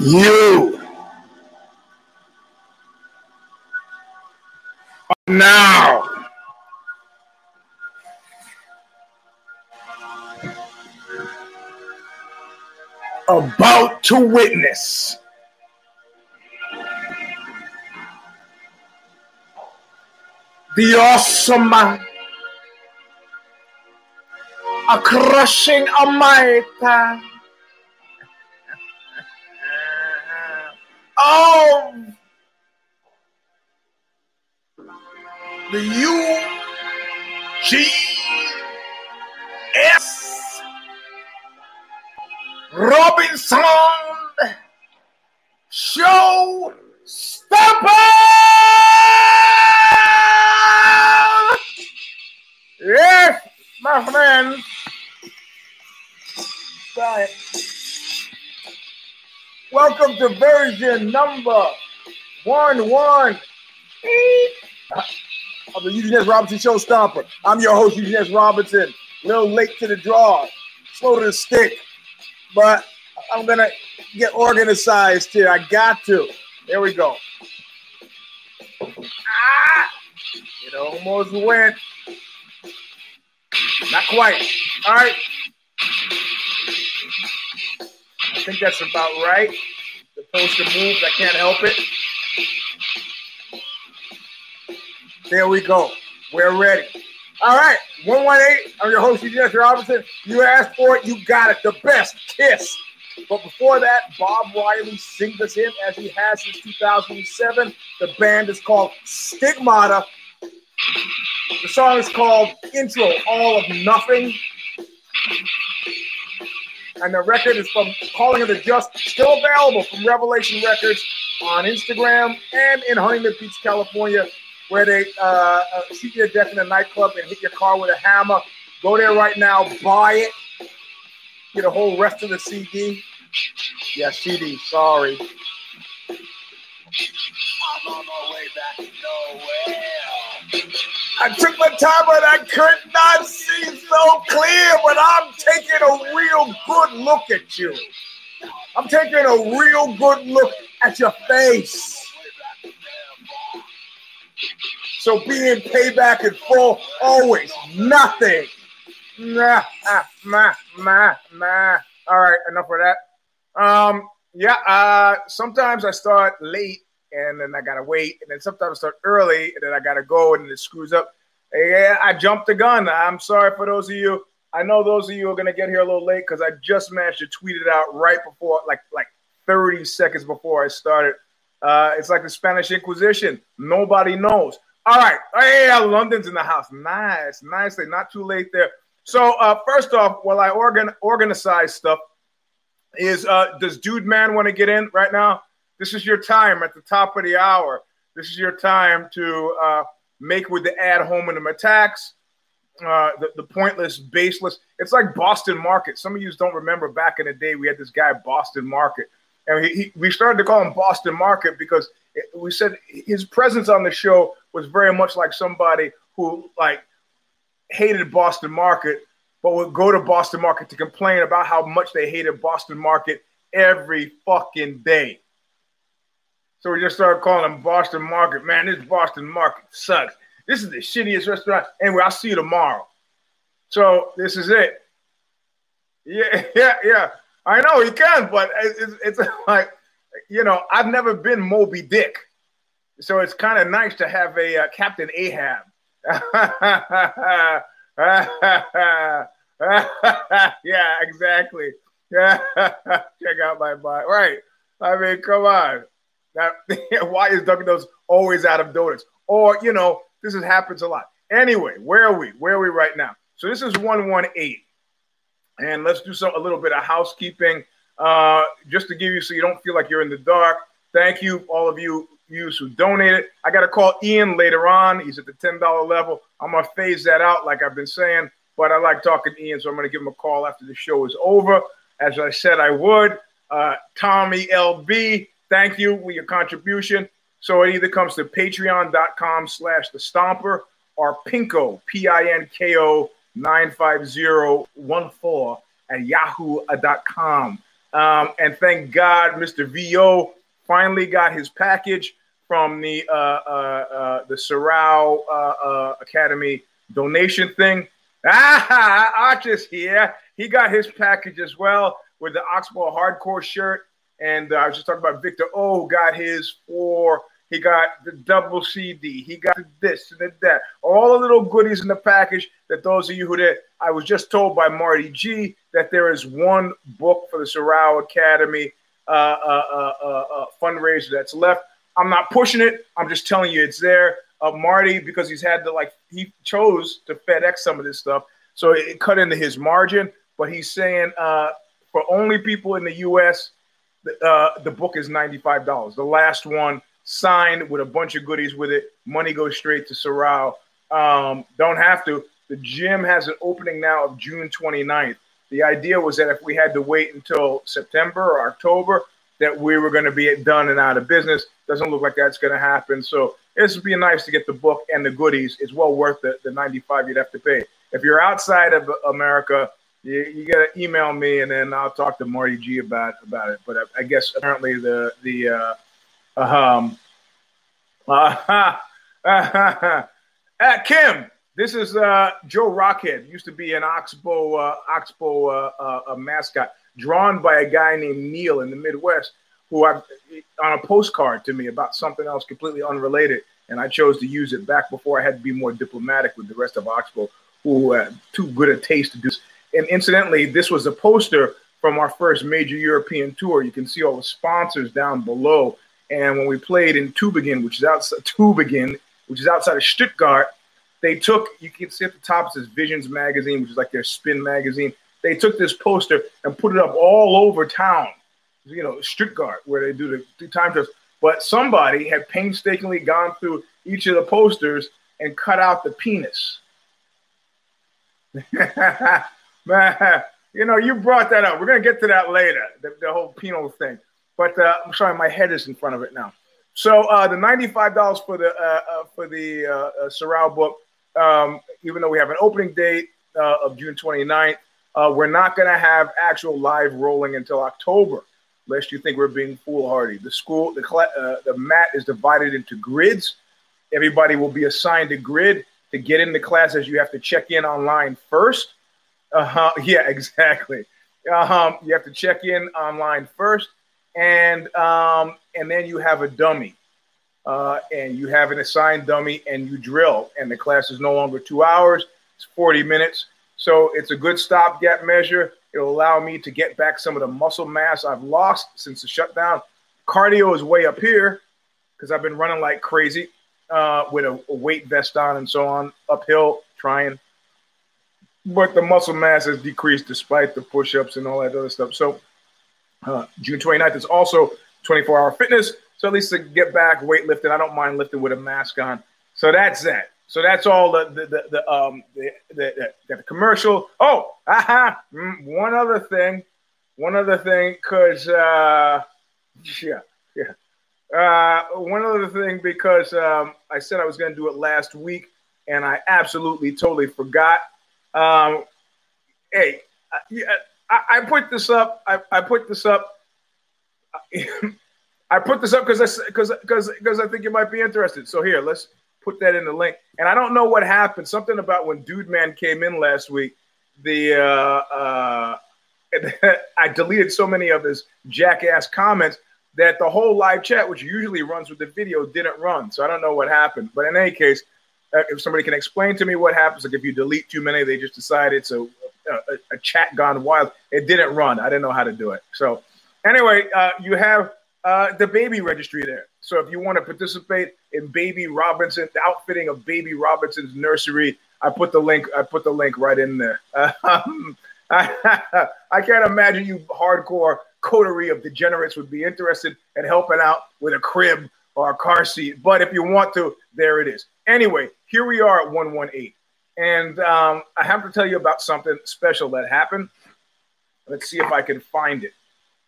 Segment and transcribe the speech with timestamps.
[0.00, 0.80] You.
[5.10, 6.02] Are now.
[13.28, 15.18] About to witness.
[20.76, 21.98] The awesome uh,
[24.88, 27.20] a crushing Amita
[31.24, 31.94] of
[35.72, 35.82] the
[37.62, 37.86] Eugene
[39.74, 40.60] S.
[42.72, 43.58] Robinson
[45.68, 46.74] Show
[47.06, 47.90] Stomper!
[52.80, 53.48] Yes,
[53.82, 54.56] my friend.
[56.96, 57.69] Right.
[59.72, 61.64] Welcome to version number
[62.42, 63.38] one one
[65.76, 66.26] of the Eugene S.
[66.26, 67.24] Robinson Show Stomper.
[67.44, 68.30] I'm your host, Eugene S.
[68.30, 68.92] Robinson.
[69.24, 70.44] A little late to the draw,
[70.94, 71.74] slow to the stick,
[72.52, 72.84] but
[73.32, 73.68] I'm gonna
[74.14, 75.48] get organized here.
[75.48, 76.28] I got to.
[76.66, 77.14] There we go.
[78.82, 79.90] Ah,
[80.66, 81.76] it almost went.
[83.92, 84.42] Not quite.
[84.88, 85.14] All right.
[88.34, 89.50] I think that's about right.
[90.16, 91.02] The poster moves.
[91.04, 91.78] I can't help it.
[95.30, 95.90] There we go.
[96.32, 96.86] We're ready.
[97.42, 97.78] All right.
[98.04, 98.74] 118.
[98.80, 100.04] I'm your host, Jesse Robinson.
[100.24, 101.04] You asked for it.
[101.04, 101.58] You got it.
[101.62, 102.76] The best kiss.
[103.28, 107.74] But before that, Bob Riley sings us in as he has since 2007.
[108.00, 110.04] The band is called Stigmata.
[111.62, 114.34] The song is called Intro All of Nothing.
[117.02, 121.02] And the record is from Calling of the Just, still available from Revelation Records
[121.42, 124.26] on Instagram and in Huntington Beach, California,
[124.68, 127.90] where they uh, uh, shoot your death in a nightclub and hit your car with
[127.90, 128.40] a hammer.
[128.82, 130.32] Go there right now, buy it,
[131.54, 133.02] get a whole rest of the CD.
[133.96, 135.18] Yeah, CD, sorry.
[136.10, 138.90] I'm on my way back
[140.52, 140.99] nowhere.
[141.22, 144.70] I took my time, but I could not see so clear.
[144.84, 147.74] But I'm taking a real good look at you.
[148.76, 152.06] I'm taking a real good look at your face.
[155.00, 158.46] So being payback in full, always nothing.
[159.18, 161.78] Nah, ah, nah, nah, nah.
[162.08, 163.62] All right, enough of that.
[163.62, 166.80] Um, yeah, uh, sometimes I start late
[167.12, 170.02] and then I gotta wait, and then sometimes I start early, and then I gotta
[170.02, 171.14] go, and it screws up.
[171.54, 172.88] Yeah, I jumped the gun.
[172.88, 174.24] I'm sorry for those of you.
[174.52, 176.92] I know those of you are gonna get here a little late because I just
[176.92, 179.06] managed to tweet it out right before, like like
[179.46, 181.14] 30 seconds before I started.
[181.62, 183.40] Uh, it's like the Spanish Inquisition.
[183.58, 184.58] Nobody knows.
[184.86, 185.18] All right.
[185.34, 186.66] Oh, yeah, London's in the house.
[186.72, 187.86] Nice, nicely.
[187.86, 188.70] Not too late there.
[189.04, 191.98] So uh, first off, while I organ organize stuff,
[192.96, 195.42] is uh, does Dude Man want to get in right now?
[195.80, 197.82] This is your time at the top of the hour.
[198.14, 199.84] This is your time to uh,
[200.20, 202.12] make with the ad hominem attacks,
[202.86, 204.58] uh, the, the pointless, baseless.
[204.78, 205.98] It's like Boston Market.
[205.98, 209.06] Some of you don't remember back in the day, we had this guy, Boston Market.
[209.46, 213.24] And he, he, we started to call him Boston Market because it, we said his
[213.24, 216.82] presence on the show was very much like somebody who like
[217.70, 218.98] hated Boston Market,
[219.42, 223.22] but would go to Boston Market to complain about how much they hated Boston Market
[223.54, 225.20] every fucking day.
[226.60, 228.44] So we just started calling them Boston Market.
[228.44, 230.14] Man, this Boston Market sucks.
[230.46, 231.66] This is the shittiest restaurant.
[231.82, 232.86] Anyway, I'll see you tomorrow.
[233.68, 234.82] So this is it.
[236.04, 237.10] Yeah, yeah, yeah.
[237.46, 239.70] I know he can, but it's, it's like,
[240.28, 242.16] you know, I've never been Moby Dick.
[243.00, 245.62] So it's kind of nice to have a uh, Captain Ahab.
[250.64, 251.70] yeah, exactly.
[252.12, 252.42] Check
[253.42, 254.04] out my body.
[254.06, 254.38] Right.
[254.82, 255.84] I mean, come on.
[256.34, 256.50] Now,
[257.10, 259.04] why is Dunkin' Donuts always out of donuts?
[259.26, 261.04] Or, you know, this has happens a lot.
[261.30, 262.30] Anyway, where are we?
[262.38, 263.14] Where are we right now?
[263.36, 264.56] So this is 118.
[265.58, 267.64] And let's do some a little bit of housekeeping
[267.98, 270.56] uh, just to give you so you don't feel like you're in the dark.
[270.92, 273.24] Thank you, all of you you who donated.
[273.44, 275.00] I got to call Ian later on.
[275.00, 276.20] He's at the $10 level.
[276.40, 279.42] I'm going to phase that out, like I've been saying, but I like talking to
[279.42, 281.60] Ian, so I'm going to give him a call after the show is over.
[281.98, 283.18] As I said, I would.
[283.50, 287.08] Uh, Tommy LB, thank you for your contribution.
[287.40, 290.60] So it either comes to patreon.com slash the stomper
[290.96, 295.56] or Pinko, P-I-N-K-O 95014
[295.90, 297.58] at yahoo.com.
[297.92, 299.66] Um, and thank God, Mr.
[299.66, 300.34] VO
[300.66, 302.14] finally got his package
[302.46, 306.62] from the uh, uh, uh, the Sorrow uh, uh, Academy
[306.92, 307.86] donation thing.
[308.26, 310.14] Ah, Arch's here.
[310.36, 313.86] He got his package as well with the Oxbow Hardcore shirt.
[314.20, 318.12] And uh, I was just talking about Victor O got his for he got the
[318.12, 319.22] double CD.
[319.22, 320.60] He got this and that.
[320.82, 323.56] All the little goodies in the package that those of you who did.
[323.80, 327.98] I was just told by Marty G that there is one book for the Sorrow
[327.98, 328.70] Academy
[329.08, 331.62] uh, uh, uh, uh, uh fundraiser that's left.
[331.96, 332.86] I'm not pushing it.
[332.96, 334.18] I'm just telling you it's there.
[334.54, 338.22] Marty, because he's had to like, he chose to FedEx some of this stuff.
[338.54, 340.10] So it cut into his margin.
[340.38, 343.50] But he's saying for only people in the U.S.,
[344.04, 345.94] the book is $95.
[345.94, 348.92] The last one signed with a bunch of goodies with it.
[349.06, 350.56] Money goes straight to Sorrow.
[350.90, 352.24] Um, don't have to.
[352.48, 355.16] The gym has an opening now of June 29th.
[355.50, 359.04] The idea was that if we had to wait until September or October,
[359.40, 361.46] that we were going to be done and out of business.
[361.66, 363.02] Doesn't look like that's going to happen.
[363.02, 365.56] So this would be nice to get the book and the goodies.
[365.60, 367.64] It's well worth the, the 95 you'd have to pay.
[367.92, 369.70] If you're outside of America,
[370.02, 373.50] you, you got to email me and then I'll talk to Marty G about about
[373.50, 373.60] it.
[373.66, 375.74] But I, I guess apparently the the uh,
[376.36, 376.98] um,
[378.08, 378.76] uh,
[379.24, 383.28] uh, Kim, this is uh, Joe Rockhead.
[383.28, 388.32] Used to be an Oxbow uh, Oxbow uh, uh, mascot, drawn by a guy named
[388.32, 389.32] Neil in the Midwest,
[389.68, 390.00] who I
[390.62, 394.52] on a postcard to me about something else completely unrelated, and I chose to use
[394.52, 397.28] it back before I had to be more diplomatic with the rest of Oxbow,
[397.62, 399.28] who had too good a taste to do.
[399.74, 403.62] And incidentally, this was a poster from our first major European tour.
[403.62, 405.76] You can see all the sponsors down below
[406.10, 410.48] and when we played in Tübingen, which is outside Tübingen, which is outside of Stuttgart,
[411.02, 413.92] they took you can see at the top it says Visions magazine, which is like
[413.92, 414.92] their spin magazine.
[415.22, 418.08] They took this poster and put it up all over town,
[418.64, 420.90] you know, Stuttgart, where they do the do time trips.
[421.22, 424.88] But somebody had painstakingly gone through each of the posters
[425.20, 426.58] and cut out the penis.
[429.70, 430.22] Man,
[430.52, 431.60] you know, you brought that up.
[431.60, 433.98] We're gonna get to that later, the, the whole penal thing.
[434.36, 436.32] But uh, I'm sorry, my head is in front of it now.
[436.74, 440.78] So uh, the ninety-five dollars for the uh, uh for the uh, uh, Sorrow book,
[441.16, 444.56] um, even though we have an opening date of June 29th,
[445.14, 448.24] we're not going to have actual live rolling until October,
[448.66, 450.18] lest you think we're being foolhardy.
[450.18, 453.36] The school, the the mat is divided into grids.
[453.92, 456.88] Everybody will be assigned a grid to get into classes.
[456.88, 458.74] You have to check in online first.
[459.32, 459.72] Uh huh.
[459.84, 460.84] Yeah, exactly.
[461.32, 463.68] Um, you have to check in online first
[464.16, 466.74] and um, and then you have a dummy,
[467.46, 471.14] uh, and you have an assigned dummy, and you drill, and the class is no
[471.14, 472.06] longer two hours;
[472.36, 473.26] it's forty minutes.
[473.56, 475.52] So it's a good stopgap measure.
[475.74, 479.08] It'll allow me to get back some of the muscle mass I've lost since the
[479.08, 479.60] shutdown.
[480.08, 481.40] Cardio is way up here
[481.96, 483.28] because I've been running like crazy
[483.68, 487.18] uh, with a, a weight vest on and so on, uphill trying.
[488.46, 491.94] But the muscle mass has decreased despite the push-ups and all that other stuff.
[491.94, 492.20] So
[493.04, 494.50] uh, June 29th is also
[494.82, 495.72] 24 hour fitness.
[495.98, 499.02] So at least to get back weightlifting, I don't mind lifting with a mask on.
[499.34, 500.10] So that's that.
[500.30, 503.90] So that's all the the the, the um the, the, the, commercial.
[503.98, 505.02] Oh, aha!
[505.12, 506.44] Mm, one other thing,
[506.94, 509.02] one other thing, cause uh,
[509.82, 509.98] yeah,
[510.36, 511.18] yeah.
[511.18, 514.94] Uh, one other thing because um, I said I was going to do it last
[514.94, 515.26] week,
[515.66, 517.58] and I absolutely totally forgot.
[518.14, 518.64] Um,
[519.52, 519.80] hey,
[520.90, 522.02] I, I put this up.
[522.06, 523.18] I, I put this up.
[525.32, 528.26] I put this up because because because because I think you might be interested.
[528.26, 528.88] So here, let's
[529.22, 529.96] put that in the link.
[530.18, 531.28] And I don't know what happened.
[531.28, 533.56] Something about when Dude Man came in last week.
[534.02, 535.58] The uh, uh,
[536.78, 539.38] I deleted so many of his jackass comments
[539.76, 542.90] that the whole live chat, which usually runs with the video, didn't run.
[542.90, 543.90] So I don't know what happened.
[543.94, 544.62] But in any case,
[545.12, 547.98] if somebody can explain to me what happens, like if you delete too many, they
[547.98, 548.86] just decide it's a
[549.30, 550.72] a, a, chat gone wild.
[550.90, 551.60] It didn't run.
[551.60, 552.42] I didn't know how to do it.
[552.52, 552.82] So
[553.24, 554.52] anyway, uh, you have
[554.84, 556.26] uh, the baby registry there.
[556.40, 561.38] So if you want to participate in Baby Robinson, the outfitting of Baby Robinson's nursery,
[561.62, 562.26] I put the link.
[562.36, 563.60] I put the link right in there.
[564.04, 564.56] Um,
[564.90, 570.62] I, I can't imagine you hardcore coterie of degenerates would be interested in helping out
[570.80, 572.60] with a crib or a car seat.
[572.60, 574.26] But if you want to, there it is.
[574.48, 576.32] Anyway, here we are at 118.
[576.78, 580.08] And um, I have to tell you about something special that happened.
[581.08, 582.32] Let's see if I can find it.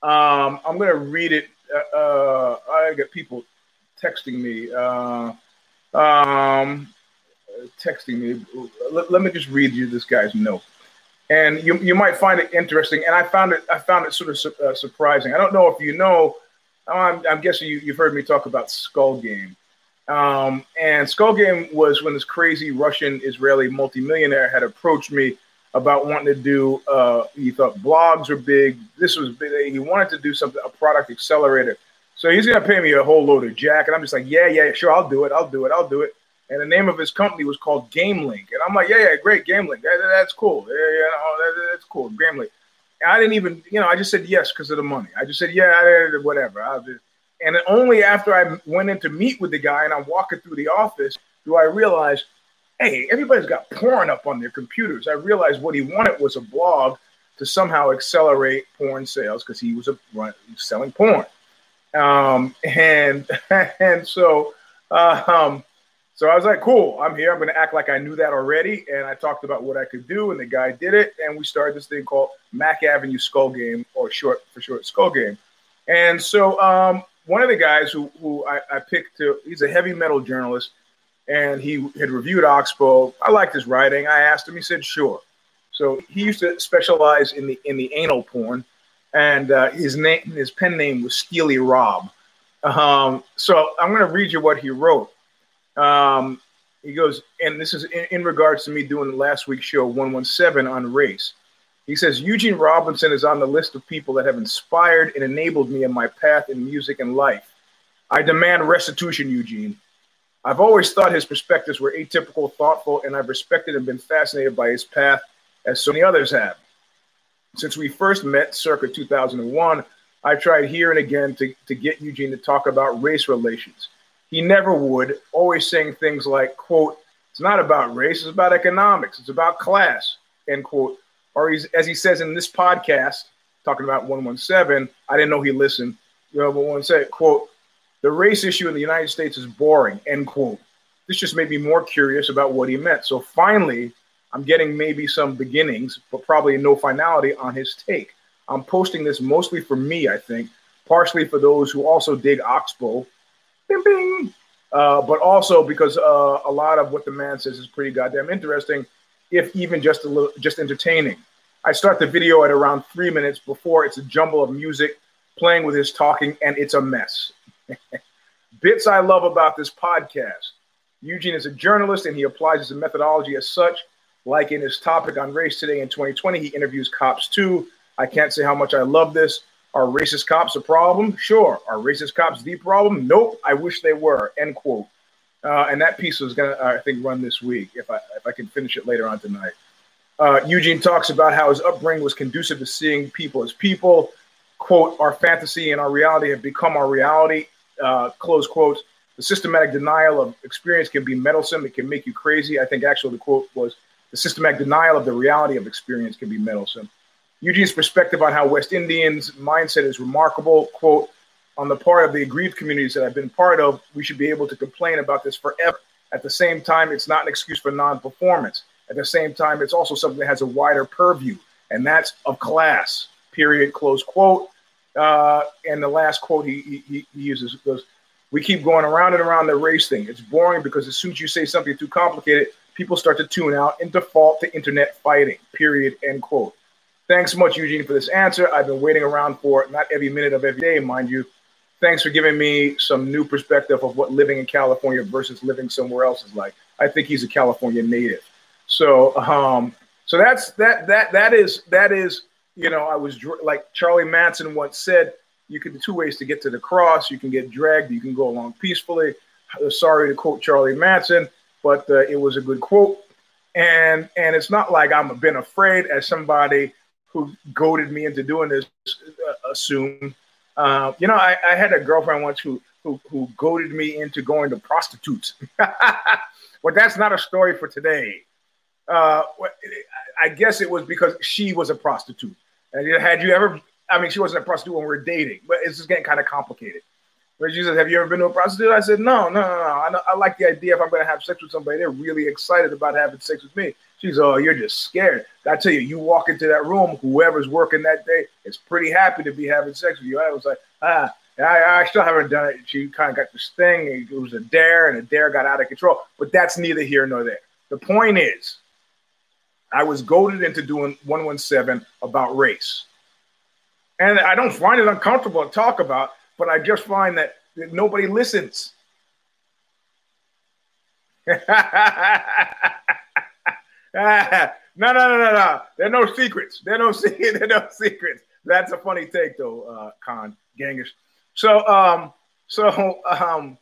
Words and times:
Um, 0.02 0.60
I'm 0.64 0.78
going 0.78 0.88
to 0.88 0.96
read 0.96 1.32
it. 1.32 1.48
Uh, 1.74 1.96
uh, 1.96 2.56
I 2.70 2.94
get 2.94 3.10
people 3.10 3.44
texting 4.02 4.40
me. 4.40 4.72
Uh, 4.72 5.32
um, 5.98 6.88
texting 7.78 8.18
me. 8.18 8.46
Let, 8.90 9.10
let, 9.10 9.22
me 9.22 9.30
just 9.30 9.48
read 9.48 9.72
you 9.72 9.86
this 9.86 10.04
guy's 10.04 10.34
note. 10.34 10.62
and 11.28 11.62
you 11.62 11.76
you 11.78 11.94
might 11.94 12.16
find 12.16 12.40
it 12.40 12.54
interesting. 12.54 13.02
And 13.06 13.14
I 13.14 13.24
found 13.24 13.52
it 13.52 13.64
I 13.72 13.78
found 13.78 14.06
it 14.06 14.14
sort 14.14 14.30
of 14.30 14.38
su- 14.38 14.54
uh, 14.64 14.74
surprising. 14.74 15.34
I 15.34 15.38
don't 15.38 15.52
know 15.52 15.68
if 15.68 15.80
you 15.80 15.96
know. 15.96 16.36
I'm, 16.88 17.22
I'm 17.30 17.40
guessing 17.40 17.68
you, 17.68 17.78
you've 17.78 17.96
heard 17.96 18.12
me 18.12 18.22
talk 18.22 18.46
about 18.46 18.68
Skull 18.68 19.20
Game. 19.20 19.56
Um, 20.08 20.64
and 20.80 21.08
Skull 21.08 21.32
Game 21.32 21.68
was 21.72 22.02
when 22.02 22.14
this 22.14 22.24
crazy 22.24 22.70
Russian 22.70 23.20
Israeli 23.22 23.70
multimillionaire 23.70 24.48
had 24.48 24.62
approached 24.62 25.12
me 25.12 25.38
about 25.74 26.06
wanting 26.06 26.26
to 26.26 26.34
do. 26.34 26.82
Uh, 26.86 27.24
he 27.34 27.50
thought 27.50 27.78
blogs 27.78 28.28
were 28.28 28.36
big. 28.36 28.78
This 28.98 29.16
was 29.16 29.30
big. 29.30 29.72
He 29.72 29.78
wanted 29.78 30.10
to 30.10 30.18
do 30.18 30.34
something, 30.34 30.60
a 30.64 30.68
product 30.68 31.10
accelerator. 31.10 31.76
So 32.14 32.30
he's 32.30 32.46
gonna 32.46 32.60
pay 32.60 32.80
me 32.80 32.92
a 32.92 33.02
whole 33.02 33.24
load 33.24 33.44
of 33.44 33.54
jack, 33.56 33.88
and 33.88 33.94
I'm 33.94 34.02
just 34.02 34.12
like, 34.12 34.26
yeah, 34.28 34.46
yeah, 34.46 34.72
sure, 34.72 34.92
I'll 34.92 35.08
do 35.08 35.24
it, 35.24 35.32
I'll 35.32 35.48
do 35.48 35.64
it, 35.66 35.72
I'll 35.72 35.88
do 35.88 36.02
it. 36.02 36.14
And 36.50 36.60
the 36.60 36.66
name 36.66 36.88
of 36.88 36.98
his 36.98 37.10
company 37.10 37.44
was 37.44 37.56
called 37.56 37.90
GameLink, 37.90 38.46
and 38.52 38.60
I'm 38.66 38.74
like, 38.74 38.88
yeah, 38.88 38.98
yeah, 38.98 39.16
great, 39.20 39.46
GameLink, 39.46 39.80
that, 39.80 39.98
that's 40.14 40.32
cool, 40.32 40.66
yeah, 40.68 40.74
yeah, 40.74 41.08
that, 41.38 41.68
that's 41.72 41.84
cool, 41.84 42.10
GameLink. 42.10 42.50
I 43.04 43.18
didn't 43.18 43.32
even, 43.32 43.62
you 43.70 43.80
know, 43.80 43.88
I 43.88 43.96
just 43.96 44.10
said 44.10 44.26
yes 44.26 44.52
because 44.52 44.70
of 44.70 44.76
the 44.76 44.82
money. 44.82 45.08
I 45.18 45.24
just 45.24 45.38
said 45.38 45.52
yeah, 45.52 46.08
whatever. 46.22 46.62
I 46.62 46.78
just, 46.78 47.00
and 47.44 47.56
only 47.66 48.02
after 48.02 48.34
I 48.34 48.58
went 48.66 48.90
in 48.90 49.00
to 49.00 49.08
meet 49.08 49.40
with 49.40 49.50
the 49.50 49.58
guy 49.58 49.84
and 49.84 49.92
I'm 49.92 50.06
walking 50.06 50.40
through 50.40 50.56
the 50.56 50.68
office 50.68 51.16
do 51.44 51.56
I 51.56 51.64
realize, 51.64 52.24
hey, 52.78 53.08
everybody's 53.10 53.46
got 53.46 53.68
porn 53.70 54.10
up 54.10 54.26
on 54.26 54.40
their 54.40 54.50
computers. 54.50 55.08
I 55.08 55.12
realized 55.12 55.60
what 55.60 55.74
he 55.74 55.80
wanted 55.80 56.20
was 56.20 56.36
a 56.36 56.40
blog 56.40 56.98
to 57.38 57.46
somehow 57.46 57.90
accelerate 57.90 58.64
porn 58.78 59.06
sales 59.06 59.42
because 59.42 59.58
he 59.58 59.74
was 59.74 59.88
a 59.88 59.98
selling 60.56 60.92
porn. 60.92 61.26
Um, 61.94 62.54
and 62.64 63.28
and 63.80 64.06
so 64.06 64.54
uh, 64.90 65.22
um, 65.26 65.64
so 66.14 66.28
I 66.28 66.36
was 66.36 66.44
like, 66.44 66.60
cool, 66.60 67.00
I'm 67.00 67.16
here. 67.16 67.32
I'm 67.32 67.38
going 67.38 67.48
to 67.48 67.58
act 67.58 67.74
like 67.74 67.88
I 67.88 67.98
knew 67.98 68.14
that 68.16 68.32
already. 68.32 68.84
And 68.92 69.04
I 69.04 69.14
talked 69.14 69.44
about 69.44 69.62
what 69.62 69.76
I 69.76 69.84
could 69.84 70.06
do, 70.06 70.30
and 70.30 70.38
the 70.38 70.46
guy 70.46 70.72
did 70.72 70.94
it. 70.94 71.14
And 71.24 71.36
we 71.36 71.44
started 71.44 71.74
this 71.74 71.86
thing 71.86 72.04
called 72.04 72.28
Mac 72.52 72.82
Avenue 72.82 73.18
Skull 73.18 73.50
Game, 73.50 73.84
or 73.94 74.10
short 74.10 74.40
for 74.52 74.60
short, 74.60 74.86
Skull 74.86 75.10
Game. 75.10 75.38
And 75.88 76.22
so 76.22 76.60
um, 76.60 77.02
one 77.26 77.42
of 77.42 77.48
the 77.48 77.56
guys 77.56 77.92
who, 77.92 78.10
who 78.20 78.46
I, 78.46 78.60
I, 78.70 78.78
picked 78.80 79.16
to, 79.18 79.38
he's 79.44 79.62
a 79.62 79.68
heavy 79.68 79.94
metal 79.94 80.20
journalist, 80.20 80.70
and 81.28 81.60
he 81.60 81.88
had 81.98 82.10
reviewed 82.10 82.44
Oxbow. 82.44 83.14
I 83.22 83.30
liked 83.30 83.54
his 83.54 83.66
writing. 83.66 84.06
I 84.06 84.20
asked 84.20 84.48
him. 84.48 84.56
He 84.56 84.62
said, 84.62 84.84
sure. 84.84 85.20
So 85.70 86.00
he 86.08 86.22
used 86.22 86.40
to 86.40 86.58
specialize 86.60 87.32
in 87.32 87.46
the 87.46 87.58
in 87.64 87.76
the 87.76 87.92
anal 87.94 88.22
porn, 88.22 88.64
and 89.14 89.50
uh, 89.50 89.70
his 89.70 89.96
name, 89.96 90.20
his 90.22 90.50
pen 90.50 90.76
name 90.76 91.02
was 91.02 91.16
Steely 91.16 91.58
Rob. 91.58 92.10
Um, 92.62 93.24
so 93.36 93.70
I'm 93.80 93.88
going 93.88 94.06
to 94.06 94.12
read 94.12 94.32
you 94.32 94.40
what 94.40 94.58
he 94.58 94.70
wrote. 94.70 95.10
Um, 95.76 96.40
he 96.82 96.92
goes, 96.92 97.22
and 97.40 97.60
this 97.60 97.74
is 97.74 97.84
in, 97.84 98.06
in 98.10 98.24
regards 98.24 98.64
to 98.64 98.70
me 98.70 98.82
doing 98.82 99.16
last 99.16 99.48
week's 99.48 99.64
show 99.64 99.86
117 99.86 100.66
on 100.66 100.92
race. 100.92 101.32
He 101.86 101.96
says 101.96 102.20
Eugene 102.20 102.54
Robinson 102.54 103.12
is 103.12 103.24
on 103.24 103.40
the 103.40 103.46
list 103.46 103.74
of 103.74 103.86
people 103.86 104.14
that 104.14 104.26
have 104.26 104.36
inspired 104.36 105.12
and 105.14 105.24
enabled 105.24 105.70
me 105.70 105.84
in 105.84 105.92
my 105.92 106.06
path 106.06 106.48
in 106.48 106.64
music 106.64 107.00
and 107.00 107.16
life. 107.16 107.52
I 108.10 108.22
demand 108.22 108.68
restitution, 108.68 109.30
Eugene. 109.30 109.76
I've 110.44 110.60
always 110.60 110.92
thought 110.92 111.12
his 111.12 111.24
perspectives 111.24 111.80
were 111.80 111.94
atypical, 111.96 112.52
thoughtful, 112.54 113.02
and 113.04 113.16
I've 113.16 113.28
respected 113.28 113.74
and 113.76 113.86
been 113.86 113.98
fascinated 113.98 114.54
by 114.56 114.70
his 114.70 114.84
path 114.84 115.20
as 115.66 115.80
so 115.80 115.92
many 115.92 116.02
others 116.02 116.30
have. 116.30 116.56
Since 117.56 117.76
we 117.76 117.88
first 117.88 118.24
met 118.24 118.54
circa 118.54 118.88
2001, 118.88 119.84
I've 120.24 120.40
tried 120.40 120.68
here 120.68 120.90
and 120.90 120.98
again 120.98 121.34
to, 121.36 121.54
to 121.66 121.74
get 121.74 122.00
Eugene 122.00 122.30
to 122.30 122.36
talk 122.36 122.66
about 122.66 123.02
race 123.02 123.28
relations. 123.28 123.88
He 124.30 124.40
never 124.40 124.72
would, 124.72 125.18
always 125.32 125.68
saying 125.68 125.94
things 125.94 126.26
like, 126.26 126.56
quote, 126.56 126.98
it's 127.30 127.40
not 127.40 127.60
about 127.60 127.94
race, 127.94 128.20
it's 128.20 128.30
about 128.30 128.52
economics, 128.52 129.18
it's 129.18 129.28
about 129.28 129.58
class, 129.58 130.16
end 130.48 130.64
quote. 130.64 130.98
Or 131.34 131.50
as 131.50 131.86
he 131.86 131.94
says 131.94 132.20
in 132.20 132.34
this 132.34 132.50
podcast, 132.50 133.24
talking 133.64 133.84
about 133.84 134.04
117, 134.04 134.88
I 135.08 135.16
didn't 135.16 135.30
know 135.30 135.42
he 135.42 135.52
listened. 135.52 135.96
You 136.32 136.40
know, 136.40 136.52
but 136.52 136.60
one 136.60 136.82
said, 136.82 137.10
quote, 137.10 137.48
the 138.02 138.10
race 138.10 138.44
issue 138.44 138.68
in 138.68 138.74
the 138.74 138.80
United 138.80 139.08
States 139.08 139.38
is 139.38 139.46
boring, 139.46 140.00
end 140.06 140.26
quote. 140.26 140.58
This 141.06 141.18
just 141.18 141.36
made 141.36 141.50
me 141.50 141.58
more 141.58 141.82
curious 141.82 142.28
about 142.30 142.52
what 142.52 142.68
he 142.68 142.76
meant. 142.76 143.04
So 143.04 143.20
finally, 143.20 143.92
I'm 144.32 144.42
getting 144.42 144.76
maybe 144.76 145.06
some 145.06 145.34
beginnings, 145.34 146.00
but 146.10 146.26
probably 146.26 146.56
no 146.56 146.74
finality 146.74 147.34
on 147.34 147.54
his 147.54 147.74
take. 147.74 148.14
I'm 148.48 148.64
posting 148.64 149.04
this 149.04 149.20
mostly 149.20 149.60
for 149.60 149.76
me, 149.76 150.08
I 150.08 150.16
think, 150.16 150.50
partially 150.86 151.26
for 151.26 151.38
those 151.38 151.70
who 151.70 151.86
also 151.86 152.16
dig 152.16 152.40
Oxbow, 152.40 153.06
bing, 153.68 153.82
bing, 153.84 154.34
uh, 154.72 155.02
but 155.02 155.20
also 155.20 155.62
because 155.62 155.96
uh, 155.98 156.40
a 156.44 156.50
lot 156.50 156.78
of 156.78 156.92
what 156.92 157.04
the 157.04 157.10
man 157.10 157.38
says 157.38 157.58
is 157.58 157.66
pretty 157.66 157.90
goddamn 157.90 158.30
interesting, 158.30 158.86
if 159.32 159.54
even 159.56 159.82
just 159.82 160.04
a 160.04 160.08
little, 160.08 160.30
just 160.38 160.60
entertaining. 160.60 161.16
I 161.64 161.72
start 161.72 161.98
the 161.98 162.06
video 162.06 162.44
at 162.44 162.50
around 162.50 162.84
three 162.92 163.10
minutes 163.10 163.38
before 163.38 163.84
it's 163.84 163.98
a 163.98 164.02
jumble 164.02 164.44
of 164.44 164.50
music 164.50 164.98
playing 165.38 165.64
with 165.64 165.74
his 165.74 165.90
talking, 165.90 166.36
and 166.44 166.56
it's 166.58 166.74
a 166.74 166.80
mess. 166.80 167.32
Bits 168.60 168.86
I 168.86 169.00
love 169.00 169.24
about 169.24 169.56
this 169.56 169.70
podcast. 169.70 170.52
Eugene 171.00 171.34
is 171.34 171.46
a 171.46 171.50
journalist 171.50 172.06
and 172.06 172.16
he 172.16 172.22
applies 172.22 172.60
his 172.68 172.76
methodology 172.76 173.34
as 173.34 173.48
such. 173.48 173.78
Like 174.24 174.52
in 174.52 174.60
his 174.60 174.78
topic 174.78 175.18
on 175.18 175.34
race 175.34 175.58
today 175.58 175.80
in 175.80 175.88
2020, 175.88 176.38
he 176.38 176.46
interviews 176.48 176.88
cops 176.88 177.26
too. 177.26 177.66
I 177.98 178.06
can't 178.06 178.32
say 178.32 178.44
how 178.44 178.54
much 178.54 178.72
I 178.72 178.82
love 178.82 179.14
this. 179.14 179.40
Are 179.74 179.86
racist 179.86 180.26
cops 180.26 180.54
a 180.54 180.60
problem? 180.60 181.16
Sure. 181.16 181.60
Are 181.68 181.78
racist 181.78 182.14
cops 182.14 182.42
the 182.42 182.54
problem? 182.54 183.08
Nope. 183.08 183.40
I 183.44 183.54
wish 183.54 183.80
they 183.80 183.94
were. 183.94 184.32
End 184.38 184.54
quote. 184.54 184.86
Uh, 185.44 185.66
and 185.70 185.80
that 185.80 185.98
piece 185.98 186.20
was 186.20 186.34
gonna, 186.34 186.56
I 186.62 186.78
think, 186.78 187.04
run 187.04 187.20
this 187.20 187.42
week 187.42 187.70
if 187.74 187.90
I 187.90 187.96
if 188.16 188.26
I 188.26 188.32
can 188.32 188.46
finish 188.46 188.76
it 188.76 188.86
later 188.86 189.08
on 189.08 189.18
tonight. 189.18 189.52
Uh, 190.18 190.40
Eugene 190.46 190.80
talks 190.80 191.10
about 191.10 191.34
how 191.34 191.50
his 191.50 191.60
upbringing 191.60 192.04
was 192.04 192.14
conducive 192.14 192.58
to 192.58 192.66
seeing 192.66 193.10
people 193.10 193.42
as 193.42 193.52
people. 193.52 194.12
Quote: 194.58 194.98
Our 195.00 195.14
fantasy 195.14 195.72
and 195.72 195.80
our 195.80 195.90
reality 195.90 196.30
have 196.30 196.42
become 196.42 196.76
our 196.76 196.88
reality. 196.88 197.46
Uh, 197.82 198.10
close 198.18 198.46
quotes. 198.46 198.82
The 199.16 199.22
systematic 199.22 199.72
denial 199.72 200.20
of 200.20 200.34
experience 200.44 200.88
can 200.88 201.04
be 201.04 201.14
meddlesome. 201.14 201.66
It 201.66 201.74
can 201.74 201.88
make 201.88 202.06
you 202.06 202.12
crazy. 202.12 202.60
I 202.60 202.64
think 202.64 202.84
actually 202.84 203.12
the 203.12 203.18
quote 203.18 203.48
was 203.54 203.76
the 204.10 204.16
systematic 204.16 204.58
denial 204.58 204.96
of 204.96 205.04
the 205.04 205.12
reality 205.12 205.56
of 205.56 205.66
experience 205.66 206.16
can 206.16 206.28
be 206.28 206.38
meddlesome. 206.38 206.88
Eugene's 207.40 207.72
perspective 207.72 208.22
on 208.22 208.32
how 208.32 208.46
West 208.46 208.72
Indians' 208.72 209.32
mindset 209.32 209.82
is 209.82 209.98
remarkable. 209.98 210.68
Quote, 210.74 211.10
on 211.58 211.68
the 211.68 211.76
part 211.76 212.04
of 212.04 212.12
the 212.14 212.22
aggrieved 212.22 212.56
communities 212.56 212.94
that 212.94 213.04
I've 213.04 213.14
been 213.14 213.30
part 213.30 213.60
of, 213.60 213.82
we 213.94 214.02
should 214.02 214.18
be 214.18 214.30
able 214.30 214.48
to 214.48 214.56
complain 214.56 214.98
about 214.98 215.22
this 215.22 215.36
forever. 215.36 215.78
At 216.12 216.22
the 216.22 216.30
same 216.30 216.60
time, 216.60 216.92
it's 216.92 217.08
not 217.08 217.22
an 217.22 217.28
excuse 217.28 217.58
for 217.58 217.70
non 217.70 218.00
performance. 218.00 218.64
At 218.90 218.96
the 218.96 219.04
same 219.04 219.34
time, 219.34 219.62
it's 219.62 219.72
also 219.72 219.94
something 219.94 220.18
that 220.18 220.26
has 220.26 220.42
a 220.42 220.46
wider 220.46 220.84
purview, 220.84 221.36
and 221.70 221.86
that's 221.86 222.14
of 222.26 222.38
class, 222.38 223.08
period, 223.32 223.72
close 223.72 224.02
quote. 224.02 224.48
Uh, 224.94 225.44
and 225.64 225.82
the 225.82 225.88
last 225.88 226.20
quote 226.20 226.46
he, 226.46 226.82
he, 226.86 227.06
he 227.14 227.20
uses 227.20 227.54
goes, 227.64 227.84
We 228.30 228.42
keep 228.42 228.62
going 228.62 228.84
around 228.84 229.14
and 229.14 229.22
around 229.22 229.46
the 229.46 229.56
race 229.56 229.88
thing. 229.88 230.06
It's 230.08 230.20
boring 230.20 230.62
because 230.62 230.86
as 230.86 230.96
soon 230.96 231.12
as 231.12 231.20
you 231.20 231.28
say 231.28 231.46
something 231.46 231.76
too 231.76 231.88
complicated, 231.88 232.48
people 232.74 232.96
start 232.96 233.16
to 233.18 233.26
tune 233.26 233.54
out 233.54 233.76
and 233.80 233.90
default 233.90 234.40
to 234.40 234.54
internet 234.54 234.96
fighting, 234.98 235.38
period, 235.54 235.96
end 236.06 236.22
quote. 236.22 236.54
Thanks 237.08 237.32
so 237.32 237.38
much, 237.38 237.56
Eugene, 237.56 237.84
for 237.84 237.92
this 237.94 238.08
answer. 238.08 238.52
I've 238.52 238.66
been 238.66 238.80
waiting 238.80 239.02
around 239.02 239.38
for 239.38 239.66
not 239.70 239.86
every 239.92 240.08
minute 240.08 240.32
of 240.32 240.44
every 240.44 240.60
day, 240.60 240.78
mind 240.78 241.10
you. 241.10 241.26
Thanks 241.82 242.04
for 242.04 242.10
giving 242.10 242.38
me 242.38 242.76
some 242.78 243.10
new 243.10 243.24
perspective 243.24 243.82
of 243.82 243.96
what 243.96 244.12
living 244.12 244.38
in 244.38 244.46
California 244.46 245.02
versus 245.02 245.42
living 245.42 245.68
somewhere 245.68 246.04
else 246.04 246.24
is 246.24 246.32
like. 246.32 246.54
I 246.78 246.86
think 246.86 247.08
he's 247.08 247.24
a 247.24 247.28
California 247.28 247.82
native. 247.82 248.22
So, 248.68 249.16
um, 249.16 249.74
so 250.06 250.16
that's 250.16 250.52
that 250.52 250.86
that 250.86 251.10
that 251.10 251.34
is 251.34 251.62
that 251.70 251.90
is 251.90 252.22
you 252.54 252.70
know 252.70 252.84
I 252.84 252.94
was 252.94 253.18
like 253.42 253.72
Charlie 253.74 254.04
Manson 254.04 254.54
once 254.54 254.78
said. 254.78 255.14
You 255.48 255.58
can 255.58 255.78
two 255.80 255.92
ways 255.92 256.16
to 256.18 256.24
get 256.24 256.40
to 256.42 256.50
the 256.50 256.58
cross. 256.60 257.10
You 257.10 257.18
can 257.18 257.30
get 257.30 257.50
dragged. 257.50 257.90
You 257.90 258.00
can 258.00 258.14
go 258.14 258.28
along 258.28 258.54
peacefully. 258.60 259.14
Sorry 259.68 260.08
to 260.08 260.14
quote 260.14 260.40
Charlie 260.40 260.76
Manson, 260.76 261.28
but 261.64 261.90
uh, 261.90 262.06
it 262.06 262.18
was 262.18 262.36
a 262.36 262.40
good 262.40 262.60
quote. 262.60 262.98
And 263.56 264.08
and 264.16 264.36
it's 264.36 264.50
not 264.50 264.70
like 264.70 264.92
I'm 264.92 265.16
been 265.16 265.36
afraid 265.36 265.86
as 265.86 266.06
somebody 266.06 266.72
who 267.08 267.32
goaded 267.52 267.90
me 267.90 268.06
into 268.06 268.22
doing 268.22 268.48
this 268.50 268.66
uh, 268.86 269.50
assume. 269.50 270.14
Uh, 270.56 270.92
you 270.98 271.06
know, 271.06 271.14
I, 271.14 271.36
I, 271.46 271.54
had 271.54 271.72
a 271.72 271.80
girlfriend 271.80 272.22
once 272.22 272.40
who, 272.40 272.60
who, 272.82 273.00
who 273.10 273.28
goaded 273.36 273.72
me 273.72 274.00
into 274.00 274.20
going 274.20 274.50
to 274.50 274.58
prostitutes. 274.58 275.34
but 275.56 276.74
that's 276.74 276.98
not 276.98 277.12
a 277.12 277.18
story 277.18 277.56
for 277.56 277.68
today. 277.68 278.22
Uh, 278.86 279.22
I 280.20 280.28
guess 280.28 280.60
it 280.60 280.70
was 280.70 280.84
because 280.84 281.14
she 281.22 281.54
was 281.54 281.70
a 281.70 281.74
prostitute. 281.74 282.36
And 282.72 282.86
had 283.00 283.22
you 283.22 283.32
ever, 283.32 283.60
I 283.88 284.00
mean, 284.00 284.10
she 284.10 284.20
wasn't 284.20 284.42
a 284.42 284.44
prostitute 284.44 284.74
when 284.74 284.84
we 284.84 284.88
were 284.88 285.02
dating, 285.02 285.40
but 285.48 285.58
it's 285.64 285.78
just 285.78 285.88
getting 285.88 286.04
kind 286.04 286.20
of 286.20 286.26
complicated. 286.26 286.82
But 287.40 287.52
she 287.52 287.62
said, 287.62 287.76
Have 287.76 287.90
you 287.90 287.98
ever 287.98 288.08
been 288.08 288.20
to 288.20 288.26
a 288.26 288.32
prostitute? 288.32 288.70
I 288.70 288.80
said, 288.80 289.00
No, 289.00 289.28
no, 289.28 289.40
no, 289.40 289.48
no. 289.48 289.98
I, 289.98 290.12
I 290.12 290.16
like 290.16 290.38
the 290.38 290.46
idea 290.46 290.76
if 290.76 290.80
I'm 290.80 290.90
going 290.90 291.02
to 291.02 291.08
have 291.08 291.24
sex 291.24 291.42
with 291.42 291.50
somebody, 291.50 291.78
they're 291.78 291.90
really 291.90 292.28
excited 292.28 292.72
about 292.72 292.94
having 292.94 293.20
sex 293.20 293.42
with 293.42 293.54
me. 293.56 293.74
She's, 294.02 294.18
oh, 294.18 294.36
you're 294.36 294.54
just 294.54 294.80
scared. 294.80 295.26
I 295.46 295.54
tell 295.54 295.70
you, 295.70 295.78
you 295.78 295.96
walk 296.00 296.28
into 296.28 296.48
that 296.48 296.66
room, 296.66 296.96
whoever's 296.96 297.46
working 297.46 297.82
that 297.82 298.04
day 298.04 298.26
is 298.44 298.56
pretty 298.56 298.90
happy 298.90 299.22
to 299.22 299.30
be 299.30 299.46
having 299.46 299.74
sex 299.74 300.00
with 300.00 300.08
you. 300.08 300.20
I 300.20 300.32
was 300.32 300.44
like, 300.44 300.58
ah, 300.82 301.14
I, 301.38 301.82
I 301.82 301.86
still 301.86 302.02
haven't 302.02 302.28
done 302.28 302.48
it. 302.48 302.56
She 302.66 302.88
kind 302.88 303.10
of 303.10 303.16
got 303.16 303.32
this 303.32 303.52
thing. 303.54 304.06
It 304.10 304.20
was 304.20 304.32
a 304.32 304.40
dare, 304.40 304.88
and 304.88 304.98
a 304.98 305.02
dare 305.02 305.30
got 305.30 305.46
out 305.46 305.60
of 305.60 305.68
control. 305.68 306.00
But 306.18 306.32
that's 306.32 306.58
neither 306.58 306.82
here 306.82 307.06
nor 307.06 307.22
there. 307.22 307.38
The 307.68 307.78
point 307.78 308.18
is, 308.18 308.56
I 309.72 309.84
was 309.84 310.02
goaded 310.02 310.42
into 310.42 310.62
doing 310.62 310.98
117 311.04 311.86
about 312.02 312.36
race. 312.36 312.86
And 314.00 314.18
I 314.18 314.34
don't 314.34 314.52
find 314.52 314.80
it 314.80 314.88
uncomfortable 314.88 315.44
to 315.44 315.50
talk 315.50 315.78
about, 315.78 316.10
but 316.38 316.48
I 316.48 316.58
just 316.58 316.82
find 316.82 317.16
that, 317.18 317.36
that 317.54 317.72
nobody 317.72 318.08
listens. 318.08 318.72
no, 323.94 324.50
no, 324.76 324.92
no, 324.92 325.18
no, 325.18 325.32
no. 325.32 325.62
There 325.76 325.86
are 325.86 325.90
no 325.90 326.14
secrets. 326.14 326.62
There 326.64 326.74
are 326.74 326.78
no, 326.78 326.92
there 327.18 327.44
are 327.44 327.46
no 327.46 327.68
secrets. 327.70 328.22
That's 328.44 328.72
a 328.72 328.78
funny 328.78 329.06
take, 329.06 329.36
though, 329.38 329.62
uh, 329.62 329.90
Con 330.04 330.36
Gangish. 330.58 330.88
So, 331.34 331.66
um, 331.66 332.12
so, 332.46 333.00
um, 333.20 333.58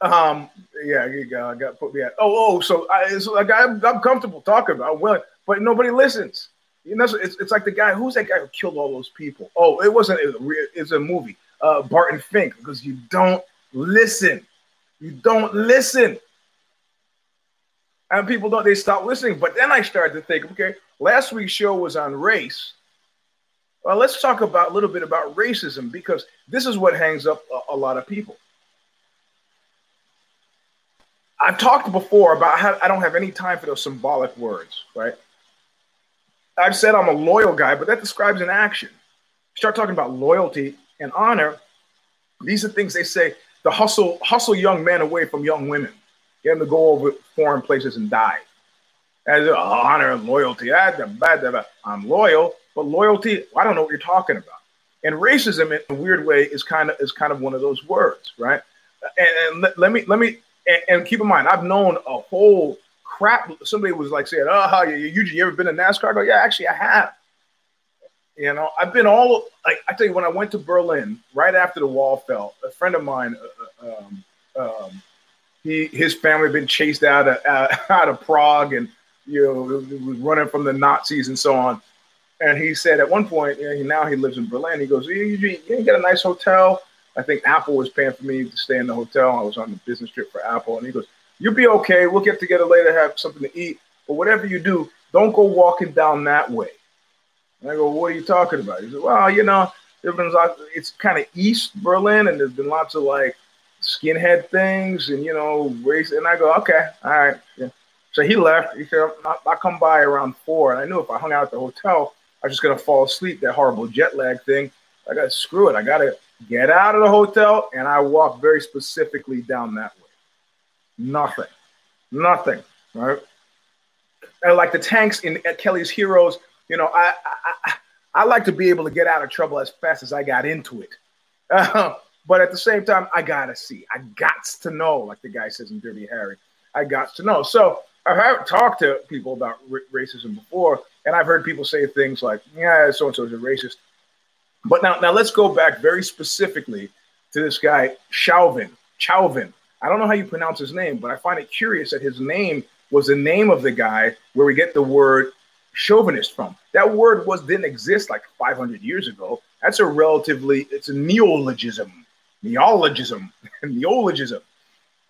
um, 0.00 0.50
yeah, 0.84 1.06
you 1.06 1.24
go. 1.24 1.48
I 1.48 1.54
got 1.54 1.78
put 1.78 1.94
me 1.94 2.02
at. 2.02 2.14
Oh, 2.18 2.56
oh, 2.56 2.60
so 2.60 2.88
I, 2.90 3.18
so 3.18 3.32
like 3.32 3.50
I'm, 3.50 3.84
I'm 3.84 4.00
comfortable 4.00 4.40
talking 4.40 4.74
about, 4.74 5.00
well, 5.00 5.22
but 5.46 5.62
nobody 5.62 5.90
listens. 5.90 6.48
You 6.84 6.96
know, 6.96 7.04
it's, 7.04 7.36
it's 7.40 7.52
like 7.52 7.64
the 7.64 7.70
guy. 7.70 7.94
Who's 7.94 8.14
that 8.14 8.28
guy 8.28 8.40
who 8.40 8.48
killed 8.48 8.76
all 8.76 8.92
those 8.92 9.10
people? 9.10 9.50
Oh, 9.56 9.80
it 9.82 9.92
wasn't. 9.92 10.20
It's 10.74 10.90
a 10.90 10.98
movie. 10.98 11.36
Uh, 11.60 11.82
Barton 11.82 12.18
Fink, 12.18 12.56
because 12.56 12.84
you 12.84 12.98
don't 13.08 13.42
listen. 13.72 14.44
You 15.00 15.12
don't 15.12 15.54
listen. 15.54 16.18
And 18.12 18.28
people 18.28 18.50
don't. 18.50 18.64
They 18.64 18.74
stop 18.74 19.04
listening. 19.04 19.38
But 19.38 19.56
then 19.56 19.72
I 19.72 19.80
started 19.80 20.14
to 20.14 20.20
think. 20.20 20.52
Okay, 20.52 20.74
last 21.00 21.32
week's 21.32 21.52
show 21.52 21.74
was 21.74 21.96
on 21.96 22.14
race. 22.14 22.74
Well, 23.84 23.96
let's 23.96 24.20
talk 24.20 24.42
about 24.42 24.70
a 24.70 24.74
little 24.74 24.90
bit 24.90 25.02
about 25.02 25.34
racism 25.34 25.90
because 25.90 26.26
this 26.46 26.66
is 26.66 26.78
what 26.78 26.94
hangs 26.94 27.26
up 27.26 27.42
a, 27.52 27.72
a 27.72 27.76
lot 27.76 27.96
of 27.96 28.06
people. 28.06 28.36
I've 31.40 31.58
talked 31.58 31.90
before 31.90 32.36
about 32.36 32.60
how 32.60 32.78
I 32.80 32.86
don't 32.86 33.00
have 33.00 33.16
any 33.16 33.32
time 33.32 33.58
for 33.58 33.66
those 33.66 33.82
symbolic 33.82 34.36
words, 34.36 34.84
right? 34.94 35.14
I've 36.56 36.76
said 36.76 36.94
I'm 36.94 37.08
a 37.08 37.12
loyal 37.12 37.54
guy, 37.54 37.74
but 37.74 37.88
that 37.88 37.98
describes 37.98 38.40
an 38.40 38.50
action. 38.50 38.90
Start 39.56 39.74
talking 39.74 39.92
about 39.92 40.12
loyalty 40.12 40.76
and 41.00 41.10
honor. 41.12 41.58
These 42.42 42.64
are 42.64 42.68
things 42.68 42.94
they 42.94 43.02
say 43.02 43.34
the 43.64 43.70
hustle, 43.70 44.18
hustle 44.22 44.54
young 44.54 44.84
men 44.84 45.00
away 45.00 45.24
from 45.24 45.44
young 45.44 45.68
women, 45.68 45.92
get 46.42 46.58
to 46.58 46.66
go 46.66 46.90
over 46.90 47.12
foreign 47.34 47.62
places 47.62 47.96
and 47.96 48.10
die. 48.10 48.38
As 49.26 49.46
oh, 49.46 49.54
honor 49.54 50.12
and 50.12 50.24
loyalty, 50.24 50.72
I'm 50.72 52.08
loyal, 52.08 52.54
but 52.74 52.86
loyalty, 52.86 53.44
I 53.56 53.64
don't 53.64 53.76
know 53.76 53.82
what 53.82 53.90
you're 53.90 53.98
talking 53.98 54.36
about. 54.36 54.48
And 55.04 55.14
racism, 55.16 55.72
in 55.72 55.80
a 55.90 55.94
weird 55.94 56.26
way, 56.26 56.44
is 56.44 56.62
kind 56.62 56.90
of 56.90 56.96
is 57.00 57.12
kind 57.12 57.32
of 57.32 57.40
one 57.40 57.54
of 57.54 57.60
those 57.60 57.86
words, 57.86 58.32
right? 58.38 58.60
And, 59.18 59.28
and 59.44 59.60
let, 59.60 59.78
let 59.78 59.92
me 59.92 60.04
let 60.06 60.18
me 60.18 60.38
and, 60.66 60.82
and, 60.88 61.06
keep 61.06 61.20
in 61.20 61.26
mind, 61.26 61.48
I've 61.48 61.64
known 61.64 61.98
a 62.06 62.18
whole 62.18 62.78
crap. 63.04 63.50
Somebody 63.64 63.92
was 63.92 64.10
like 64.10 64.26
saying, 64.26 64.46
"Oh, 64.48 64.82
you, 64.82 64.96
you, 64.96 65.22
you 65.22 65.42
ever 65.46 65.56
been 65.56 65.66
to 65.66 65.72
NASCAR?" 65.72 66.10
I 66.10 66.12
go, 66.12 66.20
"Yeah, 66.20 66.40
actually, 66.42 66.68
I 66.68 66.74
have." 66.74 67.12
You 68.36 68.54
know, 68.54 68.70
I've 68.80 68.92
been 68.92 69.06
all 69.06 69.44
like 69.66 69.78
I 69.88 69.94
tell 69.94 70.06
you 70.06 70.12
when 70.12 70.24
I 70.24 70.28
went 70.28 70.50
to 70.52 70.58
Berlin 70.58 71.20
right 71.34 71.54
after 71.54 71.80
the 71.80 71.86
wall 71.86 72.18
fell. 72.18 72.54
A 72.64 72.70
friend 72.70 72.94
of 72.94 73.04
mine, 73.04 73.36
uh, 73.82 73.86
uh 73.86 73.96
um, 73.98 74.24
um, 74.56 75.02
he 75.64 75.86
his 75.86 76.14
family 76.14 76.46
had 76.46 76.52
been 76.52 76.66
chased 76.66 77.02
out 77.02 77.28
of 77.28 77.38
uh, 77.46 77.76
out 77.90 78.08
of 78.08 78.20
Prague 78.20 78.74
and 78.74 78.88
you 79.26 79.44
know 79.44 79.62
was 79.62 80.18
running 80.18 80.48
from 80.48 80.64
the 80.64 80.72
Nazis 80.72 81.28
and 81.28 81.38
so 81.38 81.54
on. 81.54 81.80
And 82.40 82.58
he 82.58 82.74
said 82.74 82.98
at 82.98 83.08
one 83.08 83.28
point, 83.28 83.60
you 83.60 83.84
know, 83.84 84.02
now 84.02 84.06
he 84.06 84.16
lives 84.16 84.36
in 84.36 84.48
Berlin. 84.48 84.80
He 84.80 84.86
goes, 84.86 85.06
you, 85.06 85.22
you, 85.22 85.82
get 85.84 85.94
a 85.94 86.00
nice 86.00 86.22
hotel 86.22 86.82
I 87.16 87.22
think 87.22 87.42
Apple 87.44 87.76
was 87.76 87.88
paying 87.88 88.12
for 88.12 88.24
me 88.24 88.48
to 88.48 88.56
stay 88.56 88.78
in 88.78 88.86
the 88.86 88.94
hotel. 88.94 89.30
I 89.30 89.42
was 89.42 89.58
on 89.58 89.70
the 89.70 89.76
business 89.84 90.10
trip 90.10 90.32
for 90.32 90.44
Apple, 90.44 90.78
and 90.78 90.86
he 90.86 90.92
goes, 90.92 91.06
"You'll 91.38 91.54
be 91.54 91.66
okay. 91.66 92.06
We'll 92.06 92.24
get 92.24 92.40
together 92.40 92.64
later, 92.64 92.98
have 92.98 93.18
something 93.18 93.42
to 93.42 93.58
eat, 93.58 93.78
but 94.06 94.14
whatever 94.14 94.46
you 94.46 94.58
do, 94.58 94.90
don't 95.12 95.32
go 95.32 95.42
walking 95.42 95.92
down 95.92 96.24
that 96.24 96.50
way." 96.50 96.70
And 97.60 97.70
I 97.70 97.74
go, 97.74 97.90
"What 97.90 98.12
are 98.12 98.14
you 98.14 98.24
talking 98.24 98.60
about?" 98.60 98.82
He 98.82 98.90
said, 98.90 99.00
"Well, 99.00 99.30
you 99.30 99.42
know, 99.42 99.70
there's 100.00 100.16
been. 100.16 100.32
It's 100.74 100.90
kind 100.90 101.18
of 101.18 101.26
East 101.34 101.74
Berlin, 101.82 102.28
and 102.28 102.40
there's 102.40 102.52
been 102.52 102.68
lots 102.68 102.94
of 102.94 103.02
like 103.02 103.36
skinhead 103.82 104.48
things, 104.48 105.10
and 105.10 105.24
you 105.24 105.34
know, 105.34 105.74
race." 105.84 106.12
And 106.12 106.26
I 106.26 106.36
go, 106.36 106.52
"Okay, 106.54 106.88
all 107.04 107.10
right." 107.10 107.36
Yeah. 107.56 107.68
So 108.12 108.22
he 108.22 108.36
left. 108.36 108.76
He 108.76 108.84
said, 108.86 109.10
"I'll 109.24 109.56
come 109.56 109.78
by 109.78 110.00
around 110.00 110.36
four. 110.36 110.72
And 110.72 110.80
I 110.80 110.84
knew 110.84 111.00
if 111.00 111.10
I 111.10 111.18
hung 111.18 111.32
out 111.32 111.44
at 111.44 111.50
the 111.50 111.58
hotel, 111.58 112.14
I 112.42 112.46
was 112.46 112.52
just 112.52 112.62
gonna 112.62 112.78
fall 112.78 113.04
asleep. 113.04 113.40
That 113.40 113.54
horrible 113.54 113.86
jet 113.86 114.16
lag 114.16 114.42
thing. 114.42 114.70
I 115.10 115.14
got 115.14 115.24
to 115.24 115.30
screw 115.30 115.68
it. 115.68 115.76
I 115.76 115.82
got 115.82 115.98
to 115.98 116.16
get 116.48 116.70
out 116.70 116.94
of 116.94 117.02
the 117.02 117.08
hotel, 117.08 117.70
and 117.74 117.86
I 117.86 118.00
walk 118.00 118.40
very 118.40 118.60
specifically 118.60 119.42
down 119.42 119.74
that 119.76 119.92
way. 119.96 120.08
Nothing, 120.98 121.46
nothing, 122.10 122.62
right? 122.94 123.18
And 124.42 124.56
like 124.56 124.72
the 124.72 124.78
tanks 124.78 125.20
in 125.20 125.40
Kelly's 125.58 125.90
Heroes, 125.90 126.38
you 126.68 126.76
know, 126.76 126.90
I, 126.92 127.14
I, 127.64 127.72
I 128.14 128.24
like 128.24 128.44
to 128.44 128.52
be 128.52 128.68
able 128.68 128.84
to 128.84 128.90
get 128.90 129.06
out 129.06 129.22
of 129.22 129.30
trouble 129.30 129.58
as 129.58 129.70
fast 129.70 130.02
as 130.02 130.12
I 130.12 130.22
got 130.22 130.44
into 130.44 130.82
it. 130.82 130.90
Uh, 131.50 131.94
but 132.26 132.40
at 132.40 132.50
the 132.50 132.58
same 132.58 132.84
time, 132.84 133.08
I 133.14 133.22
gotta 133.22 133.56
see. 133.56 133.86
I 133.92 133.98
got 134.16 134.44
to 134.62 134.70
know, 134.70 134.98
like 134.98 135.20
the 135.22 135.28
guy 135.28 135.48
says 135.48 135.70
in 135.70 135.80
Dirty 135.80 136.06
Harry. 136.06 136.36
I 136.74 136.84
got 136.84 137.14
to 137.16 137.22
know. 137.22 137.42
So 137.42 137.80
I've 138.06 138.46
talked 138.46 138.80
to 138.80 139.00
people 139.08 139.34
about 139.34 139.58
r- 139.70 139.80
racism 139.92 140.34
before, 140.34 140.80
and 141.06 141.14
I've 141.14 141.26
heard 141.26 141.44
people 141.44 141.64
say 141.64 141.86
things 141.86 142.22
like, 142.22 142.42
"Yeah, 142.56 142.90
so 142.90 143.06
and 143.06 143.16
so 143.16 143.24
is 143.24 143.32
a 143.32 143.36
racist." 143.36 143.76
But 144.64 144.82
now, 144.82 144.98
now 145.00 145.12
let's 145.12 145.30
go 145.30 145.52
back 145.52 145.80
very 145.80 146.02
specifically 146.02 146.88
to 147.32 147.42
this 147.42 147.58
guy, 147.58 147.96
Chauvin. 148.10 148.70
Chauvin. 148.98 149.52
I 149.80 149.88
don't 149.88 149.98
know 149.98 150.06
how 150.06 150.12
you 150.12 150.24
pronounce 150.24 150.60
his 150.60 150.72
name, 150.72 150.98
but 150.98 151.10
I 151.10 151.16
find 151.16 151.40
it 151.40 151.50
curious 151.50 151.90
that 151.90 152.02
his 152.02 152.20
name 152.20 152.62
was 152.92 153.08
the 153.08 153.16
name 153.16 153.50
of 153.50 153.62
the 153.62 153.72
guy 153.72 154.14
where 154.34 154.46
we 154.46 154.54
get 154.54 154.74
the 154.74 154.82
word 154.82 155.32
chauvinist 155.72 156.36
from. 156.36 156.56
That 156.72 156.94
word 156.94 157.26
was 157.26 157.42
didn't 157.42 157.64
exist 157.64 158.10
like 158.10 158.22
500 158.38 158.80
years 158.82 159.08
ago. 159.08 159.42
That's 159.62 159.80
a 159.80 159.86
relatively 159.86 160.68
it's 160.70 160.88
a 160.88 160.94
neologism, 160.94 162.01
neologism, 162.42 163.32
neologism. 163.62 164.42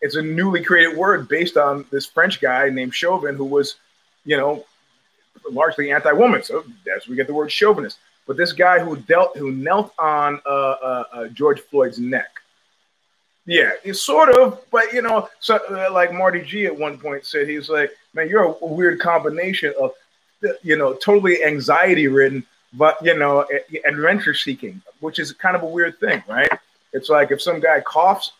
It's 0.01 0.17
a 0.17 0.23
newly 0.23 0.63
created 0.63 0.97
word 0.97 1.29
based 1.29 1.57
on 1.57 1.85
this 1.91 2.07
French 2.07 2.41
guy 2.41 2.69
named 2.69 2.95
Chauvin 2.95 3.37
who 3.37 3.45
was, 3.45 3.77
you 4.25 4.37
know, 4.37 4.65
largely 5.51 5.93
anti-woman. 5.93 6.43
So 6.43 6.65
that's 6.85 7.07
where 7.07 7.13
we 7.13 7.17
get 7.17 7.27
the 7.29 7.35
word 7.35 7.53
chauvinist 7.53 7.99
but 8.27 8.37
this 8.37 8.53
guy 8.53 8.79
who 8.79 8.97
dealt 8.97 9.37
who 9.37 9.51
knelt 9.53 9.93
on 9.99 10.41
uh, 10.47 10.49
uh, 10.49 11.05
uh, 11.13 11.29
George 11.29 11.61
Floyd's 11.61 11.99
neck. 11.99 12.31
Yeah, 13.45 13.73
it's 13.83 14.01
sort 14.01 14.29
of, 14.37 14.61
but 14.71 14.93
you 14.93 15.03
know, 15.03 15.29
so 15.41 15.59
uh, 15.71 15.93
like 15.93 16.13
Marty 16.13 16.43
G 16.43 16.67
at 16.67 16.77
one 16.77 16.99
point 16.99 17.27
said, 17.27 17.49
he's 17.49 17.69
like, 17.69 17.91
"Man, 18.15 18.29
you're 18.29 18.45
a, 18.45 18.55
weird 18.65 19.01
combination 19.01 19.75
of, 19.81 19.93
you 20.63 20.77
know, 20.77 20.95
totally 20.95 21.43
anxiety 21.43 22.07
ridden, 22.07 22.47
but 22.73 22.97
you 23.03 23.19
know, 23.19 23.45
adventure 23.85 24.35
seeking, 24.35 24.81
which 25.01 25.19
is 25.19 25.33
kind 25.33 25.57
of 25.57 25.63
a 25.63 25.67
weird 25.67 25.99
thing, 25.99 26.23
right? 26.29 26.51
It's 26.93 27.09
like 27.09 27.31
if 27.31 27.41
some 27.41 27.61
guy 27.61 27.81
coughs, 27.81 28.33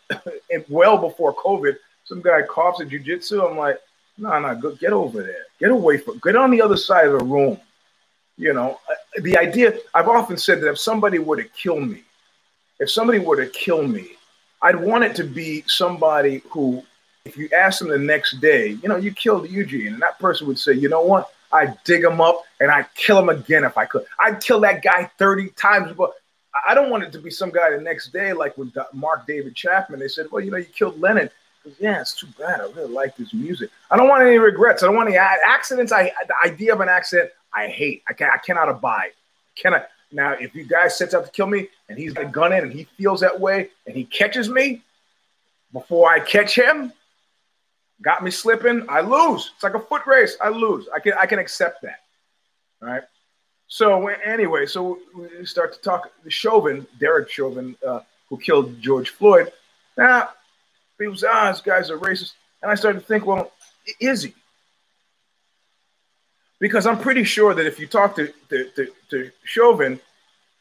and 0.51 0.63
well 0.69 0.97
before 0.97 1.33
COVID, 1.35 1.75
some 2.05 2.21
guy 2.21 2.41
coughs 2.43 2.81
at 2.81 2.89
jujitsu, 2.89 3.49
I'm 3.49 3.57
like, 3.57 3.79
no, 4.17 4.29
nah, 4.29 4.39
no, 4.39 4.47
nah, 4.47 4.53
go 4.53 4.75
get 4.75 4.93
over 4.93 5.23
there, 5.23 5.45
get 5.59 5.71
away 5.71 5.97
from, 5.97 6.19
get 6.19 6.35
on 6.35 6.51
the 6.51 6.61
other 6.61 6.77
side 6.77 7.07
of 7.07 7.19
the 7.19 7.25
room 7.25 7.59
you 8.37 8.53
know, 8.53 8.79
the 9.21 9.37
idea, 9.37 9.77
I've 9.93 10.07
often 10.07 10.37
said 10.37 10.61
that 10.61 10.69
if 10.69 10.79
somebody 10.79 11.19
were 11.19 11.37
to 11.37 11.43
kill 11.43 11.79
me, 11.79 12.03
if 12.79 12.89
somebody 12.89 13.19
were 13.19 13.35
to 13.35 13.47
kill 13.47 13.87
me, 13.87 14.13
I'd 14.61 14.75
want 14.75 15.03
it 15.03 15.15
to 15.17 15.23
be 15.23 15.63
somebody 15.67 16.41
who, 16.49 16.83
if 17.25 17.37
you 17.37 17.49
ask 17.55 17.79
them 17.79 17.89
the 17.89 17.97
next 17.97 18.41
day, 18.41 18.69
you 18.69 18.89
know, 18.89 18.95
you 18.95 19.11
killed 19.11 19.49
Eugene, 19.49 19.93
and 19.93 20.01
that 20.01 20.19
person 20.19 20.47
would 20.47 20.57
say, 20.57 20.73
you 20.73 20.89
know 20.89 21.01
what? 21.01 21.31
I'd 21.51 21.77
dig 21.83 22.03
him 22.03 22.19
up 22.19 22.41
and 22.59 22.71
I'd 22.71 22.91
kill 22.95 23.19
him 23.19 23.29
again 23.29 23.63
if 23.63 23.77
I 23.77 23.85
could. 23.85 24.05
I'd 24.19 24.41
kill 24.41 24.59
that 24.61 24.81
guy 24.81 25.11
30 25.19 25.49
times. 25.49 25.93
But 25.95 26.13
I 26.67 26.73
don't 26.75 26.89
want 26.89 27.03
it 27.03 27.11
to 27.13 27.19
be 27.19 27.31
some 27.31 27.51
guy 27.51 27.71
the 27.71 27.81
next 27.81 28.13
day, 28.13 28.31
like 28.33 28.57
with 28.57 28.75
Mark 28.93 29.25
David 29.25 29.55
Chapman. 29.55 29.99
They 29.99 30.07
said, 30.07 30.27
well, 30.31 30.43
you 30.43 30.51
know, 30.51 30.57
you 30.57 30.65
killed 30.65 30.99
Lennon. 30.99 31.29
Yeah, 31.79 32.01
it's 32.01 32.13
too 32.13 32.27
bad. 32.37 32.59
I 32.59 32.65
really 32.65 32.91
like 32.91 33.15
this 33.15 33.33
music. 33.33 33.69
I 33.89 33.97
don't 33.97 34.09
want 34.09 34.21
any 34.21 34.37
regrets. 34.37 34.83
I 34.83 34.87
don't 34.87 34.95
want 34.95 35.07
any 35.07 35.17
accidents. 35.17 35.91
I 35.91 36.11
the 36.27 36.35
idea 36.43 36.73
of 36.73 36.81
an 36.81 36.89
accident. 36.89 37.31
I 37.53 37.67
hate. 37.67 38.03
I 38.07 38.13
can 38.13 38.29
I 38.29 38.37
cannot 38.37 38.69
abide. 38.69 39.11
Cannot. 39.55 39.87
Now, 40.11 40.33
if 40.33 40.53
you 40.53 40.65
guys 40.65 40.97
sets 40.97 41.13
out 41.13 41.25
to 41.25 41.31
kill 41.31 41.47
me 41.47 41.69
and 41.89 41.97
he's 41.97 42.13
got 42.13 42.25
a 42.25 42.27
gun 42.27 42.53
in 42.53 42.63
and 42.65 42.71
he 42.71 42.83
feels 42.97 43.21
that 43.21 43.39
way 43.39 43.69
and 43.87 43.95
he 43.95 44.03
catches 44.03 44.49
me 44.49 44.81
before 45.71 46.11
I 46.11 46.19
catch 46.19 46.55
him, 46.55 46.93
got 48.01 48.23
me 48.23 48.29
slipping, 48.29 48.85
I 48.89 49.01
lose. 49.01 49.51
It's 49.55 49.63
like 49.63 49.73
a 49.73 49.79
foot 49.79 50.05
race. 50.05 50.37
I 50.41 50.49
lose. 50.49 50.87
I 50.93 50.99
can 50.99 51.13
I 51.13 51.25
can 51.25 51.39
accept 51.39 51.81
that. 51.83 52.01
All 52.81 52.89
right. 52.89 53.03
So 53.73 54.05
anyway, 54.05 54.67
so 54.67 54.99
we 55.15 55.47
start 55.47 55.73
to 55.73 55.79
talk. 55.79 56.11
The 56.23 56.29
Chauvin, 56.29 56.85
Derek 56.99 57.27
Chauvin, 57.27 57.75
uh, 57.83 58.01
who 58.29 58.37
killed 58.37 58.79
George 58.79 59.09
Floyd. 59.09 59.51
Now, 59.97 60.29
people 60.99 61.15
say, 61.15 61.25
"Ah, 61.27 61.49
this 61.49 61.61
guy's 61.61 61.89
a 61.89 61.95
racist," 61.95 62.33
and 62.61 62.69
I 62.71 62.75
started 62.75 62.99
to 62.99 63.05
think, 63.07 63.25
"Well, 63.25 63.51
is 63.99 64.21
he?" 64.21 64.35
because 66.59 66.85
I'm 66.85 66.99
pretty 66.99 67.23
sure 67.23 67.55
that 67.55 67.65
if 67.65 67.79
you 67.79 67.87
talk 67.87 68.15
to, 68.17 68.31
to, 68.49 68.69
to, 68.75 68.91
to 69.09 69.31
Chauvin, 69.43 69.99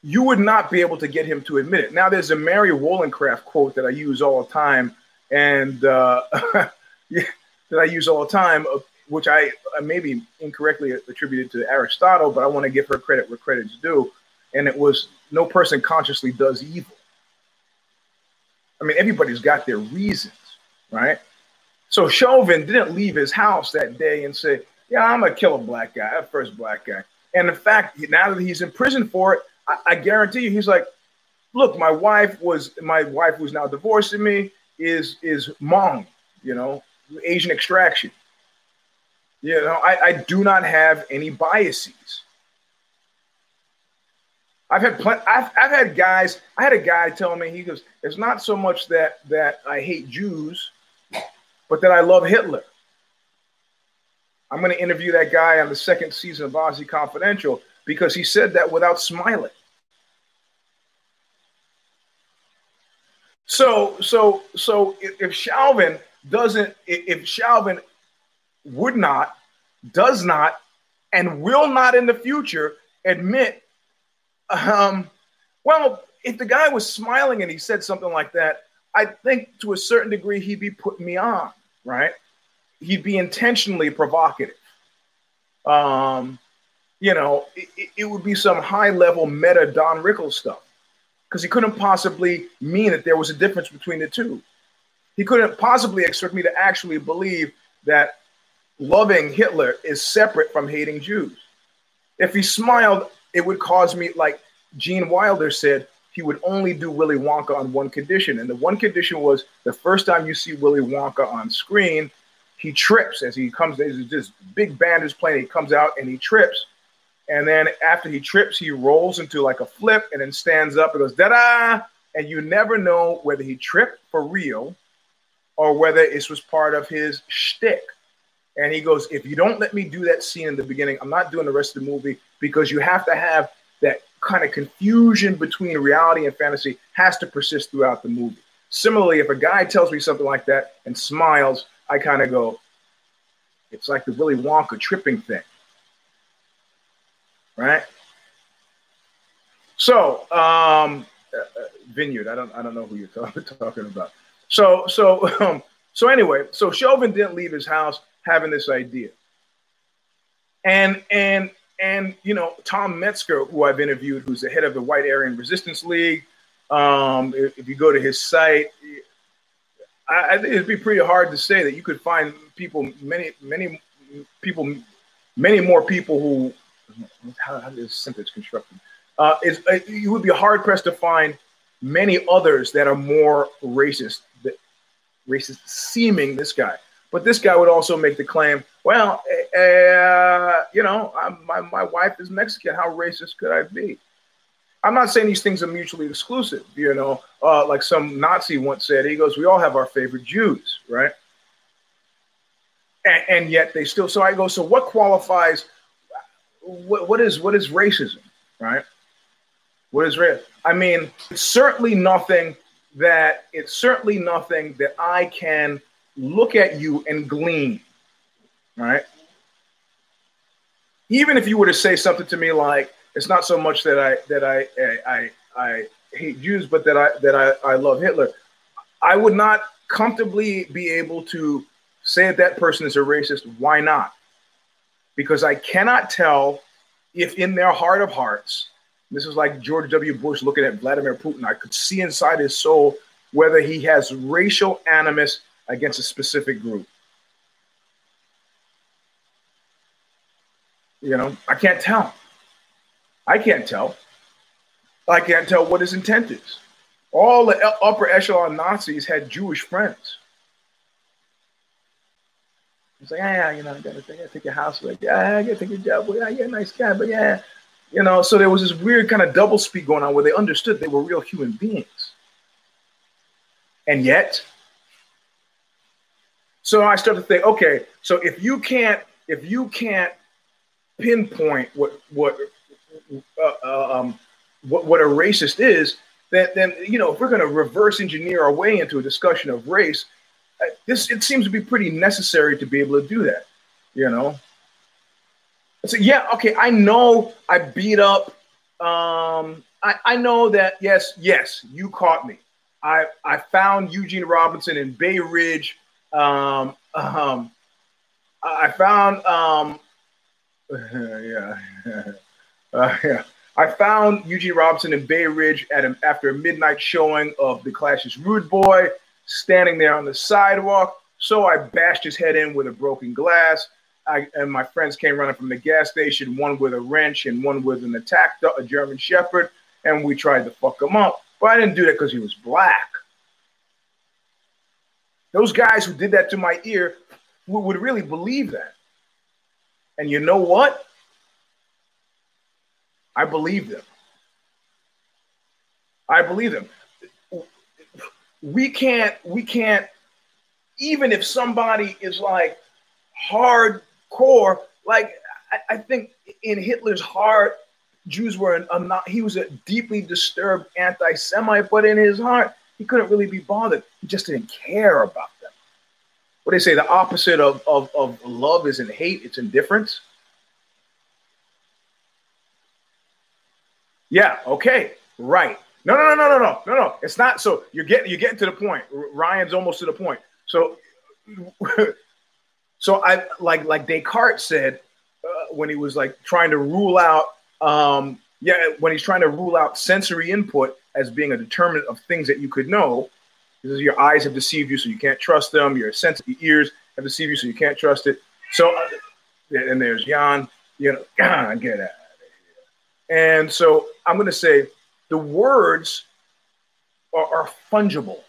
you 0.03 0.23
would 0.23 0.41
not 0.41 0.71
be 0.71 0.81
able 0.81 0.97
to 0.97 1.07
get 1.07 1.27
him 1.27 1.43
to 1.43 1.59
admit 1.59 1.85
it. 1.85 1.93
Now, 1.93 2.09
there's 2.09 2.31
a 2.31 2.37
Mary 2.37 2.73
Wollstonecraft 2.73 3.45
quote 3.45 3.75
that 3.75 3.85
I 3.85 3.91
use 3.91 4.23
all 4.23 4.43
the 4.43 4.51
time, 4.51 4.97
and 5.31 5.85
uh, 5.85 6.23
that 7.11 7.79
I 7.79 7.85
use 7.85 8.09
all 8.09 8.25
the 8.25 8.31
time. 8.31 8.65
Which 9.13 9.29
I, 9.29 9.51
I 9.77 9.81
maybe 9.83 10.23
incorrectly 10.41 10.93
attributed 10.93 11.51
to 11.53 11.69
Aristotle, 11.71 12.33
but 12.33 12.43
I 12.43 12.47
want 12.47 12.65
to 12.65 12.71
give 12.71 12.89
her 12.89 12.97
credit 12.99 13.29
where 13.29 13.37
credit's 13.37 13.77
due. 13.77 14.11
And 14.55 14.67
it 14.67 14.77
was 14.77 15.09
no 15.31 15.45
person 15.45 15.83
consciously 15.83 16.33
does 16.33 16.63
evil. 16.63 16.97
I 18.81 18.85
mean, 18.85 18.97
everybody's 18.99 19.41
got 19.41 19.67
their 19.67 19.77
reasons, 19.77 20.33
right? 20.91 21.19
So 21.91 22.09
Chauvin 22.09 22.65
didn't 22.65 22.95
leave 22.95 23.15
his 23.15 23.31
house 23.31 23.71
that 23.73 23.99
day 23.99 24.25
and 24.25 24.35
say, 24.35 24.63
"Yeah, 24.89 25.05
I'm 25.05 25.21
gonna 25.21 25.35
kill 25.35 25.57
a 25.57 25.59
black 25.59 25.95
guy, 25.95 26.11
a 26.17 26.23
first 26.23 26.57
black 26.57 26.87
guy." 26.87 27.05
And 27.35 27.51
in 27.51 27.55
fact, 27.55 27.99
now 28.09 28.33
that 28.33 28.41
he's 28.41 28.63
in 28.63 28.73
prison 28.73 29.09
for 29.09 29.35
it, 29.35 29.41
I, 29.69 29.77
I 29.89 29.95
guarantee 29.97 30.41
you, 30.45 30.51
he's 30.51 30.69
like, 30.69 30.87
"Look, 31.53 31.79
my 31.79 31.91
wife 31.91 32.41
was 32.41 32.71
my 32.81 33.03
wife 33.03 33.35
who's 33.35 33.53
now 33.53 33.67
divorcing 33.67 34.23
me 34.23 34.53
is 34.79 35.17
is 35.21 35.51
Hmong, 35.61 36.07
you 36.43 36.55
know, 36.55 36.83
Asian 37.25 37.51
extraction. 37.51 38.11
You 39.43 39.61
know, 39.61 39.81
I, 39.83 39.99
I 40.05 40.13
do 40.13 40.45
not 40.45 40.65
have 40.65 41.05
any 41.11 41.31
biases. 41.31 42.23
I've 44.71 44.83
had 44.83 44.99
plenty, 44.99 45.21
I've, 45.27 45.51
I've 45.61 45.71
had 45.71 45.97
guys, 45.97 46.41
I 46.57 46.63
had 46.63 46.73
a 46.73 46.79
guy 46.79 47.11
tell 47.11 47.37
me, 47.37 47.51
he 47.51 47.63
goes, 47.63 47.83
it's 48.03 48.17
not 48.17 48.43
so 48.43 48.57
much 48.57 48.89
that 48.89 49.19
that 49.29 49.61
I 49.69 49.81
hate 49.81 50.09
Jews, 50.09 50.71
but 51.69 51.83
that 51.83 51.91
I 51.91 52.01
love 52.01 52.25
Hitler. 52.25 52.63
I'm 54.51 54.61
going 54.61 54.73
to 54.73 54.81
interview 54.81 55.13
that 55.13 55.33
guy 55.33 55.61
on 55.61 55.69
the 55.69 55.77
second 55.77 56.13
season 56.13 56.47
of 56.47 56.53
OZY 56.53 56.87
Confidential 56.87 57.61
because 57.85 58.15
he 58.15 58.23
said 58.23 58.53
that 58.53 58.71
without 58.71 59.01
smiling. 59.01 59.51
So, 63.47 63.99
so, 64.01 64.43
so 64.55 64.97
if, 65.01 65.33
Shalvin 65.33 66.01
doesn't, 66.31 66.75
if 66.87 67.27
Chauvin 67.27 67.81
would 68.65 68.97
not, 68.97 69.35
does 69.93 70.25
not, 70.25 70.61
and 71.13 71.43
will 71.43 71.69
not 71.69 71.95
in 71.95 72.07
the 72.07 72.15
future 72.15 72.75
admit, 73.05 73.63
um, 74.51 75.09
well, 75.65 76.03
if 76.25 76.39
the 76.39 76.45
guy 76.45 76.69
was 76.69 76.91
smiling 76.91 77.43
and 77.43 77.51
he 77.51 77.59
said 77.59 77.83
something 77.83 78.13
like 78.13 78.33
that, 78.33 78.63
I 78.95 79.07
think 79.07 79.59
to 79.61 79.73
a 79.73 79.77
certain 79.77 80.11
degree 80.11 80.41
he'd 80.41 80.61
be 80.61 80.71
putting 80.71 81.07
me 81.07 81.17
on, 81.17 81.51
right? 81.85 82.13
He'd 82.81 83.03
be 83.03 83.17
intentionally 83.17 83.91
provocative. 83.91 84.55
Um, 85.65 86.39
you 87.01 87.15
know, 87.15 87.47
it, 87.57 87.91
it 87.97 88.05
would 88.05 88.23
be 88.23 88.35
some 88.35 88.63
high 88.63 88.91
level 88.91 89.27
meta 89.27 89.71
Don 89.71 90.03
Rickles 90.03 90.35
stuff 90.35 90.61
because 91.29 91.43
he 91.43 91.49
couldn't 91.49 91.77
possibly 91.77 92.47
mean 92.61 92.91
that 92.91 93.05
there 93.05 93.17
was 93.17 93.31
a 93.31 93.35
difference 93.35 93.69
between 93.69 93.99
the 93.99 94.09
two. 94.09 94.43
He 95.17 95.25
couldn't 95.25 95.59
possibly 95.59 96.05
expect 96.05 96.35
me 96.35 96.43
to 96.43 96.53
actually 96.57 96.99
believe 96.99 97.53
that 97.85 98.19
loving 98.79 99.33
Hitler 99.33 99.77
is 99.85 100.03
separate 100.03 100.53
from 100.53 100.69
hating 100.69 101.01
Jews. 101.01 101.37
If 102.19 102.35
he 102.35 102.43
smiled, 102.43 103.11
it 103.33 103.45
would 103.45 103.59
cause 103.59 103.95
me, 103.95 104.11
like 104.17 104.41
Gene 104.77 105.09
Wilder 105.09 105.51
said, 105.51 105.89
he 106.13 106.23
would 106.23 106.41
only 106.45 106.75
do 106.75 106.91
Willy 106.91 107.17
Wonka 107.17 107.57
on 107.57 107.73
one 107.73 107.89
condition. 107.89 108.39
And 108.39 108.49
the 108.49 108.57
one 108.57 108.77
condition 108.77 109.21
was 109.21 109.45
the 109.65 109.73
first 109.73 110.05
time 110.07 110.27
you 110.27 110.35
see 110.35 110.55
Willy 110.55 110.81
Wonka 110.81 111.27
on 111.27 111.49
screen, 111.49 112.11
he 112.59 112.71
trips 112.71 113.23
as 113.23 113.35
he 113.35 113.51
comes. 113.51 113.79
There's 113.79 114.09
this 114.09 114.31
big 114.55 114.79
band 114.79 115.05
is 115.05 115.13
playing. 115.13 115.41
He 115.41 115.47
comes 115.47 115.73
out 115.73 115.93
and 115.99 116.09
he 116.09 116.19
trips. 116.19 116.67
And 117.29 117.49
then 117.49 117.69
after 117.85 118.09
he 118.11 118.21
trips, 118.21 118.59
he 118.59 118.71
rolls 118.71 119.19
into 119.19 119.41
like 119.41 119.61
a 119.61 119.67
flip 119.67 120.09
and 120.13 120.21
then 120.21 120.33
stands 120.33 120.77
up 120.77 120.95
and 120.95 121.01
goes, 121.01 121.15
da 121.15 121.31
da. 121.31 121.81
And 122.15 122.29
you 122.29 122.43
never 122.43 122.77
know 122.77 123.21
whether 123.23 123.43
he 123.43 123.57
tripped 123.57 123.99
for 124.11 124.23
real 124.23 124.77
or 125.57 125.77
whether 125.77 126.07
this 126.07 126.29
was 126.29 126.41
part 126.41 126.75
of 126.75 126.89
his 126.89 127.23
shtick. 127.29 127.83
And 128.57 128.73
he 128.73 128.81
goes, 128.81 129.09
If 129.11 129.25
you 129.25 129.37
don't 129.37 129.61
let 129.61 129.75
me 129.75 129.85
do 129.85 130.05
that 130.05 130.23
scene 130.23 130.49
in 130.49 130.57
the 130.57 130.63
beginning, 130.63 130.99
I'm 131.01 131.11
not 131.11 131.31
doing 131.31 131.47
the 131.47 131.53
rest 131.53 131.77
of 131.77 131.85
the 131.85 131.91
movie 131.91 132.19
because 132.41 132.71
you 132.71 132.81
have 132.81 133.05
to 133.07 133.15
have 133.15 133.51
that 133.81 134.01
kind 134.21 134.45
of 134.45 134.53
confusion 134.53 135.35
between 135.35 135.77
reality 135.79 136.27
and 136.27 136.37
fantasy 136.37 136.79
has 136.93 137.19
to 137.19 137.27
persist 137.27 137.71
throughout 137.71 138.03
the 138.03 138.09
movie. 138.09 138.37
Similarly, 138.71 139.19
if 139.19 139.29
a 139.29 139.35
guy 139.35 139.65
tells 139.65 139.91
me 139.91 140.01
something 140.01 140.27
like 140.27 140.47
that 140.47 140.77
and 140.87 140.97
smiles, 140.97 141.67
I 141.89 141.99
kind 141.99 142.23
of 142.23 142.31
go, 142.31 142.61
It's 143.71 143.89
like 143.89 144.05
the 144.05 144.13
Willy 144.13 144.37
Wonka 144.37 144.79
tripping 144.79 145.21
thing 145.21 145.43
right? 147.57 147.83
So, 149.77 150.31
um, 150.31 151.07
uh, 151.35 151.45
Vineyard, 151.93 152.29
I 152.29 152.35
don't, 152.35 152.53
I 152.55 152.63
don't 152.63 152.75
know 152.75 152.87
who 152.87 152.97
you're 152.97 153.09
talking 153.59 153.87
about. 153.87 154.13
So, 154.49 154.87
so, 154.87 155.29
um, 155.41 155.63
so 155.93 156.09
anyway, 156.09 156.47
so 156.51 156.71
Chauvin 156.71 157.13
didn't 157.13 157.35
leave 157.35 157.53
his 157.53 157.67
house 157.67 158.01
having 158.25 158.51
this 158.51 158.69
idea, 158.69 159.11
and 160.65 161.03
and 161.11 161.51
and 161.81 162.15
you 162.23 162.35
know 162.35 162.55
Tom 162.65 162.99
Metzger, 162.99 163.45
who 163.45 163.65
I've 163.65 163.81
interviewed, 163.81 164.23
who's 164.23 164.41
the 164.41 164.51
head 164.51 164.65
of 164.65 164.75
the 164.75 164.83
White 164.83 165.05
Aryan 165.05 165.37
Resistance 165.37 165.85
League. 165.85 166.25
Um, 166.71 167.35
if, 167.37 167.69
you 167.69 167.75
go 167.75 167.93
to 167.93 168.01
his 168.01 168.19
site, 168.19 168.69
I, 170.09 170.29
I, 170.31 170.39
think 170.39 170.55
it'd 170.55 170.67
be 170.67 170.77
pretty 170.77 171.05
hard 171.05 171.31
to 171.31 171.37
say 171.37 171.63
that 171.65 171.75
you 171.75 171.83
could 171.83 172.01
find 172.01 172.33
people, 172.57 172.91
many, 173.03 173.33
many 173.43 173.79
people, 174.41 174.75
many 175.37 175.61
more 175.61 175.83
people 175.83 176.19
who 176.19 176.55
how, 177.39 177.61
how 177.61 177.69
is 177.69 177.95
sentence 177.95 178.31
constructed? 178.31 178.81
Uh, 179.19 179.37
is 179.43 179.61
uh, 179.71 179.79
you 179.87 180.11
would 180.11 180.23
be 180.23 180.31
hard 180.31 180.65
pressed 180.65 180.85
to 180.85 180.93
find 180.93 181.37
many 181.81 182.25
others 182.31 182.73
that 182.73 182.87
are 182.87 182.95
more 182.95 183.49
racist, 183.63 184.21
that, 184.43 184.59
racist 185.29 185.61
seeming. 185.67 186.37
This 186.37 186.53
guy, 186.53 186.77
but 187.13 187.25
this 187.25 187.39
guy 187.39 187.55
would 187.55 187.69
also 187.69 187.97
make 187.97 188.17
the 188.17 188.25
claim, 188.25 188.65
well, 188.83 189.23
uh, 189.57 190.63
you 190.73 190.83
know, 190.83 191.13
I'm, 191.17 191.45
my 191.47 191.61
my 191.61 191.85
wife 191.85 192.17
is 192.19 192.31
Mexican. 192.31 192.75
How 192.75 192.89
racist 192.89 193.37
could 193.37 193.53
I 193.53 193.63
be? 193.65 193.99
I'm 194.83 194.95
not 194.95 195.11
saying 195.11 195.29
these 195.29 195.43
things 195.43 195.63
are 195.63 195.69
mutually 195.69 196.07
exclusive. 196.07 196.65
You 196.75 196.95
know, 196.95 197.23
uh, 197.43 197.69
like 197.69 197.83
some 197.83 198.19
Nazi 198.19 198.59
once 198.59 198.87
said, 198.87 199.05
he 199.05 199.15
goes, 199.15 199.37
"We 199.37 199.45
all 199.45 199.59
have 199.59 199.77
our 199.77 199.87
favorite 199.87 200.25
Jews, 200.25 200.81
right?" 200.89 201.13
And, 203.05 203.23
and 203.29 203.51
yet 203.51 203.75
they 203.75 203.85
still. 203.85 204.09
So 204.09 204.23
I 204.23 204.33
go, 204.33 204.49
so 204.49 204.63
what 204.63 204.87
qualifies 204.87 205.67
what, 206.63 207.09
what 207.09 207.21
is 207.21 207.41
what 207.41 207.55
is 207.55 207.69
racism, 207.69 208.23
right? 208.59 208.85
What 209.91 210.07
is 210.07 210.17
race? 210.17 210.41
I 210.65 210.73
mean, 210.73 211.11
it's 211.31 211.43
certainly 211.43 211.95
nothing 211.95 212.57
that 212.97 213.47
it's 213.53 213.75
certainly 213.75 214.19
nothing 214.19 214.75
that 214.79 214.95
I 214.99 215.27
can 215.27 215.81
look 216.17 216.55
at 216.55 216.81
you 216.81 217.05
and 217.09 217.29
glean, 217.29 217.81
right? 218.77 219.03
Even 221.09 221.37
if 221.37 221.47
you 221.47 221.59
were 221.59 221.67
to 221.67 221.75
say 221.75 221.97
something 221.97 222.27
to 222.27 222.37
me 222.37 222.53
like, 222.53 222.93
"It's 223.15 223.29
not 223.29 223.45
so 223.45 223.59
much 223.59 223.83
that 223.85 223.99
I 223.99 224.17
that 224.29 224.45
I 224.45 224.67
I 224.81 224.99
I, 225.07 225.31
I 225.57 225.87
hate 226.13 226.41
Jews, 226.41 226.67
but 226.67 226.85
that 226.85 226.97
I 226.97 227.11
that 227.21 227.35
I, 227.35 227.73
I 227.73 227.75
love 227.77 228.01
Hitler," 228.01 228.31
I 229.03 229.17
would 229.17 229.35
not 229.35 229.63
comfortably 229.89 230.65
be 230.65 230.89
able 230.91 231.23
to 231.25 231.65
say 232.03 232.27
that 232.27 232.37
that 232.39 232.57
person 232.57 232.87
is 232.87 232.97
a 232.97 233.01
racist. 233.01 233.45
Why 233.59 233.81
not? 233.81 234.13
because 235.17 235.45
I 235.45 235.55
cannot 235.55 236.11
tell 236.11 236.61
if 237.15 237.35
in 237.35 237.55
their 237.55 237.73
heart 237.73 238.03
of 238.03 238.11
hearts, 238.11 238.69
this 239.11 239.27
is 239.27 239.37
like 239.37 239.61
George 239.61 239.91
W. 239.91 240.15
Bush 240.15 240.43
looking 240.43 240.65
at 240.65 240.81
Vladimir 240.81 241.15
Putin, 241.15 241.45
I 241.45 241.55
could 241.55 241.75
see 241.75 242.01
inside 242.01 242.39
his 242.39 242.57
soul 242.57 242.97
whether 243.33 243.61
he 243.61 243.83
has 243.83 244.13
racial 244.15 244.81
animus 244.91 245.41
against 245.69 245.99
a 245.99 246.03
specific 246.03 246.61
group. 246.61 246.87
You 251.01 251.17
know, 251.17 251.37
I 251.49 251.55
can't 251.55 251.81
tell. 251.81 252.15
I 253.27 253.39
can't 253.39 253.67
tell. 253.67 253.97
I 255.09 255.21
can't 255.21 255.49
tell 255.49 255.67
what 255.67 255.81
his 255.81 255.95
intent 255.95 256.31
is. 256.31 256.59
All 257.11 257.45
the 257.47 257.59
upper 257.83 258.09
echelon 258.09 258.57
Nazis 258.57 259.07
had 259.07 259.29
Jewish 259.29 259.63
friends. 259.63 260.19
It's 263.03 263.11
like, 263.11 263.19
yeah, 263.19 263.51
you 263.51 263.65
know, 263.65 263.75
I 263.75 263.81
gotta 263.81 263.99
I 263.99 264.27
take 264.29 264.45
your 264.45 264.55
house 264.55 264.81
away. 264.83 264.97
Yeah, 265.01 265.39
I 265.39 265.43
gotta 265.43 265.57
take 265.57 265.71
your 265.71 265.79
job 265.79 266.09
away. 266.09 266.19
Yeah, 266.19 266.29
you're 266.29 266.47
a 266.47 266.51
nice 266.51 266.71
guy, 266.71 266.95
but 266.95 267.09
yeah, 267.09 267.43
you 267.91 268.03
know. 268.05 268.23
So 268.23 268.39
there 268.39 268.49
was 268.49 268.63
this 268.63 268.73
weird 268.73 269.09
kind 269.09 269.23
of 269.23 269.35
double 269.35 269.59
speak 269.59 269.87
going 269.87 270.05
on 270.05 270.15
where 270.15 270.23
they 270.23 270.33
understood 270.33 270.79
they 270.79 270.87
were 270.87 271.03
real 271.03 271.21
human 271.21 271.51
beings, 271.51 272.13
and 273.89 274.05
yet, 274.05 274.45
so 276.63 276.85
I 276.85 276.97
start 276.97 277.17
to 277.17 277.23
think, 277.23 277.45
okay, 277.45 277.87
so 278.03 278.17
if 278.17 278.43
you 278.43 278.59
can't, 278.59 279.03
if 279.29 279.45
you 279.45 279.69
can't 279.69 280.13
pinpoint 281.01 281.69
what 281.75 282.01
what 282.11 282.37
uh, 283.43 283.53
uh 283.65 284.01
um, 284.01 284.19
what 284.69 284.85
what 284.85 285.01
a 285.01 285.05
racist 285.05 285.61
is, 285.61 285.97
then 286.31 286.49
then 286.55 286.75
you 286.87 286.99
know 286.99 287.13
if 287.13 287.21
we're 287.21 287.29
going 287.29 287.41
to 287.41 287.47
reverse 287.47 288.01
engineer 288.01 288.43
our 288.43 288.53
way 288.53 288.79
into 288.79 288.99
a 288.99 289.03
discussion 289.03 289.51
of 289.51 289.69
race 289.69 290.07
this 290.87 291.11
it 291.11 291.23
seems 291.23 291.45
to 291.45 291.51
be 291.51 291.61
pretty 291.61 291.91
necessary 291.91 292.57
to 292.59 292.67
be 292.67 292.81
able 292.81 293.01
to 293.01 293.07
do 293.07 293.23
that, 293.25 293.47
you 293.95 294.09
know. 294.09 294.39
So 295.87 295.97
yeah, 295.97 296.27
okay, 296.35 296.55
I 296.55 296.71
know 296.71 297.33
I 297.49 297.59
beat 297.59 297.99
up. 297.99 298.29
Um, 298.81 299.65
I, 299.83 299.95
I 300.05 300.17
know 300.17 300.49
that 300.51 300.75
yes, 300.81 301.13
yes, 301.19 301.65
you 301.73 301.91
caught 301.91 302.27
me. 302.27 302.39
I 302.83 303.07
I 303.25 303.39
found 303.39 303.93
Eugene 303.93 304.25
Robinson 304.25 304.77
in 304.77 304.93
Bay 304.93 305.19
Ridge. 305.19 305.79
Um, 306.13 306.77
um, 306.95 307.51
I, 308.43 308.71
found, 308.71 309.25
um, 309.25 309.81
yeah, 310.93 311.59
uh, 312.73 312.97
yeah. 313.05 313.23
I 313.57 313.71
found 313.71 314.25
Eugene 314.25 314.55
Robinson 314.55 314.93
in 314.93 315.07
Bay 315.07 315.27
Ridge 315.27 315.67
at 315.75 315.85
a, 315.85 315.97
after 316.03 316.31
a 316.31 316.35
midnight 316.35 316.81
showing 316.81 317.35
of 317.39 317.63
The 317.65 317.71
Clash's 317.71 318.17
Rude 318.17 318.49
Boy, 318.49 318.89
standing 319.27 319.79
there 319.79 319.95
on 319.95 320.05
the 320.05 320.15
sidewalk. 320.15 320.97
So 321.19 321.47
I 321.47 321.59
bashed 321.59 322.05
his 322.05 322.17
head 322.17 322.35
in 322.35 322.55
with 322.55 322.67
a 322.67 322.73
broken 322.73 323.15
glass. 323.15 323.69
I, 324.07 324.27
and 324.35 324.51
my 324.51 324.65
friends 324.65 324.97
came 324.97 325.19
running 325.19 325.37
from 325.37 325.49
the 325.49 325.57
gas 325.57 325.91
station, 325.91 326.37
one 326.37 326.59
with 326.59 326.75
a 326.75 326.81
wrench 326.81 327.27
and 327.27 327.45
one 327.45 327.63
with 327.63 327.85
an 327.85 327.95
attack, 327.95 328.41
a 328.59 328.63
German 328.63 328.97
Shepherd, 328.97 329.51
and 329.85 330.03
we 330.03 330.17
tried 330.17 330.45
to 330.45 330.51
fuck 330.51 330.81
him 330.83 330.97
up. 330.97 331.23
But 331.41 331.51
I 331.51 331.61
didn't 331.61 331.75
do 331.75 331.87
that 331.87 331.93
because 331.93 332.11
he 332.11 332.19
was 332.19 332.35
black. 332.35 332.92
Those 335.33 335.53
guys 335.53 335.85
who 335.85 335.95
did 335.95 336.11
that 336.13 336.31
to 336.31 336.37
my 336.37 336.61
ear 336.65 336.97
would, 337.47 337.77
really 337.77 338.03
believe 338.03 338.53
that. 338.53 338.75
And 339.99 340.11
you 340.11 340.21
know 340.21 340.39
what? 340.39 340.85
I 343.17 343.25
believe 343.25 343.69
them. 343.69 343.83
I 346.09 346.23
believe 346.23 346.53
them. 346.53 346.69
We 348.43 348.71
can't, 348.71 349.15
we 349.25 349.43
can't, 349.43 349.87
even 350.79 351.13
if 351.13 351.25
somebody 351.25 351.97
is 352.01 352.21
like 352.21 352.59
hardcore, 353.31 354.59
like 354.87 355.15
I, 355.53 355.75
I 355.75 355.77
think 355.77 356.11
in 356.43 356.61
Hitler's 356.61 357.01
heart, 357.01 357.57
Jews 358.09 358.37
were 358.37 358.67
a, 358.71 358.79
not, 358.79 359.09
he 359.09 359.23
was 359.23 359.37
a 359.37 359.49
deeply 359.65 360.03
disturbed 360.03 360.67
anti 360.77 361.15
Semite, 361.15 361.71
but 361.71 361.85
in 361.85 361.97
his 361.97 362.19
heart, 362.19 362.53
he 362.79 362.85
couldn't 362.85 363.11
really 363.11 363.27
be 363.27 363.39
bothered. 363.39 363.83
He 364.01 364.07
just 364.07 364.27
didn't 364.27 364.51
care 364.51 365.03
about 365.03 365.29
them. 365.41 365.51
What 366.45 366.53
do 366.53 366.57
they 366.57 366.63
say, 366.63 366.75
the 366.75 366.89
opposite 366.89 367.41
of, 367.41 367.63
of, 367.67 367.91
of 367.97 368.25
love 368.25 368.67
isn't 368.67 368.91
hate, 368.91 369.23
it's 369.25 369.39
indifference. 369.39 370.01
Yeah, 374.11 374.39
okay, 374.47 374.93
right. 375.19 375.59
No, 375.85 375.97
no, 375.97 376.15
no, 376.15 376.15
no, 376.15 376.29
no, 376.29 376.39
no, 376.39 376.63
no, 376.67 376.75
no. 376.75 376.97
It's 377.03 377.19
not. 377.19 377.41
So 377.41 377.65
you're 377.73 377.85
getting 377.85 378.11
you're 378.11 378.21
getting 378.21 378.39
to 378.39 378.47
the 378.47 378.53
point. 378.53 378.85
Ryan's 378.93 379.55
almost 379.55 379.79
to 379.81 379.87
the 379.87 379.93
point. 379.93 380.21
So, 380.47 380.77
so 382.79 383.05
I 383.05 383.25
like 383.41 383.65
like 383.65 383.87
Descartes 383.87 384.45
said 384.45 384.81
uh, 385.25 385.55
when 385.55 385.69
he 385.69 385.75
was 385.75 385.97
like 385.97 386.23
trying 386.25 386.51
to 386.51 386.59
rule 386.59 386.99
out, 386.99 387.25
um, 387.61 388.19
yeah, 388.41 388.73
when 388.79 388.93
he's 388.93 389.03
trying 389.03 389.23
to 389.23 389.29
rule 389.29 389.57
out 389.57 389.79
sensory 389.79 390.31
input 390.31 390.77
as 390.95 391.11
being 391.11 391.33
a 391.33 391.37
determinant 391.37 391.87
of 391.89 392.01
things 392.01 392.27
that 392.29 392.39
you 392.39 392.49
could 392.49 392.69
know, 392.69 393.09
because 393.63 393.81
your 393.81 393.99
eyes 394.01 394.25
have 394.25 394.35
deceived 394.35 394.71
you, 394.71 394.79
so 394.79 394.89
you 394.89 394.99
can't 394.99 395.21
trust 395.21 395.53
them. 395.53 395.77
Your 395.77 395.93
sense, 395.93 396.21
your 396.27 396.37
ears 396.41 396.71
have 396.97 397.05
deceived 397.05 397.31
you, 397.31 397.37
so 397.37 397.47
you 397.47 397.55
can't 397.55 397.79
trust 397.79 398.07
it. 398.07 398.21
So, 398.53 398.77
and 399.51 399.81
there's 399.81 400.05
Jan. 400.05 400.49
You 400.79 400.95
know, 400.95 401.05
God, 401.17 401.61
get 401.61 401.81
out. 401.81 401.91
And 403.09 403.53
so 403.53 403.87
I'm 404.07 404.17
going 404.17 404.27
to 404.27 404.33
say 404.33 404.67
the 405.11 405.19
words 405.19 406.05
are, 407.15 407.27
are 407.27 407.51
fungible. 407.71 408.21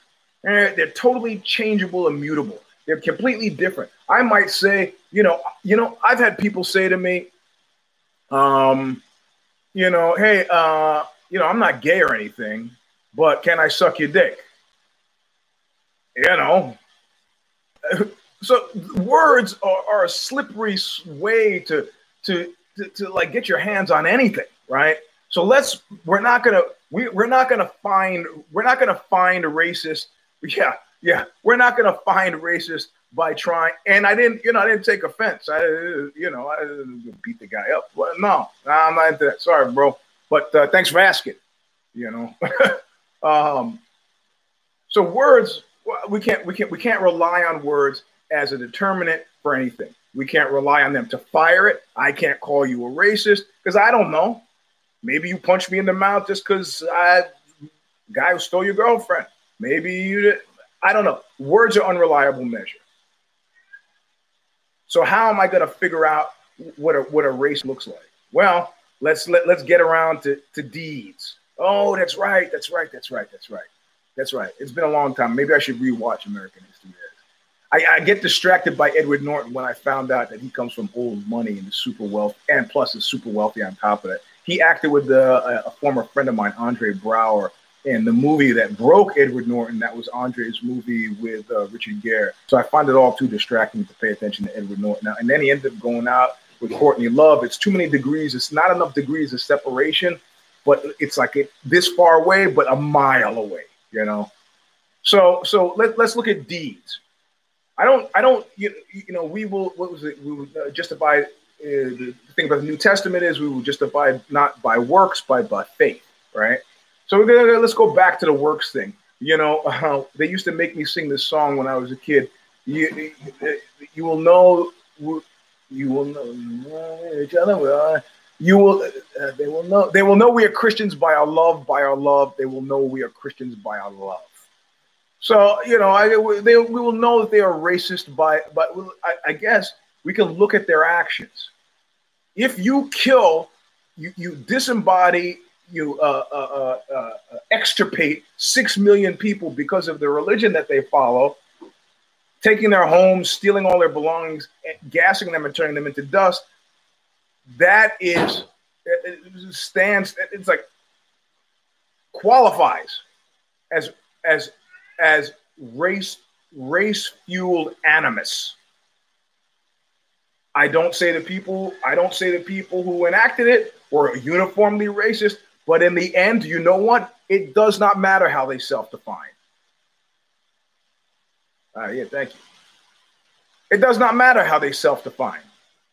They're 0.43 0.91
totally 0.91 1.39
changeable 1.39 2.07
and 2.07 2.19
mutable. 2.19 2.61
They're 2.85 2.99
completely 2.99 3.49
different. 3.49 3.91
I 4.09 4.23
might 4.23 4.49
say, 4.49 4.93
you 5.11 5.23
know, 5.23 5.39
you 5.63 5.77
know, 5.77 5.97
I've 6.03 6.19
had 6.19 6.37
people 6.37 6.65
say 6.65 6.89
to 6.89 6.97
me, 6.97 7.27
um, 8.29 9.01
you 9.73 9.89
know, 9.89 10.15
hey, 10.15 10.45
uh, 10.51 11.03
you 11.33 11.39
know, 11.39 11.47
I'm 11.47 11.59
not 11.59 11.81
gay 11.81 12.01
or 12.01 12.13
anything, 12.13 12.69
but 13.15 13.41
can 13.41 13.59
I 13.59 13.67
suck 13.67 13.99
your 13.99 14.09
dick? 14.09 14.37
You 16.15 16.37
know. 16.37 16.77
So 18.43 18.67
words 18.95 19.55
are, 19.63 19.83
are 19.89 20.03
a 20.03 20.09
slippery 20.09 20.77
way 21.05 21.59
to, 21.59 21.87
to 22.23 22.53
to, 22.75 22.89
to 22.89 23.07
like 23.07 23.31
get 23.31 23.47
your 23.47 23.57
hands 23.57 23.89
on 23.89 24.05
anything 24.05 24.43
right? 24.67 24.97
So 25.29 25.43
let's 25.43 25.81
we're 26.05 26.21
not 26.21 26.43
gonna 26.43 26.61
we, 26.91 27.09
we're 27.09 27.27
not 27.27 27.49
gonna 27.49 27.71
find 27.81 28.25
we're 28.51 28.63
not 28.63 28.79
gonna 28.79 29.01
find 29.09 29.45
a 29.45 29.49
racist. 29.49 30.07
Yeah, 30.45 30.73
yeah, 31.01 31.23
we're 31.43 31.55
not 31.55 31.77
gonna 31.77 31.97
find 32.03 32.35
a 32.35 32.37
racist 32.37 32.87
by 33.13 33.33
trying. 33.33 33.71
And 33.87 34.05
I 34.05 34.13
didn't, 34.13 34.43
you 34.43 34.51
know, 34.51 34.59
I 34.59 34.67
didn't 34.67 34.83
take 34.83 35.03
offense. 35.03 35.47
I, 35.47 35.61
you 35.61 36.29
know, 36.29 36.49
I 36.49 36.65
beat 37.23 37.39
the 37.39 37.47
guy 37.47 37.63
up. 37.73 37.89
No, 38.19 38.49
I'm 38.67 38.95
not 38.95 39.13
into 39.13 39.25
that. 39.27 39.41
Sorry, 39.41 39.71
bro. 39.71 39.97
But 40.33 40.55
uh, 40.55 40.65
thanks 40.65 40.89
for 40.89 40.97
asking. 40.97 41.35
You 41.93 42.09
know, 42.09 42.35
um, 43.23 43.77
so 44.87 45.03
words 45.03 45.61
we 46.09 46.19
can't 46.21 46.43
we 46.43 46.55
can't 46.55 46.71
we 46.71 46.79
can't 46.79 47.03
rely 47.03 47.43
on 47.43 47.63
words 47.63 48.01
as 48.31 48.51
a 48.51 48.57
determinant 48.57 49.21
for 49.43 49.53
anything. 49.53 49.93
We 50.15 50.25
can't 50.25 50.49
rely 50.49 50.81
on 50.81 50.91
them 50.91 51.07
to 51.09 51.19
fire 51.19 51.67
it. 51.67 51.83
I 51.95 52.13
can't 52.13 52.39
call 52.39 52.65
you 52.65 52.83
a 52.83 52.89
racist 52.89 53.41
because 53.63 53.75
I 53.75 53.91
don't 53.91 54.09
know. 54.09 54.41
Maybe 55.03 55.29
you 55.29 55.37
punched 55.37 55.69
me 55.69 55.77
in 55.77 55.85
the 55.85 55.93
mouth 55.93 56.25
just 56.25 56.47
because 56.47 56.83
I 56.91 57.25
guy 58.11 58.33
who 58.33 58.39
stole 58.39 58.65
your 58.65 58.73
girlfriend. 58.73 59.27
Maybe 59.59 59.93
you 59.93 60.21
did. 60.21 60.39
I 60.81 60.93
don't 60.93 61.05
know. 61.05 61.21
Words 61.37 61.77
are 61.77 61.87
unreliable 61.87 62.43
measure. 62.43 62.79
So 64.87 65.03
how 65.03 65.29
am 65.29 65.39
I 65.39 65.45
going 65.45 65.61
to 65.61 65.67
figure 65.67 66.07
out 66.07 66.29
what 66.77 66.95
a 66.95 67.01
what 67.03 67.23
a 67.23 67.29
race 67.29 67.63
looks 67.63 67.85
like? 67.85 68.09
Well, 68.31 68.73
let's 69.01 69.27
let, 69.27 69.47
let's 69.47 69.63
get 69.63 69.81
around 69.81 70.21
to, 70.23 70.39
to 70.53 70.63
deeds. 70.63 71.35
Oh, 71.57 71.95
that's 71.95 72.17
right, 72.17 72.51
that's 72.51 72.71
right, 72.71 72.91
that's 72.91 73.11
right, 73.11 73.27
that's 73.31 73.49
right. 73.49 73.63
That's 74.15 74.31
right. 74.31 74.51
It's 74.59 74.71
been 74.71 74.83
a 74.83 74.91
long 74.91 75.15
time. 75.15 75.35
Maybe 75.35 75.53
I 75.53 75.59
should 75.59 75.79
rewatch 75.79 76.27
American 76.27 76.63
History 76.65 76.91
I, 77.71 77.95
I, 77.95 77.99
get 78.01 78.21
distracted 78.21 78.77
by 78.77 78.91
Edward 78.91 79.23
Norton 79.23 79.51
when 79.51 79.65
I 79.65 79.73
found 79.73 80.11
out 80.11 80.29
that 80.29 80.39
he 80.39 80.51
comes 80.51 80.73
from 80.73 80.89
old 80.93 81.27
money 81.27 81.57
and 81.57 81.73
super 81.73 82.03
wealthy, 82.03 82.37
and 82.47 82.69
plus 82.69 82.93
is 82.93 83.03
super 83.03 83.29
wealthy 83.29 83.63
on 83.63 83.75
top 83.77 84.03
of 84.03 84.11
that. 84.11 84.19
He 84.43 84.61
acted 84.61 84.91
with 84.91 85.07
the, 85.07 85.43
a, 85.43 85.63
a 85.65 85.71
former 85.71 86.03
friend 86.03 86.29
of 86.29 86.35
mine, 86.35 86.53
Andre 86.55 86.93
Braugher, 86.93 87.49
in 87.85 88.05
the 88.05 88.13
movie 88.13 88.51
that 88.51 88.77
broke 88.77 89.17
Edward 89.17 89.47
Norton. 89.47 89.79
That 89.79 89.97
was 89.97 90.07
Andre's 90.09 90.61
movie 90.61 91.09
with 91.15 91.49
uh, 91.49 91.65
Richard 91.69 91.99
Gere. 92.03 92.29
So 92.45 92.57
I 92.57 92.63
find 92.63 92.87
it 92.89 92.95
all 92.95 93.13
too 93.13 93.27
distracting 93.27 93.85
to 93.85 93.93
pay 93.95 94.09
attention 94.09 94.45
to 94.45 94.55
Edward 94.55 94.77
Norton. 94.77 95.05
Now, 95.05 95.15
and 95.19 95.27
then 95.27 95.41
he 95.41 95.49
ended 95.49 95.73
up 95.73 95.79
going 95.79 96.07
out 96.07 96.37
with 96.63 96.71
Courtney 96.73 97.09
Love. 97.09 97.43
It's 97.43 97.57
too 97.57 97.69
many 97.69 97.87
degrees. 97.89 98.33
It's 98.33 98.51
not 98.51 98.71
enough 98.71 98.95
degrees 98.95 99.33
of 99.33 99.41
separation, 99.41 100.19
but 100.65 100.83
it's 100.99 101.17
like 101.17 101.35
it 101.35 101.51
this 101.65 101.89
far 101.89 102.23
away, 102.23 102.47
but 102.47 102.71
a 102.71 102.75
mile 102.75 103.37
away. 103.37 103.63
You 103.91 104.05
know. 104.05 104.31
So 105.03 105.41
so 105.43 105.73
let, 105.75 105.97
let's 105.99 106.15
look 106.15 106.27
at 106.27 106.47
deeds. 106.47 107.01
I 107.77 107.83
don't 107.83 108.09
I 108.15 108.21
don't 108.21 108.47
you, 108.55 108.73
you 108.91 109.13
know 109.13 109.25
we 109.25 109.45
will 109.45 109.73
what 109.75 109.91
was 109.91 110.05
it 110.05 110.23
we 110.23 110.31
will 110.31 110.47
uh, 110.57 110.69
justify 110.69 111.19
uh, 111.19 111.25
the 111.61 112.15
thing 112.35 112.45
about 112.47 112.61
the 112.61 112.67
New 112.67 112.77
Testament 112.77 113.23
is 113.23 113.39
we 113.39 113.49
will 113.49 113.61
just 113.61 113.81
abide 113.81 114.21
not 114.29 114.61
by 114.61 114.77
works, 114.77 115.21
but 115.27 115.49
by 115.49 115.65
faith, 115.77 116.03
right? 116.33 116.59
So 117.07 117.17
we're 117.17 117.25
gonna 117.25 117.59
let's 117.59 117.73
go 117.73 117.93
back 117.93 118.19
to 118.19 118.25
the 118.25 118.33
works 118.33 118.71
thing. 118.71 118.93
You 119.19 119.37
know, 119.37 119.59
uh, 119.65 120.03
they 120.15 120.29
used 120.29 120.45
to 120.45 120.53
make 120.53 120.77
me 120.77 120.85
sing 120.85 121.09
this 121.09 121.25
song 121.25 121.57
when 121.57 121.67
I 121.67 121.75
was 121.75 121.91
a 121.91 121.97
kid. 121.97 122.29
You, 122.65 123.11
you 123.93 124.05
will 124.05 124.19
know, 124.19 124.71
you 125.69 125.89
will 125.89 126.05
know 126.05 127.21
each 127.21 127.35
other. 127.35 128.03
You 128.39 128.57
will, 128.57 128.83
uh, 128.83 129.31
they 129.37 129.47
will 129.47 129.63
know, 129.63 129.89
they 129.91 130.01
will 130.01 130.15
know 130.15 130.29
we 130.29 130.43
are 130.43 130.51
Christians 130.51 130.95
by 130.95 131.13
our 131.13 131.25
love, 131.25 131.65
by 131.65 131.81
our 131.83 131.95
love. 131.95 132.33
They 132.37 132.45
will 132.45 132.61
know 132.61 132.79
we 132.79 133.03
are 133.03 133.09
Christians 133.09 133.55
by 133.55 133.77
our 133.77 133.91
love. 133.91 134.21
So 135.19 135.63
you 135.63 135.79
know, 135.79 135.89
I, 135.89 136.09
they, 136.41 136.57
we 136.57 136.81
will 136.81 136.91
know 136.91 137.21
that 137.21 137.31
they 137.31 137.39
are 137.39 137.53
racist 137.53 138.13
by, 138.15 138.41
but 138.53 138.75
I, 139.03 139.15
I 139.27 139.33
guess 139.33 139.71
we 140.03 140.13
can 140.13 140.25
look 140.25 140.53
at 140.53 140.67
their 140.67 140.83
actions 140.83 141.49
if 142.35 142.57
you 142.59 142.89
kill, 142.93 143.49
you, 143.97 144.13
you 144.15 144.31
disembody, 144.31 145.37
you 145.71 145.99
uh, 145.99 146.23
uh, 146.31 146.79
uh, 146.91 146.93
uh, 146.95 147.37
extirpate 147.51 148.23
six 148.37 148.77
million 148.77 149.15
people 149.15 149.49
because 149.49 149.87
of 149.87 149.99
the 149.99 150.09
religion 150.09 150.53
that 150.53 150.67
they 150.67 150.81
follow, 150.81 151.37
taking 152.43 152.69
their 152.69 152.85
homes, 152.85 153.29
stealing 153.29 153.65
all 153.65 153.79
their 153.79 153.89
belongings, 153.89 154.49
gassing 154.89 155.31
them, 155.31 155.45
and 155.45 155.55
turning 155.55 155.75
them 155.75 155.87
into 155.87 156.03
dust. 156.03 156.43
That 157.57 157.93
is 157.99 158.43
it 158.85 159.53
stands. 159.53 160.15
It's 160.31 160.47
like 160.47 160.65
qualifies 162.11 162.99
as 163.71 163.91
as 164.25 164.51
as 164.99 165.33
race 165.57 166.17
race 166.55 167.13
fueled 167.25 167.75
animus. 167.85 168.55
I 170.55 170.67
don't 170.67 170.93
say 170.93 171.11
the 171.11 171.21
people, 171.21 171.73
I 171.83 171.95
don't 171.95 172.13
say 172.13 172.31
the 172.31 172.43
people 172.43 172.83
who 172.83 173.07
enacted 173.07 173.47
it 173.47 173.73
were 173.89 174.15
uniformly 174.15 174.85
racist, 174.85 175.37
but 175.65 175.81
in 175.81 175.95
the 175.95 176.15
end, 176.15 176.43
you 176.43 176.59
know 176.59 176.77
what? 176.77 177.15
It 177.27 177.55
does 177.55 177.79
not 177.79 177.99
matter 177.99 178.29
how 178.29 178.45
they 178.45 178.59
self-define. 181.73 181.89
Uh, 181.89 181.91
yeah, 181.93 182.05
thank 182.09 182.33
you. 182.33 182.39
It 183.71 183.77
does 183.77 183.97
not 183.97 184.15
matter 184.15 184.43
how 184.43 184.59
they 184.59 184.71
self-define. 184.71 185.41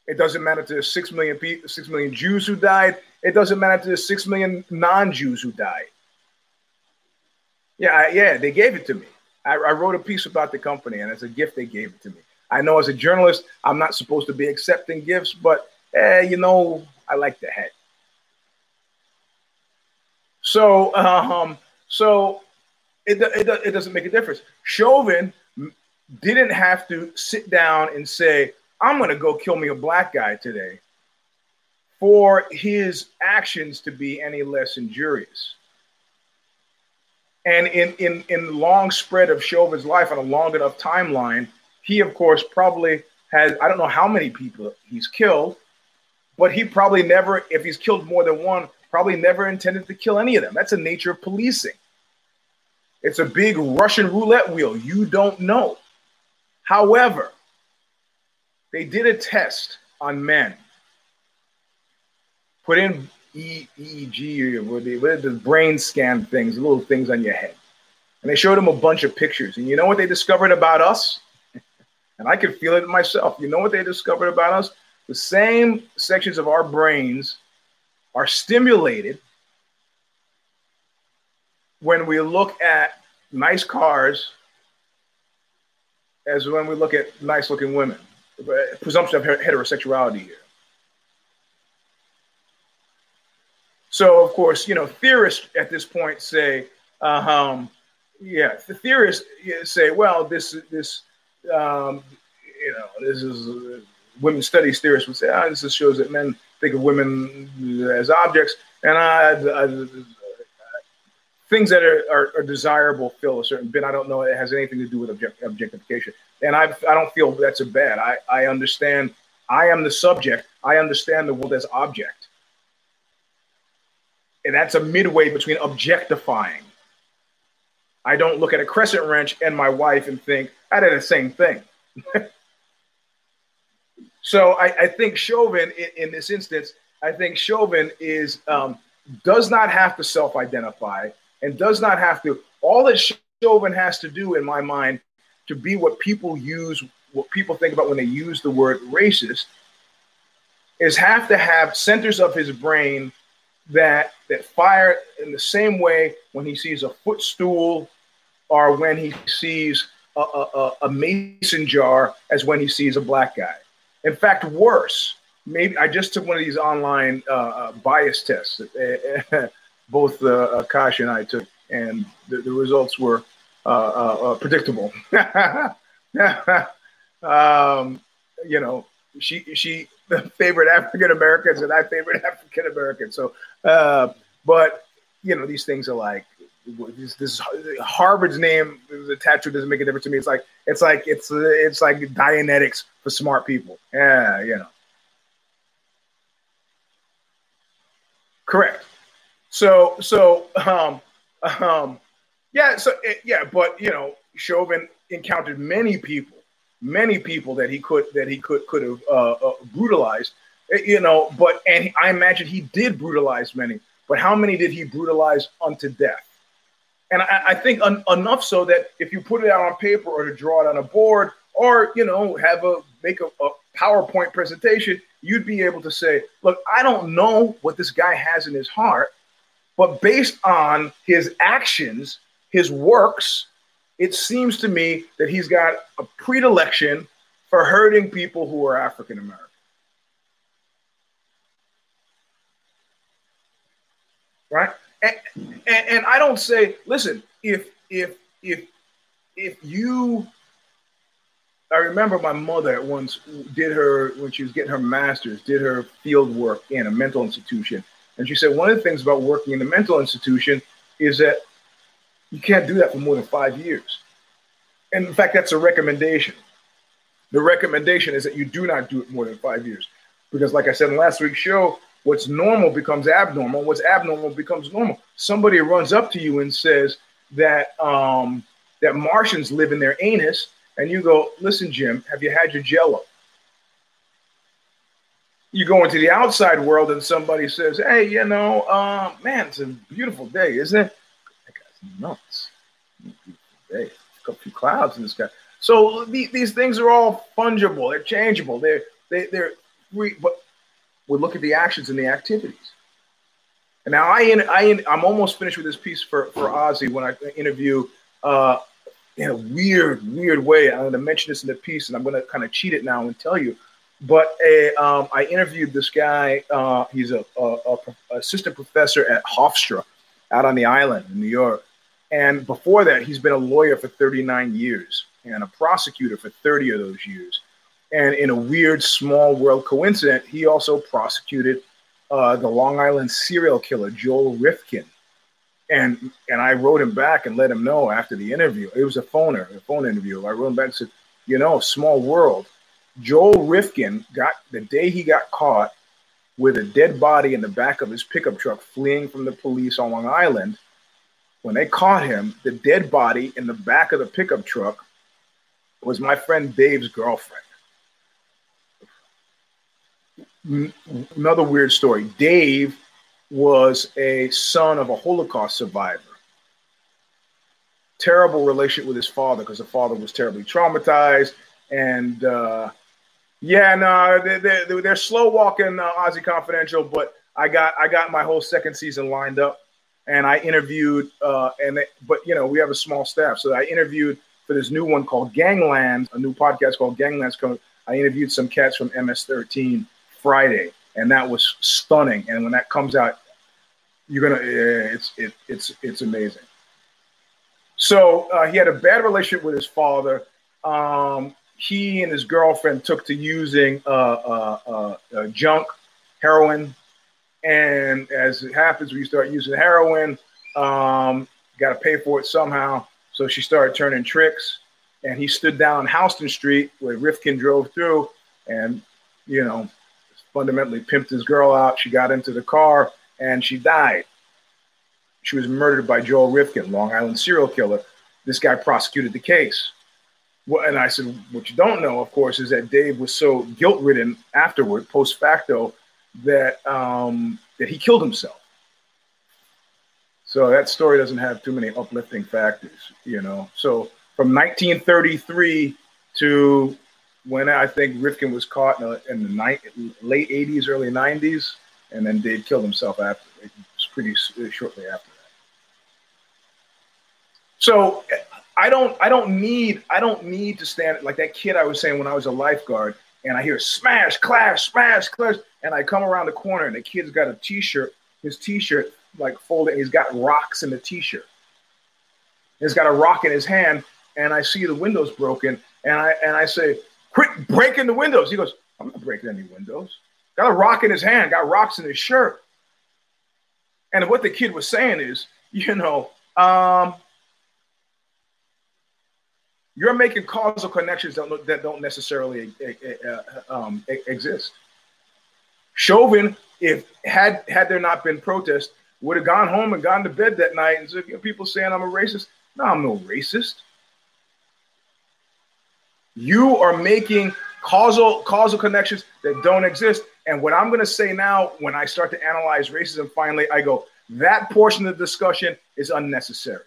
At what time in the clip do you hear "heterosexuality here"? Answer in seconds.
89.25-90.37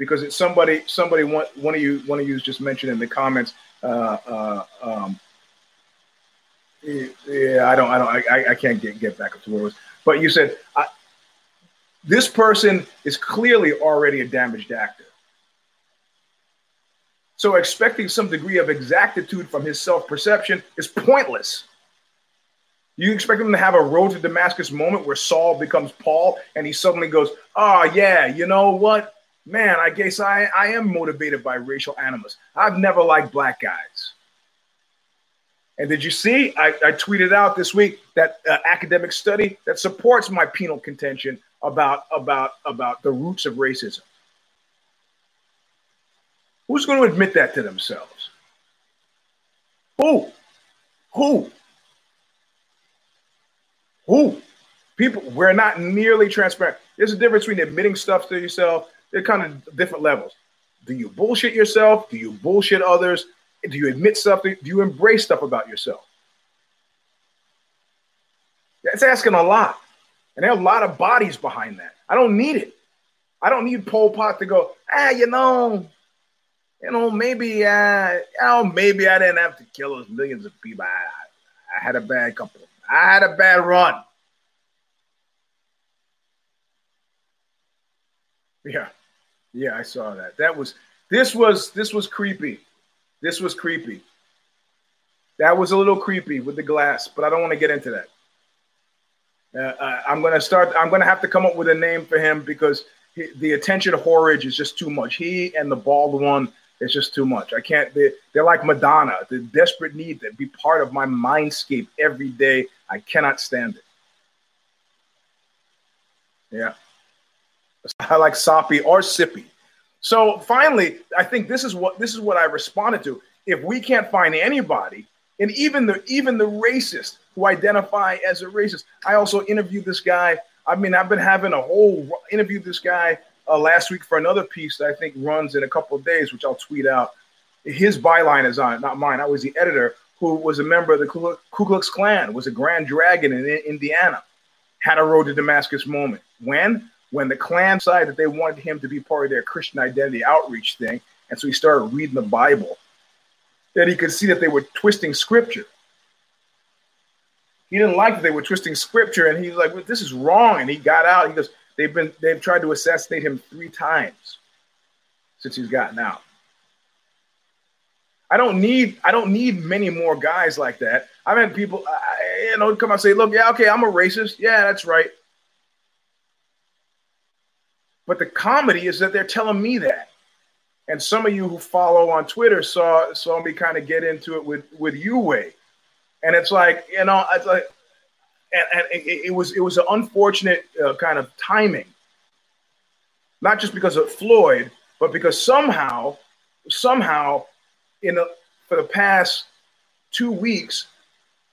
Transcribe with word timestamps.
because 0.00 0.22
it's 0.22 0.34
somebody 0.34 0.82
somebody 0.86 1.24
one 1.24 1.44
one 1.56 1.74
of 1.74 1.80
you 1.82 1.98
one 2.06 2.18
of 2.18 2.26
you 2.26 2.40
just 2.40 2.60
mentioned 2.60 2.90
in 2.90 2.98
the 2.98 3.06
comments. 3.06 3.52
Uh, 3.82 4.16
uh, 4.26 4.64
um, 4.82 5.20
yeah, 6.82 7.68
I 7.68 7.76
don't, 7.76 7.90
I 7.90 7.98
don't, 7.98 8.08
I, 8.08 8.50
I 8.52 8.54
can't 8.54 8.80
get 8.80 8.98
get 8.98 9.18
back 9.18 9.36
up 9.36 9.44
to 9.44 9.50
where 9.50 9.60
it 9.60 9.64
was. 9.64 9.74
But 10.06 10.20
you 10.20 10.30
said 10.30 10.56
I, 10.74 10.86
this 12.02 12.26
person 12.26 12.86
is 13.04 13.18
clearly 13.18 13.74
already 13.74 14.22
a 14.22 14.26
damaged 14.26 14.72
actor. 14.72 15.04
So 17.36 17.56
expecting 17.56 18.08
some 18.08 18.30
degree 18.30 18.56
of 18.56 18.70
exactitude 18.70 19.48
from 19.50 19.64
his 19.64 19.78
self-perception 19.80 20.62
is 20.78 20.86
pointless. 20.88 21.64
You 22.96 23.12
expect 23.12 23.40
him 23.40 23.52
to 23.52 23.58
have 23.58 23.74
a 23.74 23.82
road 23.82 24.12
to 24.12 24.18
Damascus 24.18 24.70
moment 24.70 25.06
where 25.06 25.16
Saul 25.16 25.58
becomes 25.58 25.92
Paul 25.92 26.38
and 26.56 26.66
he 26.66 26.72
suddenly 26.72 27.08
goes, 27.08 27.30
Oh, 27.56 27.84
yeah, 27.94 28.26
you 28.26 28.46
know 28.46 28.70
what? 28.70 29.14
Man, 29.46 29.76
I 29.80 29.90
guess 29.90 30.20
I, 30.20 30.48
I 30.56 30.68
am 30.68 30.92
motivated 30.92 31.42
by 31.42 31.56
racial 31.56 31.98
animus. 31.98 32.36
I've 32.54 32.78
never 32.78 33.02
liked 33.02 33.32
black 33.32 33.60
guys. 33.60 34.12
And 35.78 35.88
did 35.88 36.04
you 36.04 36.10
see? 36.10 36.54
I, 36.56 36.74
I 36.84 36.92
tweeted 36.92 37.32
out 37.32 37.56
this 37.56 37.74
week 37.74 38.00
that 38.14 38.40
uh, 38.48 38.58
academic 38.66 39.12
study 39.12 39.58
that 39.64 39.78
supports 39.78 40.28
my 40.28 40.44
penal 40.44 40.78
contention 40.78 41.38
about, 41.62 42.04
about, 42.14 42.52
about 42.66 43.02
the 43.02 43.10
roots 43.10 43.46
of 43.46 43.54
racism. 43.54 44.00
Who's 46.68 46.86
going 46.86 47.00
to 47.00 47.12
admit 47.12 47.34
that 47.34 47.54
to 47.54 47.62
themselves? 47.62 48.28
Who? 49.98 50.30
Who? 51.14 51.50
Who? 54.06 54.40
People, 54.96 55.22
we're 55.30 55.52
not 55.52 55.80
nearly 55.80 56.28
transparent. 56.28 56.76
There's 56.96 57.12
a 57.12 57.16
difference 57.16 57.46
between 57.46 57.66
admitting 57.66 57.96
stuff 57.96 58.28
to 58.28 58.38
yourself 58.38 58.90
they're 59.12 59.22
kind 59.22 59.42
of 59.42 59.76
different 59.76 60.02
levels. 60.02 60.32
Do 60.86 60.94
you 60.94 61.08
bullshit 61.08 61.54
yourself? 61.54 62.08
Do 62.10 62.16
you 62.16 62.32
bullshit 62.32 62.82
others? 62.82 63.26
Do 63.62 63.76
you 63.76 63.88
admit 63.88 64.16
something? 64.16 64.56
Do 64.62 64.68
you 64.68 64.80
embrace 64.80 65.24
stuff 65.24 65.42
about 65.42 65.68
yourself? 65.68 66.04
That's 68.82 69.02
asking 69.02 69.34
a 69.34 69.42
lot. 69.42 69.78
And 70.36 70.44
there 70.44 70.50
are 70.50 70.58
a 70.58 70.62
lot 70.62 70.82
of 70.82 70.96
bodies 70.96 71.36
behind 71.36 71.78
that. 71.78 71.94
I 72.08 72.14
don't 72.14 72.36
need 72.36 72.56
it. 72.56 72.74
I 73.42 73.50
don't 73.50 73.64
need 73.64 73.86
Pol 73.86 74.10
Pot 74.10 74.38
to 74.38 74.46
go, 74.46 74.72
ah, 74.90 75.10
you 75.10 75.26
know, 75.26 75.86
you 76.82 76.90
know, 76.90 77.10
maybe, 77.10 77.64
uh, 77.64 78.12
you 78.12 78.22
know, 78.40 78.64
maybe 78.64 79.06
I 79.06 79.18
didn't 79.18 79.36
have 79.36 79.58
to 79.58 79.64
kill 79.64 79.96
those 79.96 80.08
millions 80.08 80.46
of 80.46 80.52
people. 80.62 80.84
I, 80.84 81.78
I 81.78 81.84
had 81.84 81.96
a 81.96 82.00
bad 82.00 82.36
couple. 82.36 82.60
I 82.90 83.12
had 83.12 83.22
a 83.22 83.36
bad 83.36 83.64
run. 83.64 84.02
Yeah. 88.64 88.88
Yeah, 89.52 89.76
I 89.76 89.82
saw 89.82 90.14
that. 90.14 90.36
That 90.36 90.56
was 90.56 90.74
This 91.10 91.34
was 91.34 91.70
this 91.72 91.92
was 91.92 92.06
creepy. 92.06 92.60
This 93.20 93.40
was 93.40 93.54
creepy. 93.54 94.02
That 95.38 95.56
was 95.56 95.72
a 95.72 95.76
little 95.76 95.96
creepy 95.96 96.40
with 96.40 96.56
the 96.56 96.62
glass, 96.62 97.08
but 97.08 97.24
I 97.24 97.30
don't 97.30 97.40
want 97.40 97.52
to 97.52 97.58
get 97.58 97.70
into 97.70 97.90
that. 97.90 98.08
Uh, 99.58 100.02
I'm 100.06 100.20
going 100.20 100.34
to 100.34 100.40
start. 100.40 100.72
I'm 100.78 100.90
to 100.90 101.04
have 101.04 101.20
to 101.22 101.28
come 101.28 101.44
up 101.44 101.56
with 101.56 101.68
a 101.68 101.74
name 101.74 102.06
for 102.06 102.18
him 102.18 102.42
because 102.42 102.84
he, 103.14 103.28
the 103.36 103.52
attention 103.52 103.92
to 103.92 103.98
horage 103.98 104.46
is 104.46 104.56
just 104.56 104.78
too 104.78 104.90
much. 104.90 105.16
He 105.16 105.54
and 105.56 105.70
the 105.70 105.76
bald 105.76 106.20
one 106.20 106.52
is 106.80 106.92
just 106.92 107.14
too 107.14 107.26
much. 107.26 107.52
I 107.52 107.60
can't. 107.60 107.92
They, 107.92 108.12
they're 108.32 108.44
like 108.44 108.64
Madonna. 108.64 109.16
The 109.28 109.40
desperate 109.40 109.94
need 109.94 110.20
to 110.20 110.32
be 110.34 110.46
part 110.46 110.82
of 110.82 110.92
my 110.92 111.06
mindscape 111.06 111.88
every 111.98 112.28
day. 112.28 112.66
I 112.88 113.00
cannot 113.00 113.40
stand 113.40 113.76
it. 113.76 113.84
Yeah. 116.50 116.74
I 117.98 118.16
like 118.16 118.36
Soppy 118.36 118.80
or 118.80 119.00
Sippy. 119.00 119.44
So 120.00 120.38
finally, 120.38 120.98
I 121.16 121.24
think 121.24 121.48
this 121.48 121.64
is 121.64 121.74
what 121.74 121.98
this 121.98 122.14
is 122.14 122.20
what 122.20 122.36
I 122.36 122.44
responded 122.44 123.04
to. 123.04 123.20
If 123.46 123.62
we 123.62 123.80
can't 123.80 124.10
find 124.10 124.34
anybody, 124.34 125.06
and 125.38 125.50
even 125.52 125.86
the 125.86 126.02
even 126.06 126.38
the 126.38 126.48
racist 126.48 127.18
who 127.34 127.46
identify 127.46 128.18
as 128.28 128.42
a 128.42 128.46
racist, 128.46 128.84
I 129.04 129.14
also 129.14 129.44
interviewed 129.46 129.84
this 129.84 130.00
guy. 130.00 130.38
I 130.66 130.76
mean, 130.76 130.94
I've 130.94 131.08
been 131.08 131.18
having 131.18 131.52
a 131.52 131.60
whole 131.60 132.08
interview 132.30 132.60
this 132.60 132.78
guy 132.78 133.18
uh, 133.48 133.58
last 133.58 133.90
week 133.90 134.04
for 134.04 134.18
another 134.18 134.44
piece 134.44 134.76
that 134.78 134.88
I 134.88 134.94
think 134.94 135.14
runs 135.16 135.54
in 135.54 135.64
a 135.64 135.68
couple 135.68 135.96
of 135.96 136.04
days, 136.04 136.32
which 136.32 136.44
I'll 136.44 136.54
tweet 136.54 136.86
out. 136.86 137.12
His 137.64 137.98
byline 137.98 138.46
is 138.46 138.58
on 138.58 138.74
it, 138.74 138.80
not 138.80 138.98
mine. 138.98 139.20
I 139.20 139.26
was 139.26 139.42
the 139.42 139.54
editor 139.60 139.96
who 140.18 140.34
was 140.34 140.58
a 140.58 140.64
member 140.64 140.92
of 140.92 141.00
the 141.00 141.06
Ku 141.06 141.36
Klux 141.50 141.90
Klan, 141.90 142.32
was 142.32 142.46
a 142.46 142.50
Grand 142.50 142.86
Dragon 142.86 143.32
in 143.32 143.46
Indiana, 143.46 144.22
had 144.78 144.98
a 144.98 145.02
road 145.02 145.24
to 145.24 145.34
Damascus 145.34 145.86
moment. 145.86 146.22
When? 146.42 146.90
When 147.10 147.28
the 147.28 147.36
Klan 147.36 147.78
decided 147.78 148.08
that 148.08 148.16
they 148.16 148.26
wanted 148.26 148.58
him 148.58 148.78
to 148.80 148.88
be 148.88 149.00
part 149.00 149.26
of 149.26 149.30
their 149.30 149.42
Christian 149.42 149.80
identity 149.80 150.24
outreach 150.24 150.76
thing. 150.76 151.00
And 151.28 151.38
so 151.38 151.46
he 151.46 151.52
started 151.52 151.86
reading 151.86 152.14
the 152.14 152.22
Bible. 152.22 152.78
That 153.74 153.88
he 153.88 153.96
could 153.96 154.12
see 154.12 154.26
that 154.26 154.40
they 154.40 154.48
were 154.48 154.62
twisting 154.62 155.14
scripture. 155.14 155.64
He 157.68 157.78
didn't 157.78 157.96
like 157.96 158.14
that 158.14 158.22
they 158.22 158.30
were 158.30 158.42
twisting 158.42 158.74
scripture, 158.74 159.28
and 159.28 159.44
he's 159.44 159.54
like, 159.54 159.72
well, 159.72 159.84
"This 159.86 160.00
is 160.00 160.12
wrong." 160.12 160.60
And 160.60 160.68
he 160.68 160.76
got 160.76 161.06
out. 161.06 161.28
He 161.28 161.34
goes, 161.34 161.50
"They've 161.76 161.94
been 161.94 162.12
they've 162.20 162.40
tried 162.40 162.62
to 162.62 162.72
assassinate 162.72 163.22
him 163.22 163.38
three 163.48 163.68
times 163.68 164.38
since 165.38 165.54
he's 165.54 165.68
gotten 165.68 166.00
out." 166.00 166.22
I 168.28 168.36
don't 168.36 168.60
need 168.60 168.98
I 169.04 169.12
don't 169.12 169.32
need 169.32 169.62
many 169.62 169.88
more 169.88 170.16
guys 170.16 170.58
like 170.58 170.78
that. 170.80 171.08
I've 171.24 171.38
had 171.38 171.54
people, 171.54 171.84
you 172.50 172.58
know, 172.58 172.74
come 172.74 172.90
out 172.90 172.94
and 172.94 173.02
say, 173.02 173.14
"Look, 173.14 173.32
yeah, 173.32 173.50
okay, 173.50 173.68
I'm 173.68 173.84
a 173.84 173.90
racist. 173.90 174.40
Yeah, 174.40 174.62
that's 174.62 174.84
right." 174.84 175.10
But 178.10 178.18
the 178.18 178.26
comedy 178.26 178.88
is 178.88 178.98
that 178.98 179.12
they're 179.12 179.22
telling 179.22 179.62
me 179.62 179.78
that. 179.78 180.08
And 180.88 181.00
some 181.00 181.26
of 181.26 181.32
you 181.32 181.46
who 181.46 181.60
follow 181.60 182.10
on 182.10 182.26
Twitter 182.26 182.60
saw 182.60 183.12
saw 183.12 183.40
me 183.40 183.52
kind 183.52 183.78
of 183.78 183.86
get 183.86 184.02
into 184.02 184.34
it 184.34 184.44
with 184.44 184.64
with 184.80 184.94
Uway. 184.96 185.52
And 186.24 186.34
it's 186.34 186.50
like, 186.50 186.88
you 186.90 187.04
know, 187.04 187.24
it's 187.32 187.46
like 187.46 187.66
and, 188.52 188.64
and 188.74 188.84
it, 188.90 189.26
it, 189.26 189.30
was 189.30 189.56
it 189.56 189.60
was 189.60 189.78
an 189.78 189.84
unfortunate 189.90 190.64
uh, 190.84 190.94
kind 190.94 191.20
of 191.20 191.30
timing. 191.36 191.84
Not 193.42 193.60
just 193.60 193.74
because 193.74 193.96
of 193.96 194.10
Floyd, 194.10 194.72
but 194.98 195.12
because 195.12 195.40
somehow 195.40 196.16
somehow 196.68 197.44
in 198.02 198.16
the 198.16 198.28
for 198.68 198.76
the 198.76 198.88
past 198.88 199.44
2 200.14 200.32
weeks 200.32 200.88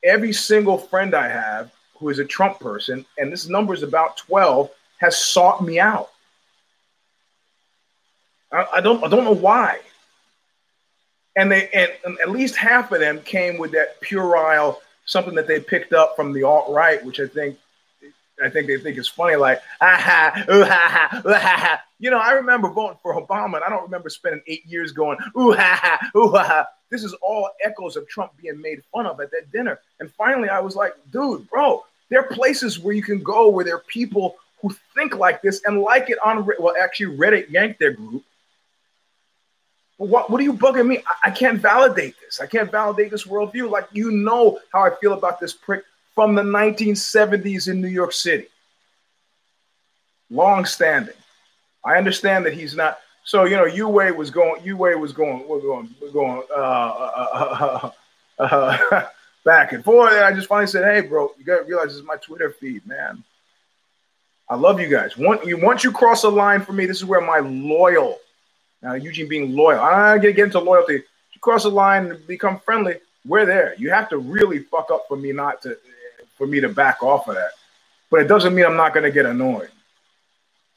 every 0.04 0.34
single 0.34 0.80
friend 0.80 1.14
I 1.14 1.28
have 1.30 1.72
who 2.00 2.10
is 2.10 2.18
a 2.18 2.26
Trump 2.26 2.60
person 2.60 3.06
and 3.20 3.32
this 3.32 3.48
number 3.48 3.76
is 3.76 3.84
about 3.84 4.18
12 4.18 4.72
has 4.98 5.20
sought 5.20 5.64
me 5.64 5.80
out 5.80 6.10
I, 8.52 8.66
I 8.76 8.82
don't 8.82 9.04
I 9.04 9.08
don't 9.08 9.24
know 9.24 9.36
why. 9.36 9.80
And 11.36 11.52
they 11.52 11.70
and, 11.70 11.92
and, 12.06 12.20
at 12.20 12.30
least 12.30 12.56
half 12.56 12.92
of 12.92 13.00
them 13.00 13.22
came 13.22 13.58
with 13.58 13.72
that 13.72 14.00
puerile 14.02 14.82
something 15.06 15.36
that 15.36 15.48
they 15.48 15.60
picked 15.60 15.94
up 15.94 16.16
from 16.16 16.34
the 16.34 16.44
alt 16.44 16.74
right, 16.74 17.04
which 17.06 17.20
I 17.20 17.28
think 17.28 17.58
I 18.44 18.50
think 18.50 18.68
they 18.68 18.78
think 18.78 18.98
is 18.98 19.08
funny, 19.08 19.36
like 19.36 19.62
ah 19.82 20.44
ooh, 20.50 20.64
ha, 20.64 21.10
ha, 21.12 21.22
ooh, 21.26 21.34
ha, 21.34 21.56
ha. 21.58 21.82
You 22.00 22.12
know, 22.12 22.20
I 22.20 22.32
remember 22.32 22.70
voting 22.70 23.00
for 23.02 23.20
Obama, 23.20 23.56
and 23.56 23.64
I 23.64 23.70
don't 23.70 23.84
remember 23.84 24.10
spending 24.10 24.42
eight 24.48 24.66
years 24.66 24.92
going 24.92 25.18
ooh 25.38 25.54
ha 25.54 25.80
ha 25.82 26.10
ooh 26.16 26.30
ha. 26.30 26.44
ha. 26.44 26.68
This 26.90 27.04
is 27.04 27.14
all 27.22 27.50
echoes 27.64 27.98
of 27.98 28.08
Trump 28.08 28.32
being 28.42 28.62
made 28.62 28.82
fun 28.94 29.06
of 29.08 29.20
at 29.20 29.30
that 29.32 29.52
dinner. 29.52 29.80
And 30.00 30.10
finally, 30.12 30.48
I 30.48 30.62
was 30.62 30.76
like, 30.76 30.94
dude, 31.12 31.50
bro, 31.50 31.84
there 32.10 32.22
are 32.22 32.28
places 32.28 32.80
where 32.80 32.96
you 32.96 33.04
can 33.04 33.22
go 33.22 33.50
where 33.50 33.66
there 33.66 33.76
are 33.76 33.84
people 33.88 34.38
who 34.62 34.74
think 34.96 35.16
like 35.16 35.42
this 35.42 35.62
and 35.66 35.82
like 35.82 36.10
it 36.10 36.18
on 36.24 36.48
well, 36.60 36.76
actually 36.80 37.18
Reddit 37.18 37.50
yanked 37.50 37.80
their 37.80 37.92
group 37.92 38.24
what, 39.98 40.30
what 40.30 40.40
are 40.40 40.44
you 40.44 40.54
bugging 40.54 40.88
me? 40.88 41.00
I, 41.00 41.30
I 41.30 41.32
can't 41.32 41.60
validate 41.60 42.16
this. 42.22 42.40
I 42.40 42.46
can't 42.46 42.72
validate 42.72 43.12
this 43.12 43.26
worldview. 43.26 43.70
Like, 43.70 43.88
you 43.92 44.12
know 44.12 44.60
how 44.72 44.84
I 44.84 44.92
feel 45.02 45.14
about 45.14 45.40
this 45.40 45.54
prick 45.54 45.84
from 46.16 46.36
the 46.36 46.44
1970s 46.44 47.68
in 47.68 47.82
New 47.82 47.88
York 47.88 48.14
City. 48.14 48.48
Long 50.30 50.66
standing. 50.66 51.16
I 51.84 51.98
understand 51.98 52.46
that 52.46 52.54
he's 52.54 52.76
not. 52.76 53.00
So, 53.24 53.46
you 53.46 53.56
know, 53.56 53.66
Uway 53.66 54.16
was 54.16 54.30
going, 54.30 54.62
Uway 54.62 55.00
was 55.00 55.14
going, 55.14 55.48
we're 55.48 55.62
going, 55.62 55.90
we're 56.02 56.12
going 56.12 56.44
uh, 56.56 56.60
uh, 56.60 57.92
uh, 58.40 58.44
uh, 58.44 59.06
back 59.46 59.74
and 59.74 59.84
forth. 59.84 60.14
And 60.14 60.24
I 60.24 60.32
just 60.32 60.48
finally 60.48 60.68
said, 60.68 60.84
hey, 60.84 61.08
bro, 61.08 61.32
you 61.38 61.46
got 61.46 61.60
to 61.60 61.64
realize 61.66 61.88
this 61.88 61.98
is 61.98 62.04
my 62.04 62.18
Twitter 62.18 62.52
feed, 62.52 62.86
man. 62.86 63.24
I 64.50 64.56
love 64.56 64.80
you 64.80 64.88
guys. 64.88 65.18
Once 65.18 65.84
you 65.84 65.92
cross 65.92 66.24
a 66.24 66.30
line 66.30 66.62
for 66.62 66.72
me, 66.72 66.86
this 66.86 66.98
is 66.98 67.06
where 67.06 67.20
my 67.20 67.40
loyal 67.40 68.18
now, 68.82 68.94
Eugene 68.94 69.28
being 69.28 69.56
loyal. 69.56 69.80
I'm 69.80 70.18
gonna 70.18 70.34
get 70.34 70.46
into 70.46 70.60
loyalty. 70.60 70.94
You 70.94 71.42
cross 71.42 71.64
the 71.64 71.70
line 71.70 72.12
and 72.12 72.28
become 72.28 72.60
friendly. 72.60 72.96
We're 73.26 73.46
there. 73.46 73.76
You 73.78 73.92
have 73.92 74.10
to 74.10 74.18
really 74.18 74.60
fuck 74.60 74.92
up 74.92 75.06
for 75.08 75.18
me 75.18 75.32
not 75.32 75.62
to, 75.64 75.78
for 76.38 76.48
me 76.48 76.60
to 76.62 76.70
back 76.70 77.02
off 77.02 77.28
of 77.28 77.36
that. 77.36 77.52
But 78.10 78.22
it 78.22 78.28
doesn't 78.28 78.54
mean 78.54 78.66
I'm 78.66 78.78
not 78.78 78.94
gonna 78.94 79.12
get 79.12 79.26
annoyed. 79.26 79.70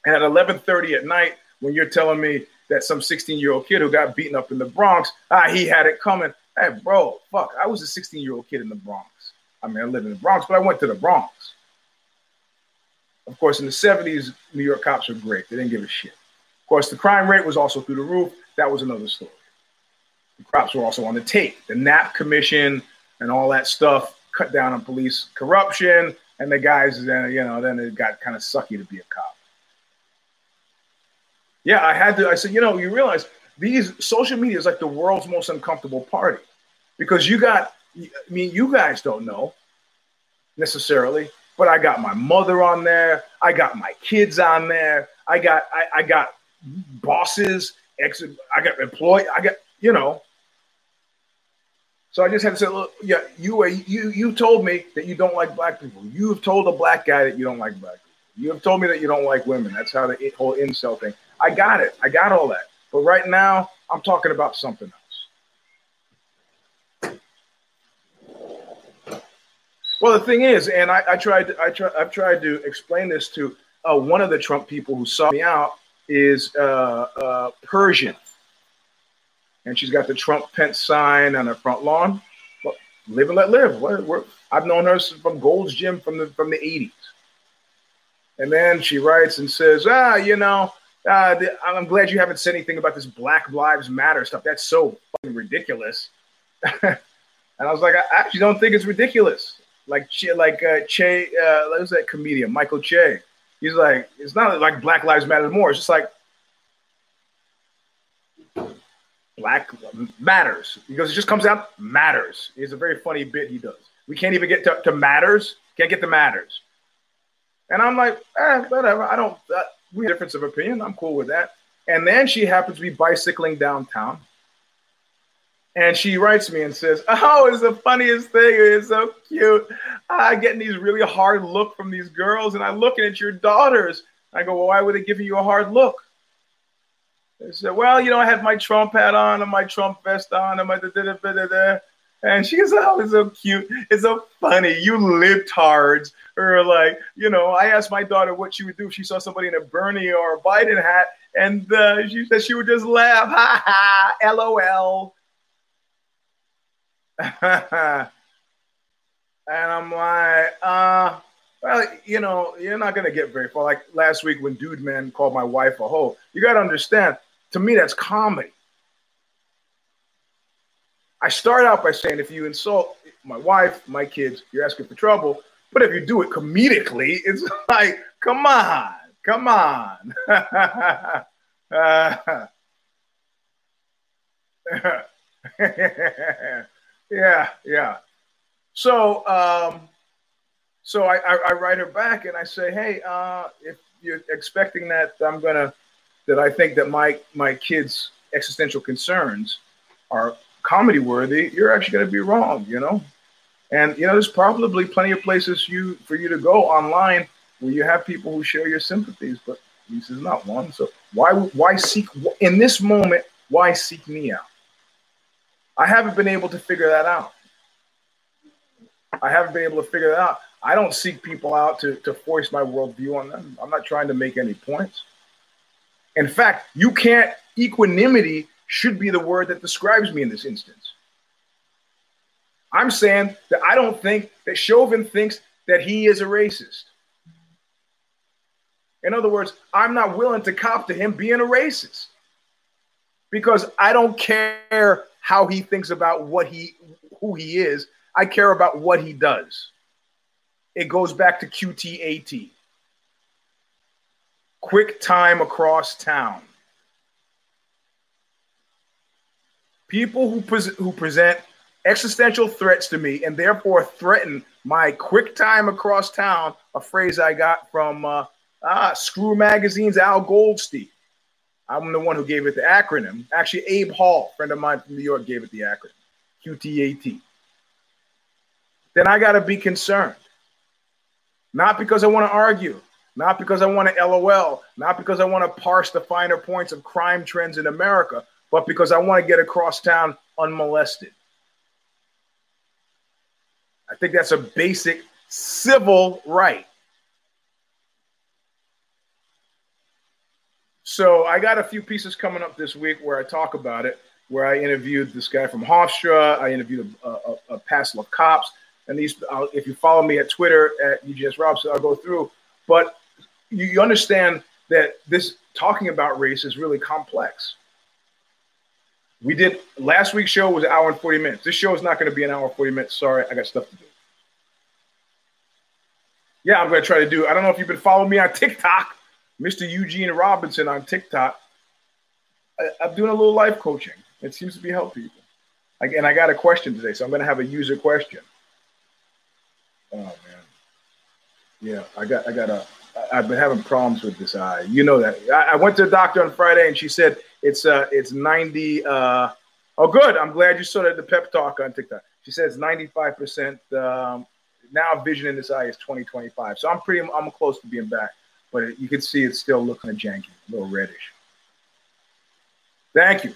And 0.05 0.15
at 0.15 0.21
11:30 0.21 0.95
at 0.95 1.05
night, 1.05 1.35
when 1.59 1.73
you're 1.73 1.89
telling 1.89 2.19
me 2.19 2.45
that 2.69 2.83
some 2.83 3.01
16 3.01 3.39
year 3.39 3.51
old 3.51 3.67
kid 3.67 3.81
who 3.81 3.91
got 3.91 4.15
beaten 4.15 4.35
up 4.35 4.51
in 4.51 4.57
the 4.57 4.65
Bronx, 4.65 5.11
ah, 5.29 5.49
he 5.49 5.67
had 5.67 5.85
it 5.85 6.01
coming. 6.01 6.33
Hey, 6.57 6.69
bro, 6.83 7.19
fuck, 7.31 7.51
I 7.61 7.67
was 7.67 7.81
a 7.81 7.87
16 7.87 8.21
year 8.21 8.33
old 8.33 8.47
kid 8.47 8.61
in 8.61 8.69
the 8.69 8.75
Bronx. 8.75 9.07
I 9.63 9.67
mean, 9.67 9.77
I 9.77 9.83
live 9.83 10.05
in 10.05 10.11
the 10.11 10.17
Bronx, 10.17 10.47
but 10.49 10.55
I 10.55 10.59
went 10.59 10.79
to 10.79 10.87
the 10.87 10.95
Bronx. 10.95 11.31
Of 13.27 13.39
course, 13.39 13.59
in 13.59 13.67
the 13.67 13.71
70s, 13.71 14.33
New 14.53 14.63
York 14.63 14.81
cops 14.81 15.07
were 15.07 15.13
great. 15.13 15.47
They 15.47 15.55
didn't 15.55 15.69
give 15.69 15.83
a 15.83 15.87
shit 15.87 16.13
course, 16.71 16.89
the 16.89 16.95
crime 16.95 17.29
rate 17.29 17.45
was 17.45 17.57
also 17.57 17.81
through 17.81 17.95
the 17.95 18.01
roof. 18.01 18.31
That 18.55 18.71
was 18.71 18.81
another 18.81 19.09
story. 19.09 19.29
The 20.37 20.45
cops 20.45 20.73
were 20.73 20.85
also 20.85 21.03
on 21.03 21.15
the 21.15 21.19
tape. 21.19 21.57
The 21.67 21.75
Knapp 21.75 22.13
Commission 22.13 22.81
and 23.19 23.29
all 23.29 23.49
that 23.49 23.67
stuff 23.67 24.17
cut 24.31 24.53
down 24.53 24.71
on 24.71 24.79
police 24.79 25.25
corruption, 25.35 26.15
and 26.39 26.49
the 26.49 26.57
guys 26.57 27.03
then 27.03 27.29
you 27.29 27.43
know 27.43 27.59
then 27.59 27.77
it 27.77 27.93
got 27.93 28.21
kind 28.21 28.37
of 28.37 28.41
sucky 28.41 28.77
to 28.77 28.85
be 28.85 28.99
a 28.99 29.03
cop. 29.09 29.35
Yeah, 31.65 31.85
I 31.85 31.93
had 31.93 32.15
to. 32.15 32.29
I 32.29 32.35
said, 32.35 32.53
you 32.53 32.61
know, 32.61 32.77
you 32.77 32.89
realize 32.89 33.27
these 33.57 33.91
social 34.03 34.37
media 34.37 34.57
is 34.57 34.65
like 34.65 34.79
the 34.79 34.87
world's 34.87 35.27
most 35.27 35.49
uncomfortable 35.49 36.07
party 36.09 36.41
because 36.97 37.27
you 37.27 37.37
got. 37.37 37.73
I 37.97 38.07
mean, 38.29 38.51
you 38.51 38.71
guys 38.71 39.01
don't 39.01 39.25
know 39.25 39.53
necessarily, 40.55 41.29
but 41.57 41.67
I 41.67 41.79
got 41.79 41.99
my 41.99 42.13
mother 42.13 42.63
on 42.63 42.85
there. 42.85 43.25
I 43.41 43.51
got 43.51 43.77
my 43.77 43.91
kids 44.01 44.39
on 44.39 44.69
there. 44.69 45.09
I 45.27 45.37
got 45.37 45.63
I, 45.73 45.99
I 45.99 46.03
got 46.03 46.33
bosses, 47.01 47.73
ex, 47.99 48.23
I 48.55 48.61
got 48.61 48.79
employee, 48.79 49.25
I 49.35 49.41
got, 49.41 49.53
you 49.79 49.93
know. 49.93 50.21
So 52.11 52.25
I 52.25 52.29
just 52.29 52.43
had 52.43 52.51
to 52.51 52.57
say, 52.57 52.67
look, 52.67 52.91
yeah, 53.01 53.21
you 53.37 53.63
you 53.65 54.09
you 54.09 54.33
told 54.33 54.65
me 54.65 54.85
that 54.95 55.05
you 55.05 55.15
don't 55.15 55.33
like 55.33 55.55
black 55.55 55.79
people. 55.79 56.03
You 56.05 56.29
have 56.29 56.41
told 56.41 56.67
a 56.67 56.71
black 56.71 57.05
guy 57.05 57.23
that 57.23 57.37
you 57.37 57.45
don't 57.45 57.57
like 57.57 57.79
black 57.79 57.93
people. 57.93 58.43
You 58.43 58.51
have 58.51 58.61
told 58.61 58.81
me 58.81 58.87
that 58.87 58.99
you 58.99 59.07
don't 59.07 59.23
like 59.23 59.45
women. 59.45 59.73
That's 59.73 59.93
how 59.93 60.07
the 60.07 60.33
whole 60.37 60.55
incel 60.55 60.99
thing. 60.99 61.13
I 61.39 61.51
got 61.51 61.79
it. 61.79 61.97
I 62.03 62.09
got 62.09 62.33
all 62.33 62.49
that. 62.49 62.65
But 62.91 62.99
right 62.99 63.27
now, 63.27 63.69
I'm 63.89 64.01
talking 64.01 64.31
about 64.31 64.55
something 64.55 64.91
else. 64.91 65.01
Well, 70.01 70.17
the 70.17 70.25
thing 70.25 70.41
is, 70.41 70.67
and 70.67 70.89
I, 70.89 71.03
I 71.07 71.15
tried, 71.15 71.55
I 71.59 71.69
try, 71.69 71.91
I've 71.97 72.11
tried 72.11 72.41
to 72.41 72.55
explain 72.63 73.07
this 73.07 73.29
to 73.29 73.55
uh, 73.85 73.95
one 73.95 74.19
of 74.19 74.31
the 74.31 74.39
Trump 74.39 74.67
people 74.67 74.95
who 74.95 75.05
saw 75.05 75.29
me 75.29 75.43
out 75.43 75.73
is 76.11 76.53
uh, 76.55 77.07
uh, 77.15 77.51
Persian. 77.63 78.15
And 79.65 79.77
she's 79.77 79.89
got 79.89 80.07
the 80.07 80.13
Trump 80.13 80.45
Pence 80.53 80.79
sign 80.79 81.35
on 81.35 81.47
her 81.47 81.55
front 81.55 81.83
lawn. 81.83 82.21
Well, 82.63 82.75
live 83.07 83.29
and 83.29 83.35
let 83.37 83.51
live. 83.51 83.79
We're, 83.79 84.01
we're, 84.01 84.23
I've 84.51 84.65
known 84.65 84.85
her 84.85 84.99
from 84.99 85.39
Gold's 85.39 85.73
Gym 85.73 86.01
from 86.01 86.17
the 86.17 86.27
from 86.27 86.49
the 86.49 86.57
80s. 86.57 86.91
And 88.39 88.51
then 88.51 88.81
she 88.81 88.97
writes 88.97 89.37
and 89.37 89.49
says, 89.49 89.85
ah, 89.87 90.15
you 90.15 90.35
know, 90.35 90.73
uh, 91.07 91.35
the, 91.35 91.57
I'm 91.65 91.85
glad 91.85 92.09
you 92.09 92.19
haven't 92.19 92.39
said 92.39 92.55
anything 92.55 92.79
about 92.79 92.95
this 92.95 93.05
Black 93.05 93.51
Lives 93.51 93.89
Matter 93.89 94.25
stuff. 94.25 94.43
That's 94.43 94.63
so 94.63 94.97
fucking 95.11 95.35
ridiculous. 95.35 96.09
and 96.81 96.97
I 97.59 97.71
was 97.71 97.81
like, 97.81 97.95
I 97.95 98.01
actually 98.17 98.39
don't 98.39 98.59
think 98.59 98.73
it's 98.73 98.85
ridiculous. 98.85 99.61
Like, 99.87 100.09
like 100.35 100.63
uh, 100.63 100.79
Che, 100.87 101.25
uh, 101.25 101.69
what 101.69 101.81
was 101.81 101.91
that 101.91 102.07
comedian, 102.07 102.51
Michael 102.51 102.79
Che? 102.79 103.21
He's 103.61 103.73
like, 103.73 104.09
it's 104.17 104.35
not 104.35 104.59
like 104.59 104.81
Black 104.81 105.03
Lives 105.03 105.25
Matter 105.25 105.49
more. 105.49 105.69
It's 105.69 105.79
just 105.79 105.89
like, 105.89 106.09
Black 109.37 109.69
matters 110.19 110.77
because 110.87 111.11
it 111.11 111.13
just 111.13 111.27
comes 111.27 111.45
out 111.45 111.79
matters. 111.79 112.51
It's 112.55 112.73
a 112.73 112.77
very 112.77 112.99
funny 112.99 113.23
bit 113.23 113.49
he 113.49 113.57
does. 113.59 113.77
We 114.07 114.15
can't 114.15 114.35
even 114.35 114.49
get 114.49 114.63
to, 114.65 114.81
to 114.83 114.91
matters. 114.91 115.55
Can't 115.77 115.89
get 115.89 116.01
to 116.01 116.07
matters. 116.07 116.59
And 117.69 117.81
I'm 117.81 117.95
like, 117.95 118.19
eh, 118.37 118.59
whatever. 118.67 119.03
I 119.03 119.15
don't. 119.15 119.37
Uh, 119.55 119.61
we 119.93 120.05
difference 120.05 120.35
of 120.35 120.43
opinion. 120.43 120.81
I'm 120.81 120.93
cool 120.93 121.15
with 121.15 121.27
that. 121.27 121.51
And 121.87 122.05
then 122.05 122.27
she 122.27 122.45
happens 122.45 122.77
to 122.77 122.81
be 122.81 122.89
bicycling 122.89 123.55
downtown. 123.55 124.19
And 125.75 125.95
she 125.95 126.17
writes 126.17 126.51
me 126.51 126.63
and 126.63 126.75
says, 126.75 127.01
Oh, 127.07 127.47
it's 127.47 127.61
the 127.61 127.73
funniest 127.73 128.29
thing. 128.29 128.53
It's 128.55 128.89
so 128.89 129.13
cute. 129.27 129.67
I 130.09 130.35
getting 130.35 130.59
these 130.59 130.77
really 130.77 131.01
hard 131.01 131.45
look 131.45 131.77
from 131.77 131.91
these 131.91 132.09
girls, 132.09 132.55
and 132.55 132.63
I'm 132.63 132.77
looking 132.77 133.05
at 133.05 133.19
your 133.19 133.31
daughters. 133.31 134.03
I 134.33 134.43
go, 134.43 134.57
Well, 134.57 134.67
why 134.67 134.81
were 134.81 134.93
they 134.93 135.03
giving 135.03 135.25
you 135.25 135.37
a 135.37 135.43
hard 135.43 135.71
look? 135.71 135.95
They 137.39 137.51
said, 137.51 137.71
Well, 137.71 138.01
you 138.01 138.09
know, 138.09 138.19
I 138.19 138.25
had 138.25 138.43
my 138.43 138.57
Trump 138.57 138.93
hat 138.93 139.15
on 139.15 139.41
and 139.41 139.49
my 139.49 139.63
Trump 139.63 140.03
vest 140.03 140.33
on 140.33 140.59
and 140.59 140.67
my 140.67 140.77
da 140.77 140.89
da 140.89 141.13
da 141.13 141.31
da 141.31 141.47
da. 141.47 141.79
And 142.23 142.45
she 142.45 142.57
goes, 142.57 142.73
Oh, 142.73 142.99
it's 142.99 143.11
so 143.11 143.29
cute. 143.29 143.67
It's 143.89 144.03
so 144.03 144.25
funny. 144.41 144.77
You 144.77 144.97
libtards. 144.97 146.11
Or 146.37 146.63
like, 146.65 146.99
you 147.15 147.29
know, 147.29 147.51
I 147.51 147.67
asked 147.67 147.91
my 147.91 148.03
daughter 148.03 148.33
what 148.33 148.53
she 148.53 148.63
would 148.63 148.77
do 148.77 148.87
if 148.87 148.93
she 148.93 149.03
saw 149.03 149.19
somebody 149.19 149.47
in 149.47 149.55
a 149.55 149.61
Bernie 149.61 150.11
or 150.11 150.35
a 150.35 150.39
Biden 150.39 150.81
hat, 150.81 151.07
and 151.35 151.71
uh, 151.71 152.07
she 152.07 152.25
said 152.25 152.43
she 152.43 152.53
would 152.53 152.67
just 152.67 152.85
laugh. 152.85 153.29
Ha 153.31 153.63
ha, 153.65 154.33
lol. 154.33 155.13
and 157.41 158.09
I'm 159.71 159.91
like, 159.91 160.53
uh, 160.61 161.19
well, 161.61 161.85
you 162.05 162.19
know, 162.19 162.55
you're 162.59 162.77
not 162.77 162.95
gonna 162.95 163.11
get 163.11 163.31
very 163.31 163.49
far. 163.49 163.63
Like 163.63 163.81
last 163.93 164.23
week 164.23 164.41
when 164.41 164.55
Dude 164.55 164.81
Man 164.81 165.11
called 165.11 165.33
my 165.33 165.43
wife 165.43 165.79
a 165.79 165.87
hoe. 165.87 166.17
You 166.33 166.41
gotta 166.41 166.59
understand, 166.59 167.17
to 167.51 167.59
me, 167.59 167.75
that's 167.75 167.93
comedy. 167.93 168.49
I 171.21 171.29
start 171.29 171.65
out 171.65 171.83
by 171.83 171.91
saying 171.91 172.19
if 172.19 172.31
you 172.31 172.45
insult 172.45 172.97
my 173.23 173.37
wife, 173.37 173.87
my 173.87 174.05
kids, 174.05 174.41
you're 174.51 174.65
asking 174.65 174.87
for 174.87 174.95
trouble. 174.95 175.41
But 175.71 175.83
if 175.83 175.93
you 175.93 176.05
do 176.05 176.21
it 176.23 176.31
comedically, 176.31 177.19
it's 177.23 177.47
like, 177.69 177.99
come 178.19 178.45
on, 178.45 178.93
come 179.23 179.47
on. 179.47 180.13
uh, 181.71 182.47
yeah, 187.11 187.49
yeah. 187.65 187.97
So, 188.73 189.27
um, 189.27 189.81
so 190.81 191.03
I, 191.03 191.17
I, 191.17 191.37
I, 191.49 191.53
write 191.53 191.77
her 191.77 191.85
back 191.85 192.25
and 192.25 192.35
I 192.35 192.43
say, 192.43 192.71
hey, 192.71 193.01
uh, 193.07 193.49
if 193.61 193.77
you're 194.01 194.21
expecting 194.29 194.87
that 194.87 195.15
I'm 195.25 195.39
gonna, 195.41 195.73
that 196.27 196.39
I 196.39 196.49
think 196.49 196.75
that 196.75 196.89
my 196.89 197.19
my 197.35 197.53
kids' 197.55 198.11
existential 198.33 198.81
concerns 198.81 199.59
are 200.09 200.35
comedy 200.63 200.99
worthy, 200.99 201.51
you're 201.53 201.71
actually 201.71 201.99
gonna 201.99 202.11
be 202.11 202.19
wrong, 202.19 202.65
you 202.67 202.79
know. 202.79 203.03
And 203.71 203.97
you 203.97 204.07
know, 204.07 204.13
there's 204.13 204.29
probably 204.29 204.85
plenty 204.85 205.11
of 205.11 205.21
places 205.21 205.67
you 205.67 205.95
for 206.05 206.15
you 206.15 206.29
to 206.29 206.37
go 206.37 206.63
online 206.63 207.27
where 207.59 207.71
you 207.71 207.83
have 207.83 208.05
people 208.05 208.33
who 208.33 208.43
share 208.43 208.67
your 208.67 208.79
sympathies, 208.79 209.37
but 209.45 209.59
this 209.89 210.09
is 210.09 210.21
not 210.21 210.45
one. 210.45 210.71
So 210.71 210.89
why 211.13 211.33
why 211.33 211.75
seek 211.75 212.07
in 212.39 212.57
this 212.57 212.81
moment? 212.81 213.23
Why 213.49 213.73
seek 213.73 214.07
me 214.07 214.31
out? 214.31 214.50
I 215.77 215.87
haven't 215.87 216.15
been 216.15 216.27
able 216.27 216.49
to 216.49 216.59
figure 216.59 216.89
that 216.89 217.05
out. 217.05 217.31
I 219.21 219.29
haven't 219.29 219.53
been 219.53 219.63
able 219.63 219.83
to 219.83 219.89
figure 219.89 220.09
that 220.09 220.19
out. 220.19 220.39
I 220.63 220.75
don't 220.75 220.93
seek 220.93 221.21
people 221.23 221.53
out 221.55 221.79
to, 221.79 221.95
to 221.97 222.13
force 222.13 222.51
my 222.51 222.61
worldview 222.61 223.19
on 223.19 223.29
them. 223.29 223.57
I'm 223.61 223.69
not 223.69 223.85
trying 223.85 224.07
to 224.07 224.13
make 224.13 224.37
any 224.37 224.53
points. 224.53 225.03
In 226.15 226.27
fact, 226.27 226.67
you 226.75 226.91
can't, 226.91 227.31
equanimity 227.57 228.47
should 228.67 228.99
be 228.99 229.09
the 229.09 229.19
word 229.19 229.47
that 229.47 229.61
describes 229.61 230.13
me 230.13 230.21
in 230.21 230.29
this 230.29 230.45
instance. 230.45 230.93
I'm 232.71 232.91
saying 232.91 233.35
that 233.49 233.61
I 233.63 233.75
don't 233.75 233.99
think 234.01 234.29
that 234.45 234.57
Chauvin 234.57 235.03
thinks 235.03 235.41
that 235.67 235.81
he 235.81 236.05
is 236.05 236.21
a 236.21 236.25
racist. 236.25 236.83
In 239.03 239.13
other 239.13 239.29
words, 239.29 239.53
I'm 239.73 239.93
not 239.93 240.17
willing 240.17 240.43
to 240.43 240.53
cop 240.53 240.87
to 240.87 240.93
him 240.93 241.11
being 241.11 241.39
a 241.41 241.45
racist 241.45 242.07
because 243.31 243.65
I 243.79 243.93
don't 243.93 244.17
care 244.17 245.05
how 245.21 245.47
he 245.47 245.61
thinks 245.61 245.91
about 245.91 246.23
what 246.23 246.47
he 246.47 246.75
who 247.21 247.35
he 247.35 247.59
is. 247.59 247.87
I 248.13 248.25
care 248.25 248.51
about 248.51 248.79
what 248.79 249.01
he 249.01 249.13
does. 249.13 249.71
It 250.75 250.89
goes 250.89 251.13
back 251.13 251.39
to 251.39 251.47
QTAT. 251.47 252.49
Quick 254.59 254.99
time 254.99 255.41
across 255.41 255.95
town. 255.95 256.41
People 259.87 260.29
who, 260.29 260.41
pre- 260.41 260.75
who 260.77 260.91
present 260.91 261.39
existential 261.85 262.47
threats 262.47 262.87
to 262.87 262.97
me 262.97 263.23
and 263.23 263.35
therefore 263.35 263.83
threaten 263.83 264.45
my 264.63 264.91
quick 264.91 265.35
time 265.35 265.67
across 265.67 266.11
town, 266.11 266.53
a 266.75 266.81
phrase 266.81 267.19
I 267.19 267.33
got 267.33 267.71
from 267.71 268.05
uh, 268.05 268.25
ah, 268.63 268.93
Screw 268.93 269.35
Magazine's 269.35 269.97
Al 269.97 270.21
Goldstein. 270.21 270.87
I'm 271.71 271.91
the 271.91 271.99
one 271.99 272.17
who 272.17 272.25
gave 272.25 272.47
it 272.47 272.55
the 272.55 272.61
acronym. 272.61 273.25
Actually, 273.33 273.63
Abe 273.67 273.91
Hall, 273.91 274.33
friend 274.35 274.51
of 274.51 274.59
mine 274.59 274.81
from 274.81 274.97
New 274.97 275.03
York, 275.03 275.25
gave 275.25 275.43
it 275.43 275.51
the 275.51 275.61
acronym 275.61 275.91
QTAT. 276.45 277.19
Then 278.93 279.07
I 279.07 279.19
got 279.19 279.33
to 279.33 279.41
be 279.41 279.55
concerned. 279.55 280.15
Not 281.53 281.79
because 281.79 282.03
I 282.03 282.07
want 282.07 282.29
to 282.29 282.31
argue, 282.31 282.81
not 283.15 283.39
because 283.39 283.61
I 283.61 283.67
want 283.67 283.89
to 283.89 284.05
LOL, 284.05 284.63
not 284.77 284.97
because 284.97 285.19
I 285.19 285.25
want 285.25 285.43
to 285.43 285.61
parse 285.61 285.91
the 285.91 286.01
finer 286.01 286.37
points 286.37 286.73
of 286.73 286.83
crime 286.83 287.23
trends 287.23 287.57
in 287.57 287.67
America, 287.67 288.25
but 288.51 288.65
because 288.65 288.91
I 288.91 288.97
want 288.97 289.21
to 289.21 289.27
get 289.27 289.39
across 289.39 289.79
town 289.79 290.17
unmolested. 290.37 291.11
I 293.89 293.95
think 293.95 294.13
that's 294.13 294.31
a 294.31 294.37
basic 294.37 295.01
civil 295.27 296.21
right. 296.25 296.65
So 300.91 301.23
I 301.23 301.39
got 301.39 301.57
a 301.57 301.63
few 301.63 301.81
pieces 301.81 302.17
coming 302.17 302.43
up 302.43 302.57
this 302.57 302.75
week 302.75 302.97
where 303.01 303.17
I 303.17 303.23
talk 303.23 303.53
about 303.53 303.85
it, 303.85 303.97
where 304.27 304.45
I 304.45 304.59
interviewed 304.59 305.13
this 305.13 305.29
guy 305.29 305.47
from 305.47 305.63
Hofstra. 305.63 306.37
I 306.37 306.51
interviewed 306.51 306.93
a, 307.05 307.09
a, 307.09 307.35
a 307.51 307.59
passel 307.59 308.01
of 308.01 308.11
cops. 308.11 308.51
And 308.89 308.99
these, 308.99 309.15
if 309.53 309.65
you 309.65 309.73
follow 309.73 310.03
me 310.03 310.19
at 310.19 310.29
Twitter 310.29 310.73
at 310.83 311.01
UGS 311.07 311.37
Robson, 311.37 311.71
I'll 311.73 311.79
go 311.79 311.95
through. 311.95 312.29
But 312.67 312.97
you, 313.49 313.67
you 313.67 313.81
understand 313.81 314.43
that 314.67 314.95
this 315.07 315.35
talking 315.53 315.87
about 315.87 316.19
race 316.19 316.43
is 316.43 316.57
really 316.57 316.77
complex. 316.77 317.55
We 319.23 319.33
did 319.33 319.61
last 319.77 320.13
week's 320.13 320.31
show 320.31 320.49
was 320.49 320.65
an 320.65 320.71
hour 320.71 320.89
and 320.89 320.99
40 320.99 321.19
minutes. 321.19 321.45
This 321.45 321.55
show 321.55 321.73
is 321.73 321.81
not 321.81 321.99
going 321.99 322.11
to 322.11 322.15
be 322.15 322.25
an 322.25 322.31
hour 322.31 322.47
and 322.47 322.55
40 322.57 322.71
minutes. 322.71 322.97
Sorry, 322.97 323.23
I 323.31 323.33
got 323.33 323.45
stuff 323.45 323.69
to 323.69 323.75
do. 323.77 323.85
Yeah, 326.43 326.59
I'm 326.59 326.67
going 326.67 326.81
to 326.81 326.85
try 326.85 326.99
to 326.99 327.09
do. 327.09 327.27
I 327.27 327.33
don't 327.33 327.43
know 327.43 327.49
if 327.49 327.57
you've 327.57 327.67
been 327.69 327.77
following 327.77 328.09
me 328.09 328.19
on 328.19 328.33
TikTok, 328.33 328.97
Mr. 329.41 329.67
Eugene 329.69 330.11
Robinson 330.11 330.67
on 330.67 330.85
TikTok. 330.85 331.39
I, 332.59 332.87
am 332.87 332.95
doing 332.95 333.09
a 333.09 333.13
little 333.13 333.33
life 333.33 333.57
coaching. 333.57 333.93
It 334.21 334.35
seems 334.35 334.55
to 334.55 334.61
be 334.61 334.69
helping 334.69 335.03
people. 335.03 335.21
Again, 335.81 336.05
I 336.05 336.13
got 336.13 336.29
a 336.29 336.35
question 336.35 336.75
today, 336.75 336.93
so 336.93 337.03
I'm 337.03 337.09
going 337.09 337.21
to 337.21 337.25
have 337.25 337.39
a 337.39 337.45
user 337.45 337.75
question. 337.75 338.19
Oh 339.93 339.97
man, 339.97 340.15
yeah, 341.59 341.83
I 341.97 342.05
got, 342.05 342.27
I 342.27 342.31
got 342.31 342.49
a. 342.49 342.65
I've 343.11 343.27
been 343.27 343.37
having 343.37 343.63
problems 343.63 344.03
with 344.03 344.17
this 344.17 344.35
eye. 344.35 344.61
You 344.61 344.83
know 344.83 344.99
that. 344.99 345.17
I, 345.33 345.53
I 345.53 345.55
went 345.55 345.75
to 345.77 345.85
the 345.85 345.91
doctor 345.91 346.23
on 346.23 346.31
Friday, 346.31 346.67
and 346.67 346.77
she 346.77 346.87
said 346.87 347.17
it's 347.41 347.65
uh 347.65 347.87
it's 347.91 348.11
90. 348.11 348.85
Uh, 348.85 349.29
oh, 349.77 349.87
good. 349.87 350.17
I'm 350.17 350.31
glad 350.31 350.57
you 350.57 350.63
saw 350.63 350.83
that 350.83 350.97
the 350.97 351.03
pep 351.03 351.31
talk 351.31 351.59
on 351.59 351.73
TikTok. 351.73 352.01
She 352.21 352.31
says 352.31 352.57
95 352.57 353.17
percent. 353.17 353.59
Um, 353.73 354.27
now 354.71 355.01
vision 355.03 355.27
in 355.27 355.35
this 355.35 355.51
eye 355.51 355.65
is 355.65 355.77
2025. 355.77 356.59
So 356.59 356.69
I'm 356.69 356.79
pretty. 356.81 357.09
I'm 357.13 357.31
close 357.31 357.59
to 357.61 357.67
being 357.67 357.87
back, 357.87 358.11
but 358.51 358.79
you 358.79 358.87
can 358.87 359.01
see 359.01 359.23
it's 359.23 359.39
still 359.39 359.65
looking 359.65 359.91
janky, 359.91 360.27
a 360.49 360.51
little 360.51 360.67
reddish. 360.67 361.13
Thank 362.93 363.23
you. 363.23 363.35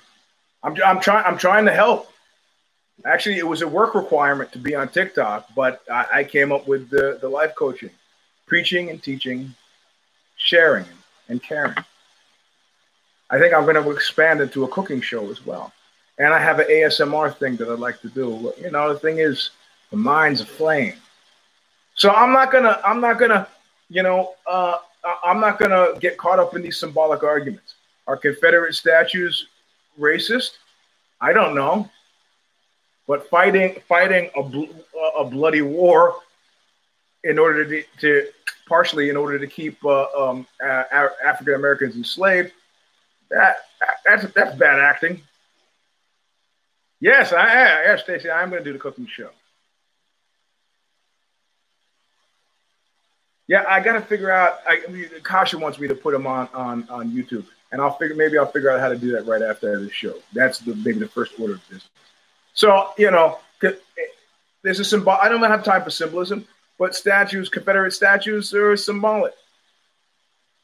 I'm, 0.64 0.76
I'm 0.84 1.00
trying. 1.00 1.26
I'm 1.26 1.38
trying 1.38 1.66
to 1.66 1.74
help. 1.74 2.12
Actually, 3.06 3.38
it 3.38 3.48
was 3.48 3.62
a 3.62 3.68
work 3.68 3.94
requirement 3.94 4.52
to 4.54 4.58
be 4.58 4.74
on 4.74 4.88
TikTok, 4.88 5.48
but 5.56 5.82
I, 5.92 6.06
I 6.14 6.24
came 6.24 6.52
up 6.52 6.68
with 6.68 6.90
the, 6.90 7.18
the 7.22 7.28
life 7.28 7.54
coaching, 7.56 7.90
preaching 8.48 8.90
and 8.90 9.04
teaching, 9.04 9.54
sharing 10.38 10.86
and 11.28 11.44
caring. 11.44 11.76
I 13.30 13.40
think 13.40 13.54
I'm 13.54 13.64
going 13.64 13.82
to 13.82 13.92
expand 13.92 14.40
into 14.40 14.64
a 14.64 14.68
cooking 14.68 15.02
show 15.02 15.30
as 15.30 15.46
well. 15.46 15.74
And 16.18 16.34
I 16.34 16.40
have 16.40 16.60
an 16.60 16.68
ASMR 16.68 17.36
thing 17.36 17.58
that 17.58 17.68
I'd 17.68 17.80
like 17.80 18.00
to 18.02 18.10
do. 18.10 18.54
You 18.60 18.72
know, 18.72 18.94
the 18.94 19.00
thing 19.00 19.18
is, 19.20 19.50
the 19.92 19.98
mind's 19.98 20.42
a 20.42 20.46
flame. 20.46 20.94
So 21.96 22.12
I'm 22.12 22.32
not 22.32 22.52
gonna, 22.52 22.80
I'm 22.86 23.02
not 23.02 23.20
gonna, 23.20 23.48
you 23.90 24.04
know, 24.04 24.34
uh, 24.48 24.78
I'm 25.24 25.40
not 25.40 25.60
gonna 25.60 25.98
get 26.00 26.18
caught 26.18 26.40
up 26.40 26.56
in 26.56 26.62
these 26.62 26.78
symbolic 26.78 27.24
arguments. 27.24 27.76
Are 28.08 28.18
Confederate 28.18 28.76
statues 28.76 29.48
racist? 30.00 30.58
I 31.22 31.34
don't 31.34 31.56
know. 31.56 31.90
But 33.08 33.30
fighting 33.30 33.82
fighting 33.88 34.30
a, 34.36 34.44
bl- 34.44 34.72
a 35.18 35.24
bloody 35.24 35.62
war 35.62 36.16
in 37.24 37.40
order 37.40 37.66
to, 37.66 37.84
to 38.02 38.28
partially 38.68 39.10
in 39.10 39.18
order 39.18 39.38
to 39.38 39.48
keep 39.48 39.84
uh, 39.86 40.06
um, 40.18 40.48
African 40.62 41.56
Americans 41.56 41.96
enslaved, 41.96 42.52
that 43.30 43.58
that's 44.06 44.26
that's 44.34 44.56
bad 44.58 44.80
acting. 44.80 45.22
Yes, 47.00 47.34
I 47.34 47.48
am. 47.48 47.84
Yes, 47.86 48.04
Stacy, 48.04 48.32
I'm 48.32 48.50
going 48.50 48.64
to 48.64 48.70
do 48.70 48.74
the 48.74 48.80
cooking 48.80 49.06
show. 49.06 49.30
Yeah, 53.48 53.64
I 53.68 53.80
got 53.80 53.94
to 53.94 54.02
figure 54.02 54.32
out. 54.32 54.60
I, 54.68 54.82
I 54.88 54.92
mean, 54.92 55.10
Kasha 55.24 55.58
wants 55.58 55.80
me 55.80 55.88
to 55.88 55.96
put 55.96 56.14
them 56.14 56.26
on 56.26 56.50
on 56.54 56.88
on 56.90 57.12
YouTube, 57.12 57.46
and 57.72 57.82
I'll 57.82 57.96
figure 57.98 58.16
maybe 58.16 58.38
I'll 58.38 58.52
figure 58.52 58.72
out 58.72 58.80
how 58.80 58.90
to 58.90 58.98
do 58.98 59.12
that 59.12 59.26
right 59.28 59.42
after 59.42 59.80
the 59.80 59.92
show. 59.92 60.16
That's 60.34 60.60
the 60.60 60.76
maybe 60.76 61.00
the 61.00 61.08
first 61.08 61.40
order 61.40 61.54
of 61.54 61.62
business. 61.70 61.90
So 62.54 62.90
you 62.98 63.12
know, 63.12 63.40
there's 64.64 64.80
a 64.80 64.86
symbol. 64.86 65.12
I 65.12 65.30
don't 65.30 65.44
have 65.44 65.64
time 65.64 65.84
for 65.84 65.92
symbolism, 65.92 66.48
but 66.80 66.96
statues, 66.96 67.50
Confederate 67.50 67.92
statues, 67.92 68.54
are 68.54 68.76
symbolic, 68.76 69.34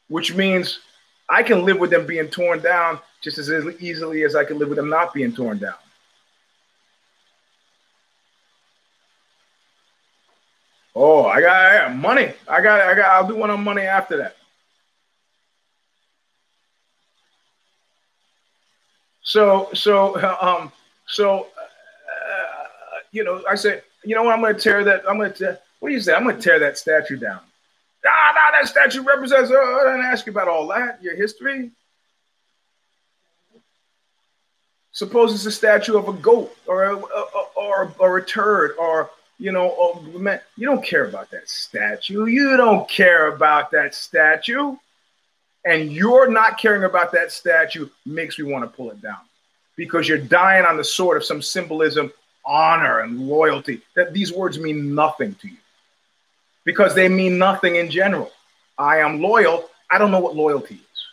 which 0.08 0.34
means 0.34 0.80
I 1.28 1.44
can 1.44 1.64
live 1.64 1.78
with 1.78 1.90
them 1.90 2.04
being 2.06 2.28
torn 2.28 2.60
down 2.60 2.98
just 3.20 3.38
as 3.38 3.48
easily 3.80 4.24
as 4.24 4.34
I 4.34 4.44
can 4.44 4.58
live 4.58 4.68
with 4.68 4.76
them 4.76 4.90
not 4.90 5.14
being 5.14 5.32
torn 5.32 5.58
down. 5.58 5.74
Oh, 10.94 11.24
I 11.24 11.40
got, 11.40 11.56
I 11.56 11.78
got 11.78 11.96
money. 11.96 12.32
I 12.46 12.60
got, 12.60 12.80
I 12.80 12.94
got. 12.94 13.10
I'll 13.10 13.28
do 13.28 13.36
one 13.36 13.50
on 13.50 13.64
money 13.64 13.82
after 13.82 14.18
that. 14.18 14.36
So, 19.22 19.70
so, 19.72 20.20
um, 20.42 20.72
so, 21.06 21.40
uh, 21.40 22.98
you 23.10 23.24
know, 23.24 23.42
I 23.48 23.54
said, 23.54 23.82
you 24.04 24.14
know 24.14 24.24
what? 24.24 24.34
I'm 24.34 24.40
going 24.40 24.54
to 24.54 24.60
tear 24.60 24.84
that. 24.84 25.02
I'm 25.08 25.16
going 25.16 25.32
to. 25.34 25.58
What 25.80 25.88
do 25.88 25.94
you 25.94 26.00
say? 26.00 26.14
I'm 26.14 26.24
going 26.24 26.36
to 26.36 26.42
tear 26.42 26.58
that 26.58 26.78
statue 26.78 27.16
down. 27.16 27.40
Ah, 28.06 28.32
nah, 28.34 28.58
that 28.58 28.68
statue 28.68 29.02
represents. 29.02 29.50
Uh, 29.50 29.54
I 29.54 29.84
didn't 29.84 30.06
ask 30.06 30.26
you 30.26 30.32
about 30.32 30.48
all 30.48 30.66
that. 30.68 31.02
Your 31.02 31.16
history. 31.16 31.70
Suppose 34.92 35.32
it's 35.32 35.46
a 35.46 35.50
statue 35.50 35.96
of 35.96 36.08
a 36.08 36.12
goat 36.12 36.54
or 36.66 36.84
a, 36.84 36.96
or, 37.56 37.94
or 37.98 38.18
a 38.18 38.24
turd 38.24 38.72
or 38.78 39.10
you 39.42 39.50
know, 39.50 39.74
oh, 39.76 40.00
man, 40.20 40.40
you 40.56 40.66
don't 40.68 40.84
care 40.84 41.08
about 41.08 41.28
that 41.32 41.50
statue. 41.50 42.26
You 42.26 42.56
don't 42.56 42.88
care 42.88 43.34
about 43.34 43.72
that 43.72 43.92
statue. 43.92 44.76
And 45.64 45.90
you're 45.90 46.30
not 46.30 46.60
caring 46.60 46.84
about 46.84 47.10
that 47.10 47.32
statue 47.32 47.88
makes 48.06 48.38
me 48.38 48.44
want 48.44 48.62
to 48.62 48.68
pull 48.68 48.92
it 48.92 49.02
down 49.02 49.18
because 49.74 50.06
you're 50.06 50.16
dying 50.16 50.64
on 50.64 50.76
the 50.76 50.84
sword 50.84 51.16
of 51.16 51.24
some 51.24 51.42
symbolism, 51.42 52.12
honor, 52.46 53.00
and 53.00 53.26
loyalty. 53.26 53.82
That 53.96 54.12
these 54.12 54.32
words 54.32 54.60
mean 54.60 54.94
nothing 54.94 55.34
to 55.34 55.48
you 55.48 55.56
because 56.62 56.94
they 56.94 57.08
mean 57.08 57.36
nothing 57.36 57.74
in 57.74 57.90
general. 57.90 58.30
I 58.78 58.98
am 58.98 59.20
loyal. 59.20 59.68
I 59.90 59.98
don't 59.98 60.12
know 60.12 60.20
what 60.20 60.36
loyalty 60.36 60.76
is. 60.76 61.04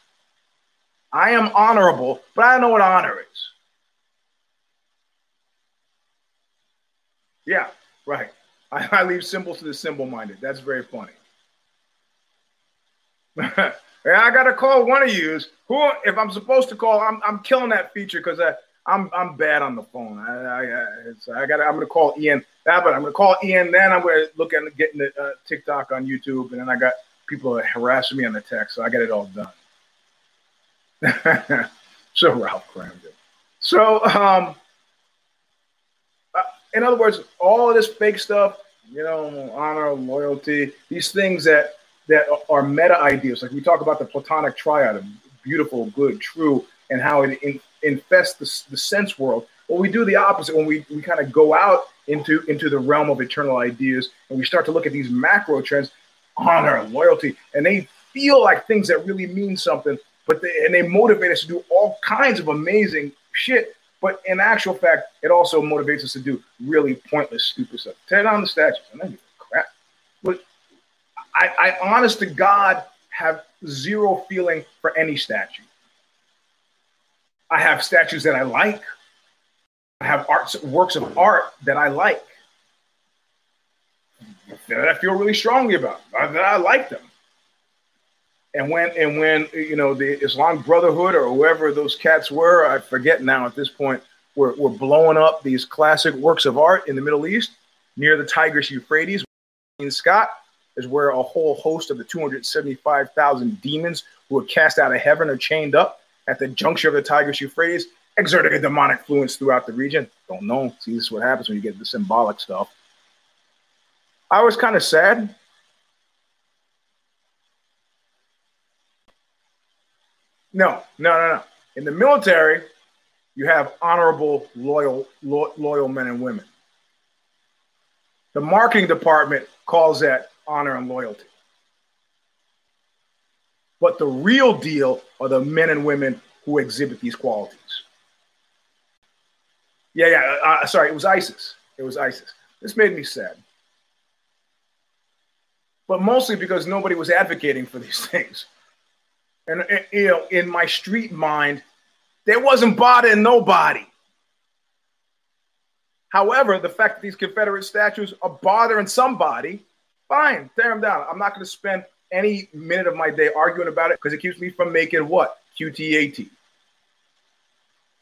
I 1.12 1.32
am 1.32 1.50
honorable, 1.56 2.22
but 2.36 2.46
I 2.46 2.52
don't 2.52 2.62
know 2.62 2.70
what 2.70 2.82
honor 2.82 3.20
is. 3.20 3.50
Yeah, 7.48 7.70
Right. 8.10 8.32
I, 8.72 8.90
I 8.92 9.04
leave 9.04 9.24
symbols 9.24 9.60
to 9.60 9.66
the 9.66 9.74
symbol 9.74 10.08
minded. 10.08 10.40
That's 10.42 10.62
very 10.62 10.82
funny. 10.82 11.12
I 13.40 13.72
got 14.04 14.46
to 14.46 14.54
call 14.54 14.88
one 14.88 15.04
of 15.04 15.14
yous. 15.14 15.50
Who, 15.68 15.92
if 16.04 16.18
I'm 16.18 16.32
supposed 16.32 16.70
to 16.70 16.76
call, 16.76 17.02
I'm, 17.02 17.22
I'm 17.24 17.38
killing 17.44 17.70
that 17.70 17.94
feature 17.94 18.18
because 18.20 18.40
I, 18.40 18.56
I'm, 18.88 19.12
I'm 19.14 19.36
bad 19.36 19.62
on 19.62 19.76
the 19.76 19.84
phone. 19.84 20.18
I, 20.18 20.34
I, 20.34 21.42
I 21.44 21.46
got. 21.46 21.62
I'm 21.62 21.80
to 21.80 21.86
call 21.86 22.16
Ian. 22.18 22.44
That, 22.66 22.84
but 22.84 22.96
I'm 22.96 23.06
to 23.06 23.12
call 23.12 23.36
Ian. 23.44 23.70
Then 23.70 23.92
I'm 23.92 24.02
to 24.02 24.32
look 24.38 24.54
at 24.56 24.64
getting 24.76 25.02
the 25.02 25.14
uh, 25.22 25.34
TikTok 25.48 25.92
on 25.92 26.08
YouTube, 26.08 26.52
and 26.52 26.62
then 26.62 26.68
I 26.68 26.78
got 26.78 26.94
people 27.28 27.60
harassing 27.60 28.18
me 28.18 28.26
on 28.26 28.34
the 28.34 28.42
text, 28.42 28.74
so 28.74 28.82
I 28.82 28.90
got 28.90 29.04
it 29.04 29.12
all 29.12 29.30
done. 29.36 29.54
so 32.16 32.34
Ralph 32.34 32.66
Kramden. 32.74 33.14
So 33.60 34.04
um, 34.06 34.56
in 36.74 36.84
other 36.84 36.98
words, 36.98 37.22
all 37.40 37.70
of 37.70 37.76
this 37.76 37.88
fake 37.88 38.20
stuff, 38.20 38.58
you 38.92 39.04
know, 39.04 39.52
honor, 39.54 39.94
loyalty, 39.94 40.72
these 40.90 41.12
things 41.12 41.44
that 41.46 41.76
that 42.08 42.26
are 42.50 42.64
meta 42.64 43.00
ideas, 43.00 43.44
like 43.44 43.52
we 43.52 43.62
talk 43.62 43.82
about 43.82 44.00
the 44.00 44.06
Platonic 44.06 44.58
triad 44.58 44.96
of 44.96 45.06
beautiful, 45.44 45.86
good, 45.92 46.20
true, 46.20 46.66
and 46.90 47.00
how 47.00 47.22
it 47.22 47.42
in, 47.44 47.60
infests 47.84 48.66
the, 48.66 48.72
the 48.72 48.78
sense 48.78 49.20
world. 49.20 49.46
Well, 49.68 49.78
we 49.78 49.92
do 49.92 50.04
the 50.06 50.16
opposite 50.16 50.56
when 50.56 50.66
we, 50.66 50.84
we 50.90 51.04
kind 51.04 51.20
of 51.20 51.32
go 51.32 51.54
out 51.54 51.84
into 52.08 52.42
into 52.48 52.70
the 52.70 52.80
realm 52.80 53.10
of 53.12 53.22
eternal 53.22 53.58
ideas 53.58 54.10
and 54.30 54.40
we 54.40 54.46
start 54.46 54.66
to 54.66 54.72
look 54.72 54.88
at 54.88 54.92
these 54.92 55.10
macro 55.10 55.62
trends, 55.62 55.92
honor, 56.38 56.84
loyalty, 56.86 57.36
and 57.54 57.66
they 57.66 57.88
feel 58.12 58.42
like 58.42 58.66
things 58.66 58.88
that 58.88 59.06
really 59.06 59.28
mean 59.28 59.56
something, 59.56 59.98
but 60.26 60.42
they, 60.42 60.66
and 60.66 60.74
they 60.74 60.82
motivate 60.82 61.32
us 61.32 61.42
to 61.42 61.48
do 61.48 61.64
all 61.70 62.00
kinds 62.02 62.40
of 62.40 62.48
amazing 62.48 63.12
shit 63.34 63.76
but 64.02 64.22
in 64.26 64.40
actual 64.40 64.74
fact, 64.74 65.04
it 65.22 65.30
also 65.30 65.62
motivates 65.62 66.04
us 66.04 66.14
to 66.14 66.20
do 66.20 66.42
really 66.66 66.96
pointless, 67.10 67.46
stupid 67.46 67.80
stuff. 67.80 67.96
Tear 68.08 68.24
down 68.24 68.42
the 68.42 68.48
statues. 68.48 68.84
I 68.94 68.98
don't 68.98 69.12
give 69.12 69.20
a 69.20 69.44
crap. 69.44 69.66
But 70.24 70.44
I, 71.36 71.50
I, 71.60 71.96
honest 71.96 72.20
to 72.20 72.26
God, 72.26 72.84
have 73.10 73.44
zero 73.68 74.26
feeling 74.30 74.64
for 74.82 74.98
any 74.98 75.18
statue. 75.18 75.64
I 77.52 77.60
have 77.60 77.84
statues 77.84 78.24
that 78.24 78.36
I 78.36 78.44
like. 78.44 78.82
I 80.02 80.06
have 80.06 80.26
arts, 80.30 80.62
works 80.64 80.96
of 80.96 81.18
art 81.18 81.46
that 81.64 81.76
I 81.76 81.90
like. 81.90 82.24
That 84.70 84.88
I 84.88 84.94
feel 84.94 85.14
really 85.14 85.34
strongly 85.34 85.76
about. 85.76 86.02
That 86.14 86.38
I 86.38 86.56
like 86.58 86.90
them. 86.90 87.02
And 88.56 88.70
when 88.70 88.92
and 88.98 89.20
when 89.20 89.48
you 89.54 89.76
know 89.76 89.94
the 89.94 90.20
Islamic 90.24 90.66
Brotherhood 90.66 91.14
or 91.14 91.26
whoever 91.26 91.72
those 91.72 91.96
cats 91.96 92.32
were, 92.32 92.66
I 92.66 92.80
forget 92.80 93.24
now 93.24 93.46
at 93.46 93.56
this 93.56 93.70
point, 93.70 94.02
were, 94.36 94.56
were 94.58 94.70
blowing 94.70 95.18
up 95.18 95.44
these 95.44 95.66
classic 95.66 96.16
works 96.16 96.46
of 96.46 96.58
art 96.58 96.88
in 96.88 96.96
the 96.96 97.02
Middle 97.02 97.28
East 97.28 97.52
near 97.98 98.18
the 98.18 98.26
Tigris 98.26 98.72
Euphrates. 98.72 99.24
In 99.80 99.92
Scott 99.92 100.30
is 100.78 100.88
where 100.88 101.10
a 101.10 101.22
whole 101.22 101.56
host 101.56 101.92
of 101.92 101.98
the 101.98 102.04
275,000 102.04 103.62
demons 103.62 104.04
who 104.28 104.36
were 104.36 104.44
cast 104.44 104.80
out 104.80 104.94
of 104.94 105.02
heaven 105.02 105.30
are 105.30 105.38
chained 105.38 105.76
up 105.76 106.00
at 106.28 106.40
the 106.40 106.48
juncture 106.48 106.88
of 106.88 106.94
the 106.94 107.02
Tigris 107.02 107.42
Euphrates, 107.42 107.88
exerting 108.18 108.54
a 108.54 108.60
demonic 108.60 109.00
influence 109.00 109.36
throughout 109.36 109.68
the 109.68 109.74
region. 109.74 110.10
Don't 110.28 110.44
know. 110.44 110.74
See, 110.80 110.94
this 110.94 111.06
is 111.06 111.12
what 111.12 111.24
happens 111.24 111.50
when 111.50 111.58
you 111.58 111.62
get 111.62 111.78
the 111.78 111.86
symbolic 111.86 112.40
stuff. 112.40 112.74
I 114.32 114.44
was 114.44 114.56
kind 114.56 114.76
of 114.76 114.84
sad 114.84 115.36
No, 120.54 120.84
no, 120.98 121.12
no, 121.12 121.28
no. 121.36 121.44
In 121.76 121.86
the 121.86 121.92
military, 121.92 122.64
you 123.36 123.46
have 123.46 123.74
honorable, 123.82 124.48
loyal, 124.56 125.08
lo- 125.24 125.54
loyal 125.58 125.88
men 125.88 126.08
and 126.08 126.22
women. 126.22 126.46
The 128.34 128.42
marketing 128.42 128.88
department 128.88 129.48
calls 129.66 130.00
that 130.02 130.30
honor 130.48 130.76
and 130.76 130.88
loyalty. 130.88 131.24
But 133.80 133.98
the 133.98 134.08
real 134.08 134.58
deal 134.58 135.02
are 135.22 135.30
the 135.30 135.40
men 135.40 135.70
and 135.70 135.86
women 135.86 136.22
who 136.46 136.58
exhibit 136.58 137.00
these 137.00 137.16
qualities. 137.16 137.84
Yeah, 139.94 140.08
yeah. 140.08 140.38
Uh, 140.44 140.48
uh 140.48 140.66
sorry, 140.66 140.90
it 140.90 140.94
was 140.94 141.06
ISIS. 141.06 141.56
It 141.78 141.84
was 141.84 141.98
ISIS. 141.98 142.34
This 142.62 142.76
made 142.76 142.96
me 142.96 143.04
sad. 143.04 143.38
But 145.88 146.02
mostly 146.02 146.36
because 146.36 146.68
nobody 146.68 146.96
was 146.96 147.10
advocating 147.10 147.66
for 147.66 147.80
these 147.80 148.06
things 148.08 148.46
and, 149.50 149.66
and 149.68 149.86
you 149.92 150.08
know, 150.08 150.28
in 150.30 150.48
my 150.48 150.68
street 150.68 151.12
mind, 151.12 151.64
they 152.26 152.38
wasn't 152.38 152.78
bothering 152.78 153.24
nobody. 153.24 153.86
However, 156.10 156.60
the 156.60 156.70
fact 156.70 156.98
that 156.98 157.02
these 157.02 157.16
Confederate 157.16 157.64
statues 157.64 158.14
are 158.22 158.30
bothering 158.30 158.88
somebody, 158.88 159.62
fine, 160.08 160.50
tear 160.56 160.70
them 160.70 160.82
down. 160.82 161.06
I'm 161.10 161.18
not 161.18 161.34
going 161.34 161.46
to 161.46 161.50
spend 161.50 161.84
any 162.12 162.48
minute 162.54 162.88
of 162.88 162.96
my 162.96 163.10
day 163.10 163.30
arguing 163.36 163.68
about 163.68 163.92
it 163.92 164.00
because 164.02 164.14
it 164.14 164.22
keeps 164.22 164.40
me 164.40 164.50
from 164.50 164.72
making 164.72 165.08
what? 165.08 165.38
QTAT. 165.60 166.30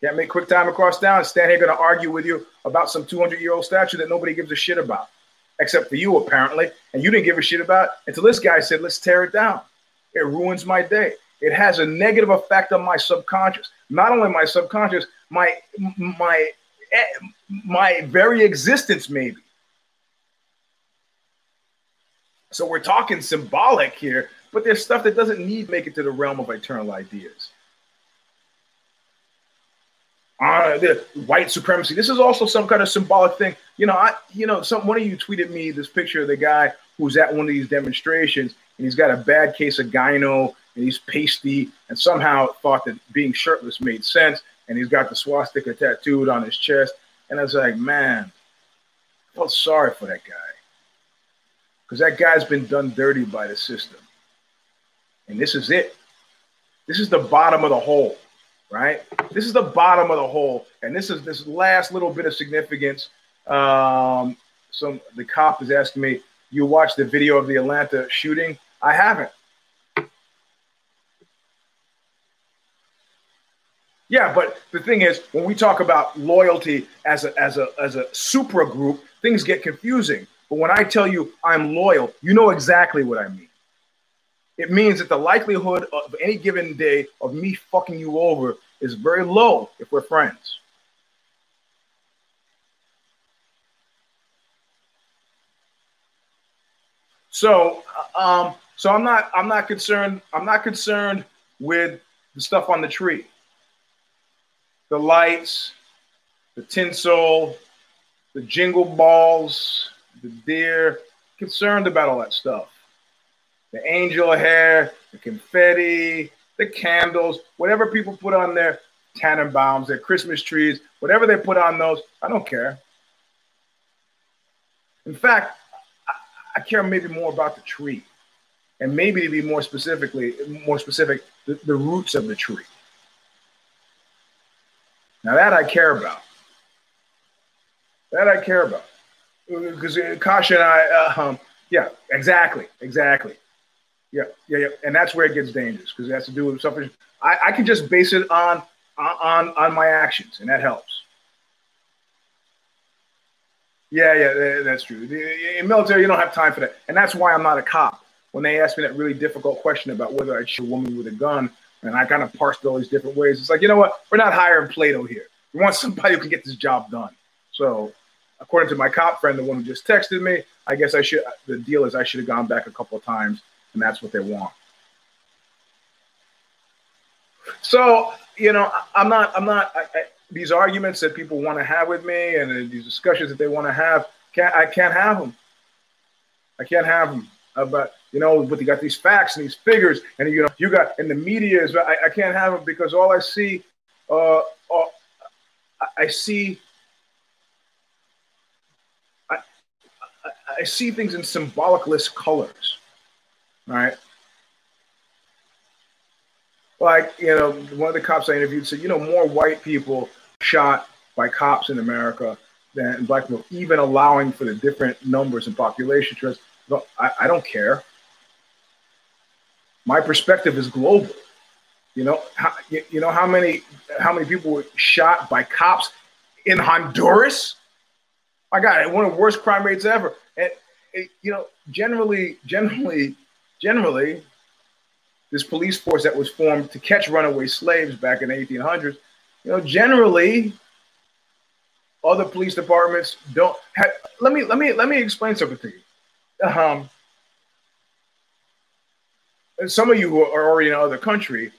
Can't 0.03 0.15
make 0.15 0.29
quick 0.29 0.47
time 0.47 0.67
across 0.67 0.99
town. 0.99 1.23
Stand 1.25 1.49
here 1.49 1.59
going 1.59 1.75
to 1.75 1.81
argue 1.81 2.11
with 2.11 2.25
you 2.25 2.45
about 2.65 2.89
some 2.89 3.05
200 3.05 3.39
year 3.39 3.53
old 3.53 3.65
statue 3.65 3.97
that 3.97 4.09
nobody 4.09 4.33
gives 4.33 4.51
a 4.51 4.55
shit 4.55 4.77
about, 4.77 5.07
except 5.59 5.89
for 5.89 5.95
you, 5.95 6.17
apparently. 6.17 6.69
And 6.93 7.03
you 7.03 7.09
didn't 7.09 7.25
give 7.25 7.37
a 7.37 7.41
shit 7.41 7.61
about 7.61 7.89
until 8.05 8.23
this 8.23 8.39
guy 8.39 8.59
said, 8.59 8.81
let's 8.81 8.99
tear 8.99 9.23
it 9.23 9.33
down. 9.33 9.61
It 10.13 10.25
ruins 10.25 10.65
my 10.65 10.81
day 10.81 11.13
it 11.41 11.53
has 11.53 11.79
a 11.79 11.85
negative 11.85 12.29
effect 12.29 12.71
on 12.71 12.83
my 12.83 12.97
subconscious. 12.97 13.69
Not 13.89 14.11
only 14.11 14.29
my 14.29 14.45
subconscious, 14.45 15.05
my 15.29 15.55
my 15.97 16.49
my 17.65 18.01
very 18.05 18.43
existence, 18.43 19.09
maybe. 19.09 19.38
So 22.51 22.65
we're 22.65 22.79
talking 22.79 23.21
symbolic 23.21 23.93
here, 23.93 24.29
but 24.51 24.63
there's 24.63 24.83
stuff 24.83 25.03
that 25.03 25.15
doesn't 25.15 25.45
need 25.45 25.69
make 25.69 25.85
it 25.85 25.95
to 25.95 26.03
the 26.03 26.11
realm 26.11 26.39
of 26.39 26.49
eternal 26.49 26.91
ideas. 26.91 27.49
Uh, 30.39 30.77
the 30.77 31.03
white 31.25 31.49
supremacy. 31.49 31.95
This 31.95 32.09
is 32.09 32.19
also 32.19 32.45
some 32.45 32.67
kind 32.67 32.81
of 32.81 32.89
symbolic 32.89 33.38
thing. 33.38 33.55
You 33.77 33.88
know, 33.88 33.93
I, 33.93 34.13
you 34.33 34.45
know, 34.45 34.61
some 34.61 34.85
one 34.85 34.97
of 34.97 35.05
you 35.05 35.17
tweeted 35.17 35.49
me 35.49 35.71
this 35.71 35.88
picture 35.88 36.21
of 36.21 36.27
the 36.27 36.38
guy 36.38 36.73
who's 36.97 37.17
at 37.17 37.33
one 37.33 37.47
of 37.47 37.47
these 37.47 37.67
demonstrations, 37.67 38.53
and 38.77 38.85
he's 38.85 38.95
got 38.95 39.09
a 39.09 39.17
bad 39.17 39.55
case 39.55 39.79
of 39.79 39.88
gyno, 39.88 40.53
and 40.78 40.86
he's 40.86 40.99
pasty, 40.99 41.69
and 41.89 41.97
somehow 41.97 42.45
thought 42.61 42.86
that 42.86 42.99
being 43.11 43.34
shirtless 43.34 43.82
made 43.82 44.05
sense, 44.05 44.43
and 44.67 44.78
he's 44.78 44.88
got 44.88 45.09
the 45.09 45.15
swastika 45.15 45.73
tattooed 45.73 46.30
on 46.30 46.43
his 46.43 46.55
chest, 46.55 46.93
And 47.30 47.39
I 47.39 47.43
was 47.43 47.55
like, 47.55 47.78
man, 47.78 48.32
I 49.32 49.36
felt 49.36 49.51
sorry 49.51 49.91
for 49.95 50.05
that 50.05 50.23
guy. 50.23 50.36
Because 51.84 51.97
that 51.99 52.19
guy's 52.19 52.43
been 52.43 52.67
done 52.67 52.93
dirty 52.93 53.25
by 53.25 53.47
the 53.47 53.55
system. 53.55 53.97
And 55.28 55.39
this 55.39 55.55
is 55.55 55.71
it. 55.71 55.95
This 56.86 56.99
is 56.99 57.09
the 57.09 57.19
bottom 57.19 57.63
of 57.63 57.71
the 57.71 57.80
hole, 57.80 58.15
right? 58.69 59.01
This 59.32 59.45
is 59.45 59.53
the 59.53 59.63
bottom 59.63 60.11
of 60.11 60.17
the 60.17 60.28
hole. 60.28 60.67
And 60.84 60.95
this 60.95 61.09
is 61.09 61.23
this 61.23 61.47
last 61.47 61.91
little 61.91 62.13
bit 62.13 62.28
of 62.28 62.36
significance. 62.36 63.09
Um, 63.47 64.38
some 64.69 65.01
the 65.15 65.25
cop 65.25 65.63
is 65.63 65.71
asking 65.71 66.03
me, 66.03 66.19
you 66.51 66.67
watched 66.67 66.97
the 66.97 67.05
video 67.05 67.38
of 67.38 67.47
the 67.47 67.55
Atlanta 67.55 68.05
shooting? 68.11 68.59
I 68.80 68.93
haven't. 68.93 69.32
Yeah, 74.09 74.33
but 74.33 74.57
the 74.71 74.79
thing 74.79 75.01
is, 75.01 75.21
when 75.33 75.43
we 75.43 75.53
talk 75.53 75.81
about 75.81 76.17
loyalty 76.17 76.87
as 77.05 77.25
a 77.25 77.37
as 77.39 77.57
a 77.57 77.67
as 77.81 77.95
a 77.95 78.05
supra 78.13 78.65
group, 78.65 79.03
things 79.21 79.43
get 79.43 79.63
confusing. 79.63 80.25
But 80.49 80.59
when 80.59 80.71
I 80.71 80.83
tell 80.83 81.07
you 81.07 81.33
I'm 81.43 81.75
loyal, 81.75 82.13
you 82.21 82.33
know 82.33 82.51
exactly 82.51 83.03
what 83.03 83.19
I 83.19 83.27
mean. 83.27 83.49
It 84.57 84.71
means 84.71 84.99
that 84.99 85.09
the 85.09 85.17
likelihood 85.17 85.87
of 85.91 86.15
any 86.23 86.37
given 86.37 86.77
day 86.77 87.07
of 87.19 87.33
me 87.33 87.53
fucking 87.53 87.99
you 87.99 88.17
over 88.17 88.55
is 88.79 88.93
very 88.93 89.25
low 89.25 89.69
if 89.77 89.91
we're 89.91 90.01
friends. 90.01 90.59
So, 97.29 97.83
um, 98.17 98.55
so 98.77 98.89
I'm 98.89 99.03
not 99.03 99.29
I'm 99.35 99.49
not 99.49 99.67
concerned. 99.67 100.21
I'm 100.33 100.45
not 100.45 100.63
concerned 100.63 101.25
with 101.59 101.99
the 102.35 102.41
stuff 102.41 102.69
on 102.69 102.79
the 102.79 102.87
tree 102.87 103.25
the 104.89 104.97
lights, 104.97 105.73
the 106.55 106.63
tinsel, 106.63 107.55
the 108.33 108.41
jingle 108.41 108.85
balls, 108.85 109.89
the 110.23 110.29
deer, 110.29 110.99
concerned 111.38 111.88
about 111.88 112.09
all 112.09 112.19
that 112.19 112.33
stuff. 112.33 112.69
The 113.71 113.85
angel 113.85 114.31
hair, 114.31 114.93
the 115.11 115.17
confetti, 115.17 116.31
the 116.57 116.67
candles, 116.67 117.39
whatever 117.57 117.88
people 117.88 118.17
put 118.17 118.33
on 118.33 118.55
their 118.55 118.79
Tannenbaums, 119.17 119.88
their 119.88 119.97
Christmas 119.97 120.41
trees, 120.41 120.79
whatever 120.99 121.25
they 121.25 121.38
put 121.38 121.57
on 121.57 121.77
those, 121.77 122.01
I 122.21 122.27
don't 122.29 122.47
care. 122.47 122.79
In 125.05 125.15
fact, 125.15 125.57
I, 126.55 126.59
care 126.61 126.83
maybe 126.83 127.07
more 127.07 127.31
about 127.31 127.55
the 127.55 127.61
tree, 127.61 128.03
and 128.79 128.95
maybe 128.95 129.21
to 129.21 129.29
be 129.29 129.41
more 129.41 129.61
specifically, 129.61 130.33
more 130.65 130.79
specific, 130.79 131.23
the, 131.45 131.59
the 131.65 131.75
roots 131.75 132.13
of 132.13 132.27
the 132.27 132.35
tree. 132.35 132.65
Now 135.28 135.36
that 135.36 135.51
I 135.51 135.61
care 135.65 135.97
about. 135.97 136.21
That 138.13 138.30
I 138.30 138.41
care 138.41 138.63
about. 138.63 138.86
Because 139.45 139.99
Kasha 140.19 140.53
and 140.53 140.63
I, 140.63 140.86
uh, 140.86 141.21
um, 141.21 141.39
yeah, 141.69 141.89
exactly, 142.13 142.67
exactly. 142.80 143.34
Yeah, 144.13 144.23
yeah, 144.47 144.59
yeah. 144.59 144.67
And 144.86 144.95
that's 144.95 145.13
where 145.13 145.25
it 145.25 145.34
gets 145.34 145.51
dangerous 145.51 145.91
because 145.91 146.09
it 146.09 146.13
has 146.13 146.25
to 146.28 146.32
do 146.32 146.45
with 146.45 146.61
something. 146.61 146.89
I, 147.21 147.38
I 147.47 147.51
can 147.51 147.65
just 147.65 147.89
base 147.89 148.13
it 148.13 148.32
on 148.32 148.63
on 148.97 149.49
on 149.49 149.73
my 149.73 149.88
actions, 149.88 150.39
and 150.39 150.47
that 150.47 150.61
helps. 150.61 151.01
Yeah, 153.91 154.13
yeah, 154.13 154.61
that's 154.63 154.84
true. 154.84 155.03
In 155.59 155.67
military, 155.67 156.03
you 156.03 156.07
don't 156.07 156.19
have 156.19 156.34
time 156.34 156.53
for 156.53 156.61
that, 156.61 156.78
and 156.88 156.95
that's 156.95 157.13
why 157.13 157.34
I'm 157.34 157.43
not 157.43 157.57
a 157.57 157.63
cop. 157.63 158.01
When 158.32 158.45
they 158.45 158.61
ask 158.61 158.78
me 158.78 158.84
that 158.84 158.95
really 158.95 159.13
difficult 159.13 159.61
question 159.61 159.91
about 159.91 160.13
whether 160.13 160.38
I 160.38 160.45
shoot 160.45 160.63
a 160.63 160.69
woman 160.69 160.97
with 160.97 161.07
a 161.07 161.11
gun, 161.11 161.51
and 161.82 161.95
I 161.95 162.05
kind 162.05 162.23
of 162.23 162.34
parsed 162.34 162.65
all 162.65 162.78
these 162.78 162.88
different 162.88 163.15
ways. 163.15 163.39
It's 163.39 163.49
like, 163.49 163.61
you 163.61 163.67
know 163.67 163.78
what? 163.78 164.03
We're 164.11 164.17
not 164.17 164.34
hiring 164.34 164.69
Plato 164.69 165.03
here. 165.03 165.28
We 165.53 165.59
want 165.61 165.75
somebody 165.75 166.15
who 166.15 166.21
can 166.21 166.30
get 166.30 166.43
this 166.43 166.55
job 166.55 166.91
done. 166.91 167.09
So, 167.51 167.93
according 168.39 168.69
to 168.69 168.75
my 168.75 168.89
cop 168.89 169.21
friend, 169.21 169.38
the 169.38 169.43
one 169.43 169.57
who 169.57 169.63
just 169.63 169.88
texted 169.88 170.21
me, 170.21 170.43
I 170.67 170.75
guess 170.75 170.93
I 170.93 171.01
should. 171.01 171.23
The 171.45 171.57
deal 171.57 171.86
is 171.86 171.95
I 171.95 172.03
should 172.03 172.19
have 172.19 172.28
gone 172.28 172.47
back 172.47 172.67
a 172.67 172.71
couple 172.71 172.97
of 172.97 173.03
times, 173.03 173.41
and 173.73 173.82
that's 173.82 174.01
what 174.01 174.11
they 174.11 174.19
want. 174.19 174.53
So, 177.61 178.13
you 178.36 178.53
know, 178.53 178.71
I'm 178.95 179.09
not. 179.09 179.32
I'm 179.36 179.45
not. 179.45 179.71
I, 179.75 179.82
I, 179.82 180.03
these 180.30 180.51
arguments 180.51 180.99
that 180.99 181.15
people 181.15 181.41
want 181.41 181.57
to 181.57 181.63
have 181.63 181.88
with 181.88 182.03
me, 182.03 182.36
and 182.36 182.69
these 182.69 182.84
discussions 182.84 183.30
that 183.30 183.38
they 183.38 183.47
want 183.47 183.65
to 183.67 183.73
have, 183.73 184.07
can't 184.34 184.53
I 184.55 184.65
can't 184.65 184.93
have 184.93 185.19
them. 185.19 185.36
I 186.59 186.63
can't 186.63 186.86
have 186.86 187.11
them. 187.11 187.28
But 187.65 187.95
you 188.11 188.19
know, 188.19 188.43
but 188.43 188.59
you 188.59 188.65
got 188.65 188.81
these 188.81 188.95
facts 188.95 189.35
and 189.35 189.43
these 189.43 189.55
figures, 189.55 190.01
and 190.19 190.31
you 190.31 190.43
know, 190.43 190.49
you 190.57 190.69
got 190.69 190.97
and 190.99 191.09
the 191.09 191.15
media 191.15 191.63
is. 191.63 191.75
I, 191.75 191.95
I 192.05 192.09
can't 192.09 192.35
have 192.35 192.53
it 192.53 192.65
because 192.65 192.93
all 192.93 193.11
I 193.11 193.19
see, 193.19 193.63
uh, 194.09 194.37
uh 194.37 194.41
I 195.97 196.07
see. 196.07 196.59
I, 199.29 199.37
I 200.59 200.63
see 200.63 200.91
things 200.91 201.15
in 201.15 201.21
symbolicless 201.21 202.13
colors, 202.13 202.77
right? 203.65 203.95
Like 206.79 207.13
you 207.17 207.35
know, 207.35 207.51
one 207.75 207.87
of 207.87 207.93
the 207.95 208.01
cops 208.01 208.29
I 208.29 208.33
interviewed 208.33 208.67
said, 208.67 208.79
you 208.79 208.87
know, 208.87 208.99
more 208.99 209.27
white 209.27 209.63
people 209.63 210.09
shot 210.41 210.89
by 211.15 211.27
cops 211.27 211.69
in 211.69 211.79
America 211.79 212.37
than 212.75 213.05
black 213.05 213.27
people, 213.27 213.43
even 213.49 213.79
allowing 213.79 214.31
for 214.31 214.45
the 214.45 214.53
different 214.53 215.03
numbers 215.05 215.47
and 215.47 215.57
population 215.57 216.15
trends. 216.15 216.39
I, 216.99 217.11
I 217.22 217.28
don't 217.28 217.45
care 217.45 217.84
my 219.88 220.01
perspective 220.01 220.57
is 220.57 220.68
global. 220.68 221.07
You 221.95 222.03
know, 222.03 222.22
how, 222.36 222.53
you 222.70 222.99
know 222.99 223.09
how 223.09 223.26
many 223.26 223.63
how 223.99 224.13
many 224.13 224.28
people 224.28 224.51
were 224.51 224.65
shot 224.76 225.30
by 225.32 225.41
cops 225.41 225.91
in 226.45 226.59
Honduras? 226.59 227.55
My 228.51 228.59
God, 228.59 228.93
one 228.93 229.05
of 229.05 229.13
the 229.13 229.18
worst 229.18 229.41
crime 229.41 229.65
rates 229.65 229.86
ever. 229.86 230.13
And 230.36 230.51
it, 230.93 231.09
you 231.24 231.32
know, 231.32 231.47
generally, 231.72 232.38
generally, 232.45 233.15
generally, 233.59 234.22
this 235.32 235.43
police 235.43 235.80
force 235.80 236.03
that 236.03 236.15
was 236.15 236.30
formed 236.30 236.70
to 236.72 236.80
catch 236.80 237.07
runaway 237.09 237.47
slaves 237.47 237.95
back 237.95 238.22
in 238.22 238.30
the 238.30 238.36
1800s, 238.36 238.97
you 239.43 239.51
know, 239.51 239.59
generally, 239.61 240.53
other 242.03 242.26
police 242.26 242.53
departments 242.53 243.18
don't. 243.34 243.57
Have, 243.76 243.91
let 244.22 244.34
me 244.34 244.43
let 244.43 244.59
me 244.59 244.74
let 244.74 244.88
me 244.89 245.01
explain 245.01 245.36
something 245.36 245.57
to 245.57 245.70
you. 245.70 245.80
Um, 246.43 246.89
some 249.65 249.89
of 249.89 249.97
you 249.97 250.09
who 250.09 250.21
are 250.21 250.49
already 250.49 250.69
in 250.69 250.75
another 250.75 250.97
country, 250.97 251.51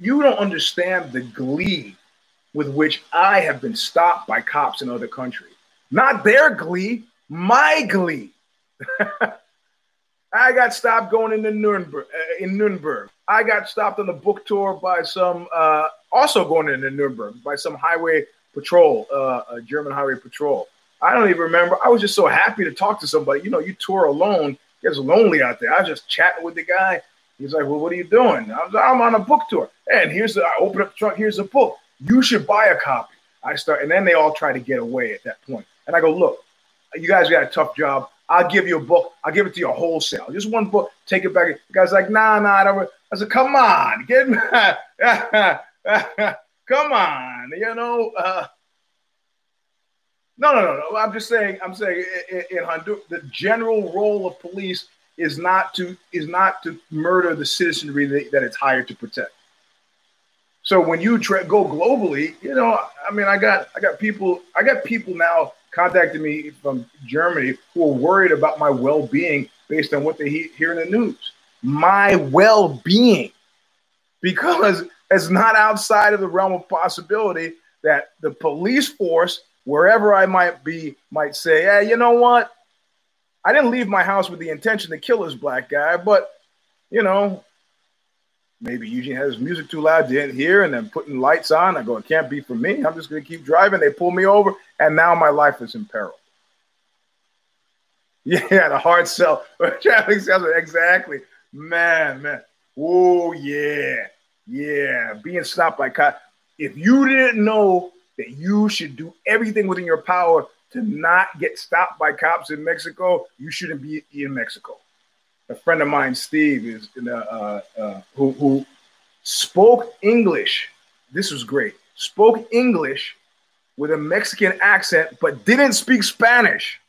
you 0.00 0.22
don't 0.22 0.38
understand 0.38 1.12
the 1.12 1.20
glee 1.20 1.96
with 2.54 2.68
which 2.68 3.02
I 3.12 3.40
have 3.40 3.60
been 3.60 3.76
stopped 3.76 4.26
by 4.26 4.40
cops 4.40 4.82
in 4.82 4.90
other 4.90 5.08
countries. 5.08 5.54
Not 5.90 6.24
their 6.24 6.50
glee, 6.54 7.04
my 7.28 7.86
glee. 7.88 8.30
I 10.34 10.52
got 10.52 10.72
stopped 10.72 11.10
going 11.10 11.32
into 11.32 11.50
Nuremberg. 11.50 12.06
Uh, 12.06 12.44
in 12.44 12.56
Nuremberg, 12.56 13.10
I 13.28 13.42
got 13.42 13.68
stopped 13.68 13.98
on 13.98 14.06
the 14.06 14.12
book 14.14 14.46
tour 14.46 14.74
by 14.74 15.02
some, 15.02 15.46
uh, 15.54 15.88
also 16.10 16.48
going 16.48 16.68
into 16.68 16.90
Nuremberg 16.90 17.42
by 17.44 17.54
some 17.56 17.74
highway 17.74 18.24
patrol, 18.54 19.06
uh, 19.12 19.42
a 19.50 19.62
German 19.62 19.92
highway 19.92 20.16
patrol. 20.16 20.68
I 21.02 21.12
don't 21.12 21.28
even 21.28 21.42
remember. 21.42 21.76
I 21.84 21.88
was 21.88 22.00
just 22.00 22.14
so 22.14 22.26
happy 22.26 22.64
to 22.64 22.72
talk 22.72 23.00
to 23.00 23.06
somebody. 23.08 23.42
You 23.42 23.50
know, 23.50 23.58
you 23.58 23.74
tour 23.74 24.04
alone. 24.04 24.56
It's 24.82 24.98
lonely 24.98 25.42
out 25.42 25.60
there. 25.60 25.74
I 25.74 25.80
was 25.80 25.88
just 25.88 26.08
chatting 26.08 26.44
with 26.44 26.54
the 26.54 26.64
guy. 26.64 27.02
He's 27.38 27.52
like, 27.52 27.64
well, 27.64 27.80
what 27.80 27.92
are 27.92 27.96
you 27.96 28.04
doing? 28.04 28.50
I 28.52 28.64
was, 28.64 28.74
I'm 28.74 29.00
on 29.00 29.16
a 29.16 29.18
book 29.18 29.42
tour. 29.50 29.68
And 29.92 30.12
here's 30.12 30.34
the, 30.34 30.42
I 30.42 30.52
open 30.60 30.80
up 30.80 30.92
the 30.92 30.96
trunk. 30.96 31.16
Here's 31.16 31.40
a 31.40 31.44
book. 31.44 31.76
You 32.00 32.22
should 32.22 32.46
buy 32.46 32.66
a 32.66 32.76
copy. 32.76 33.14
I 33.42 33.56
start, 33.56 33.82
and 33.82 33.90
then 33.90 34.04
they 34.04 34.12
all 34.12 34.32
try 34.32 34.52
to 34.52 34.60
get 34.60 34.78
away 34.78 35.12
at 35.12 35.24
that 35.24 35.42
point. 35.42 35.66
And 35.86 35.96
I 35.96 36.00
go, 36.00 36.14
look, 36.14 36.38
you 36.94 37.08
guys 37.08 37.28
got 37.28 37.42
a 37.42 37.46
tough 37.46 37.76
job. 37.76 38.08
I'll 38.28 38.48
give 38.48 38.68
you 38.68 38.78
a 38.78 38.80
book. 38.82 39.12
I'll 39.24 39.32
give 39.32 39.46
it 39.46 39.54
to 39.54 39.60
you 39.60 39.68
wholesale. 39.68 40.28
Just 40.30 40.50
one 40.50 40.66
book. 40.66 40.90
Take 41.06 41.24
it 41.24 41.34
back. 41.34 41.48
The 41.66 41.72
guy's 41.72 41.92
like, 41.92 42.10
nah, 42.10 42.38
nah. 42.38 42.54
I, 42.54 42.64
don't. 42.64 42.88
I 43.12 43.16
said, 43.16 43.30
come 43.30 43.56
on, 43.56 44.04
get 44.06 44.28
me. 44.28 44.38
come 46.68 46.92
on. 46.92 47.50
You 47.56 47.74
know. 47.74 48.12
Uh, 48.16 48.46
no, 50.38 50.52
no, 50.52 50.60
no, 50.60 50.82
no. 50.90 50.96
I'm 50.96 51.12
just 51.12 51.28
saying. 51.28 51.58
I'm 51.62 51.74
saying 51.74 52.04
in, 52.30 52.58
in 52.58 52.64
Honduras, 52.64 53.02
the 53.08 53.20
general 53.30 53.92
role 53.92 54.26
of 54.26 54.38
police 54.40 54.86
is 55.18 55.38
not 55.38 55.74
to 55.74 55.96
is 56.12 56.26
not 56.26 56.62
to 56.62 56.78
murder 56.90 57.34
the 57.34 57.46
citizenry 57.46 58.06
that, 58.06 58.30
that 58.32 58.42
it's 58.42 58.56
hired 58.56 58.88
to 58.88 58.96
protect. 58.96 59.32
So 60.62 60.80
when 60.80 61.00
you 61.00 61.18
tra- 61.18 61.44
go 61.44 61.64
globally, 61.64 62.40
you 62.40 62.54
know, 62.54 62.78
I 63.08 63.12
mean, 63.12 63.26
I 63.26 63.36
got 63.36 63.68
I 63.76 63.80
got 63.80 63.98
people 63.98 64.42
I 64.56 64.62
got 64.62 64.84
people 64.84 65.14
now 65.14 65.52
contacting 65.72 66.22
me 66.22 66.50
from 66.50 66.86
Germany 67.06 67.54
who 67.74 67.90
are 67.90 67.94
worried 67.94 68.32
about 68.32 68.58
my 68.58 68.70
well-being 68.70 69.48
based 69.68 69.94
on 69.94 70.04
what 70.04 70.18
they 70.18 70.28
he- 70.28 70.50
hear 70.56 70.72
in 70.72 70.78
the 70.78 70.96
news. 70.96 71.32
My 71.62 72.16
well-being, 72.16 73.32
because 74.20 74.84
it's 75.10 75.30
not 75.30 75.56
outside 75.56 76.12
of 76.12 76.20
the 76.20 76.28
realm 76.28 76.52
of 76.52 76.68
possibility 76.68 77.54
that 77.82 78.10
the 78.20 78.30
police 78.30 78.88
force, 78.88 79.42
wherever 79.64 80.14
I 80.14 80.26
might 80.26 80.64
be, 80.64 80.96
might 81.10 81.36
say, 81.36 81.62
"Hey, 81.62 81.88
you 81.88 81.96
know 81.96 82.12
what? 82.12 82.50
I 83.44 83.52
didn't 83.52 83.70
leave 83.70 83.88
my 83.88 84.02
house 84.02 84.30
with 84.30 84.40
the 84.40 84.50
intention 84.50 84.90
to 84.90 84.98
kill 84.98 85.22
this 85.24 85.34
black 85.34 85.68
guy, 85.68 85.96
but 85.96 86.30
you 86.90 87.02
know, 87.02 87.42
maybe 88.60 88.88
Eugene 88.88 89.16
had 89.16 89.26
his 89.26 89.38
music 89.38 89.68
too 89.68 89.80
loud, 89.80 90.08
didn't 90.08 90.36
hear, 90.36 90.62
and 90.62 90.72
then 90.72 90.88
putting 90.90 91.18
lights 91.18 91.50
on. 91.50 91.76
I 91.76 91.82
go, 91.82 91.96
it 91.96 92.06
can't 92.06 92.30
be 92.30 92.40
for 92.40 92.54
me. 92.54 92.84
I'm 92.84 92.94
just 92.94 93.10
going 93.10 93.22
to 93.22 93.28
keep 93.28 93.44
driving. 93.44 93.80
They 93.80 93.90
pull 93.90 94.10
me 94.10 94.24
over, 94.24 94.54
and 94.78 94.94
now 94.94 95.14
my 95.14 95.30
life 95.30 95.60
is 95.60 95.74
in 95.74 95.84
peril. 95.86 96.14
Yeah, 98.24 98.68
the 98.68 98.78
hard 98.78 99.08
sell. 99.08 99.44
Exactly. 99.60 101.18
Man, 101.52 102.22
man. 102.22 102.40
Oh, 102.78 103.32
yeah. 103.32 104.06
Yeah. 104.46 105.14
Being 105.24 105.42
stopped 105.42 105.76
by 105.76 105.90
cops. 105.90 106.20
If 106.56 106.76
you 106.76 107.08
didn't 107.08 107.44
know 107.44 107.90
that 108.22 108.30
you 108.30 108.68
should 108.68 108.96
do 108.96 109.12
everything 109.26 109.66
within 109.66 109.84
your 109.84 110.02
power 110.02 110.46
to 110.72 110.82
not 110.82 111.38
get 111.38 111.58
stopped 111.58 111.98
by 111.98 112.12
cops 112.12 112.50
in 112.50 112.64
Mexico, 112.64 113.26
you 113.38 113.50
shouldn't 113.50 113.82
be 113.82 114.04
in 114.12 114.32
Mexico 114.32 114.78
a 115.52 115.54
friend 115.54 115.82
of 115.82 115.88
mine, 115.88 116.14
Steve, 116.14 116.66
is 116.66 116.88
uh, 117.06 117.60
uh, 117.78 118.00
who 118.14 118.32
who 118.32 118.66
spoke 119.22 119.94
English. 120.02 120.68
This 121.12 121.30
was 121.30 121.44
great. 121.44 121.74
Spoke 121.94 122.48
English 122.50 123.16
with 123.76 123.90
a 123.90 123.96
Mexican 123.96 124.58
accent, 124.60 125.18
but 125.20 125.44
didn't 125.44 125.74
speak 125.74 126.02
Spanish. 126.02 126.80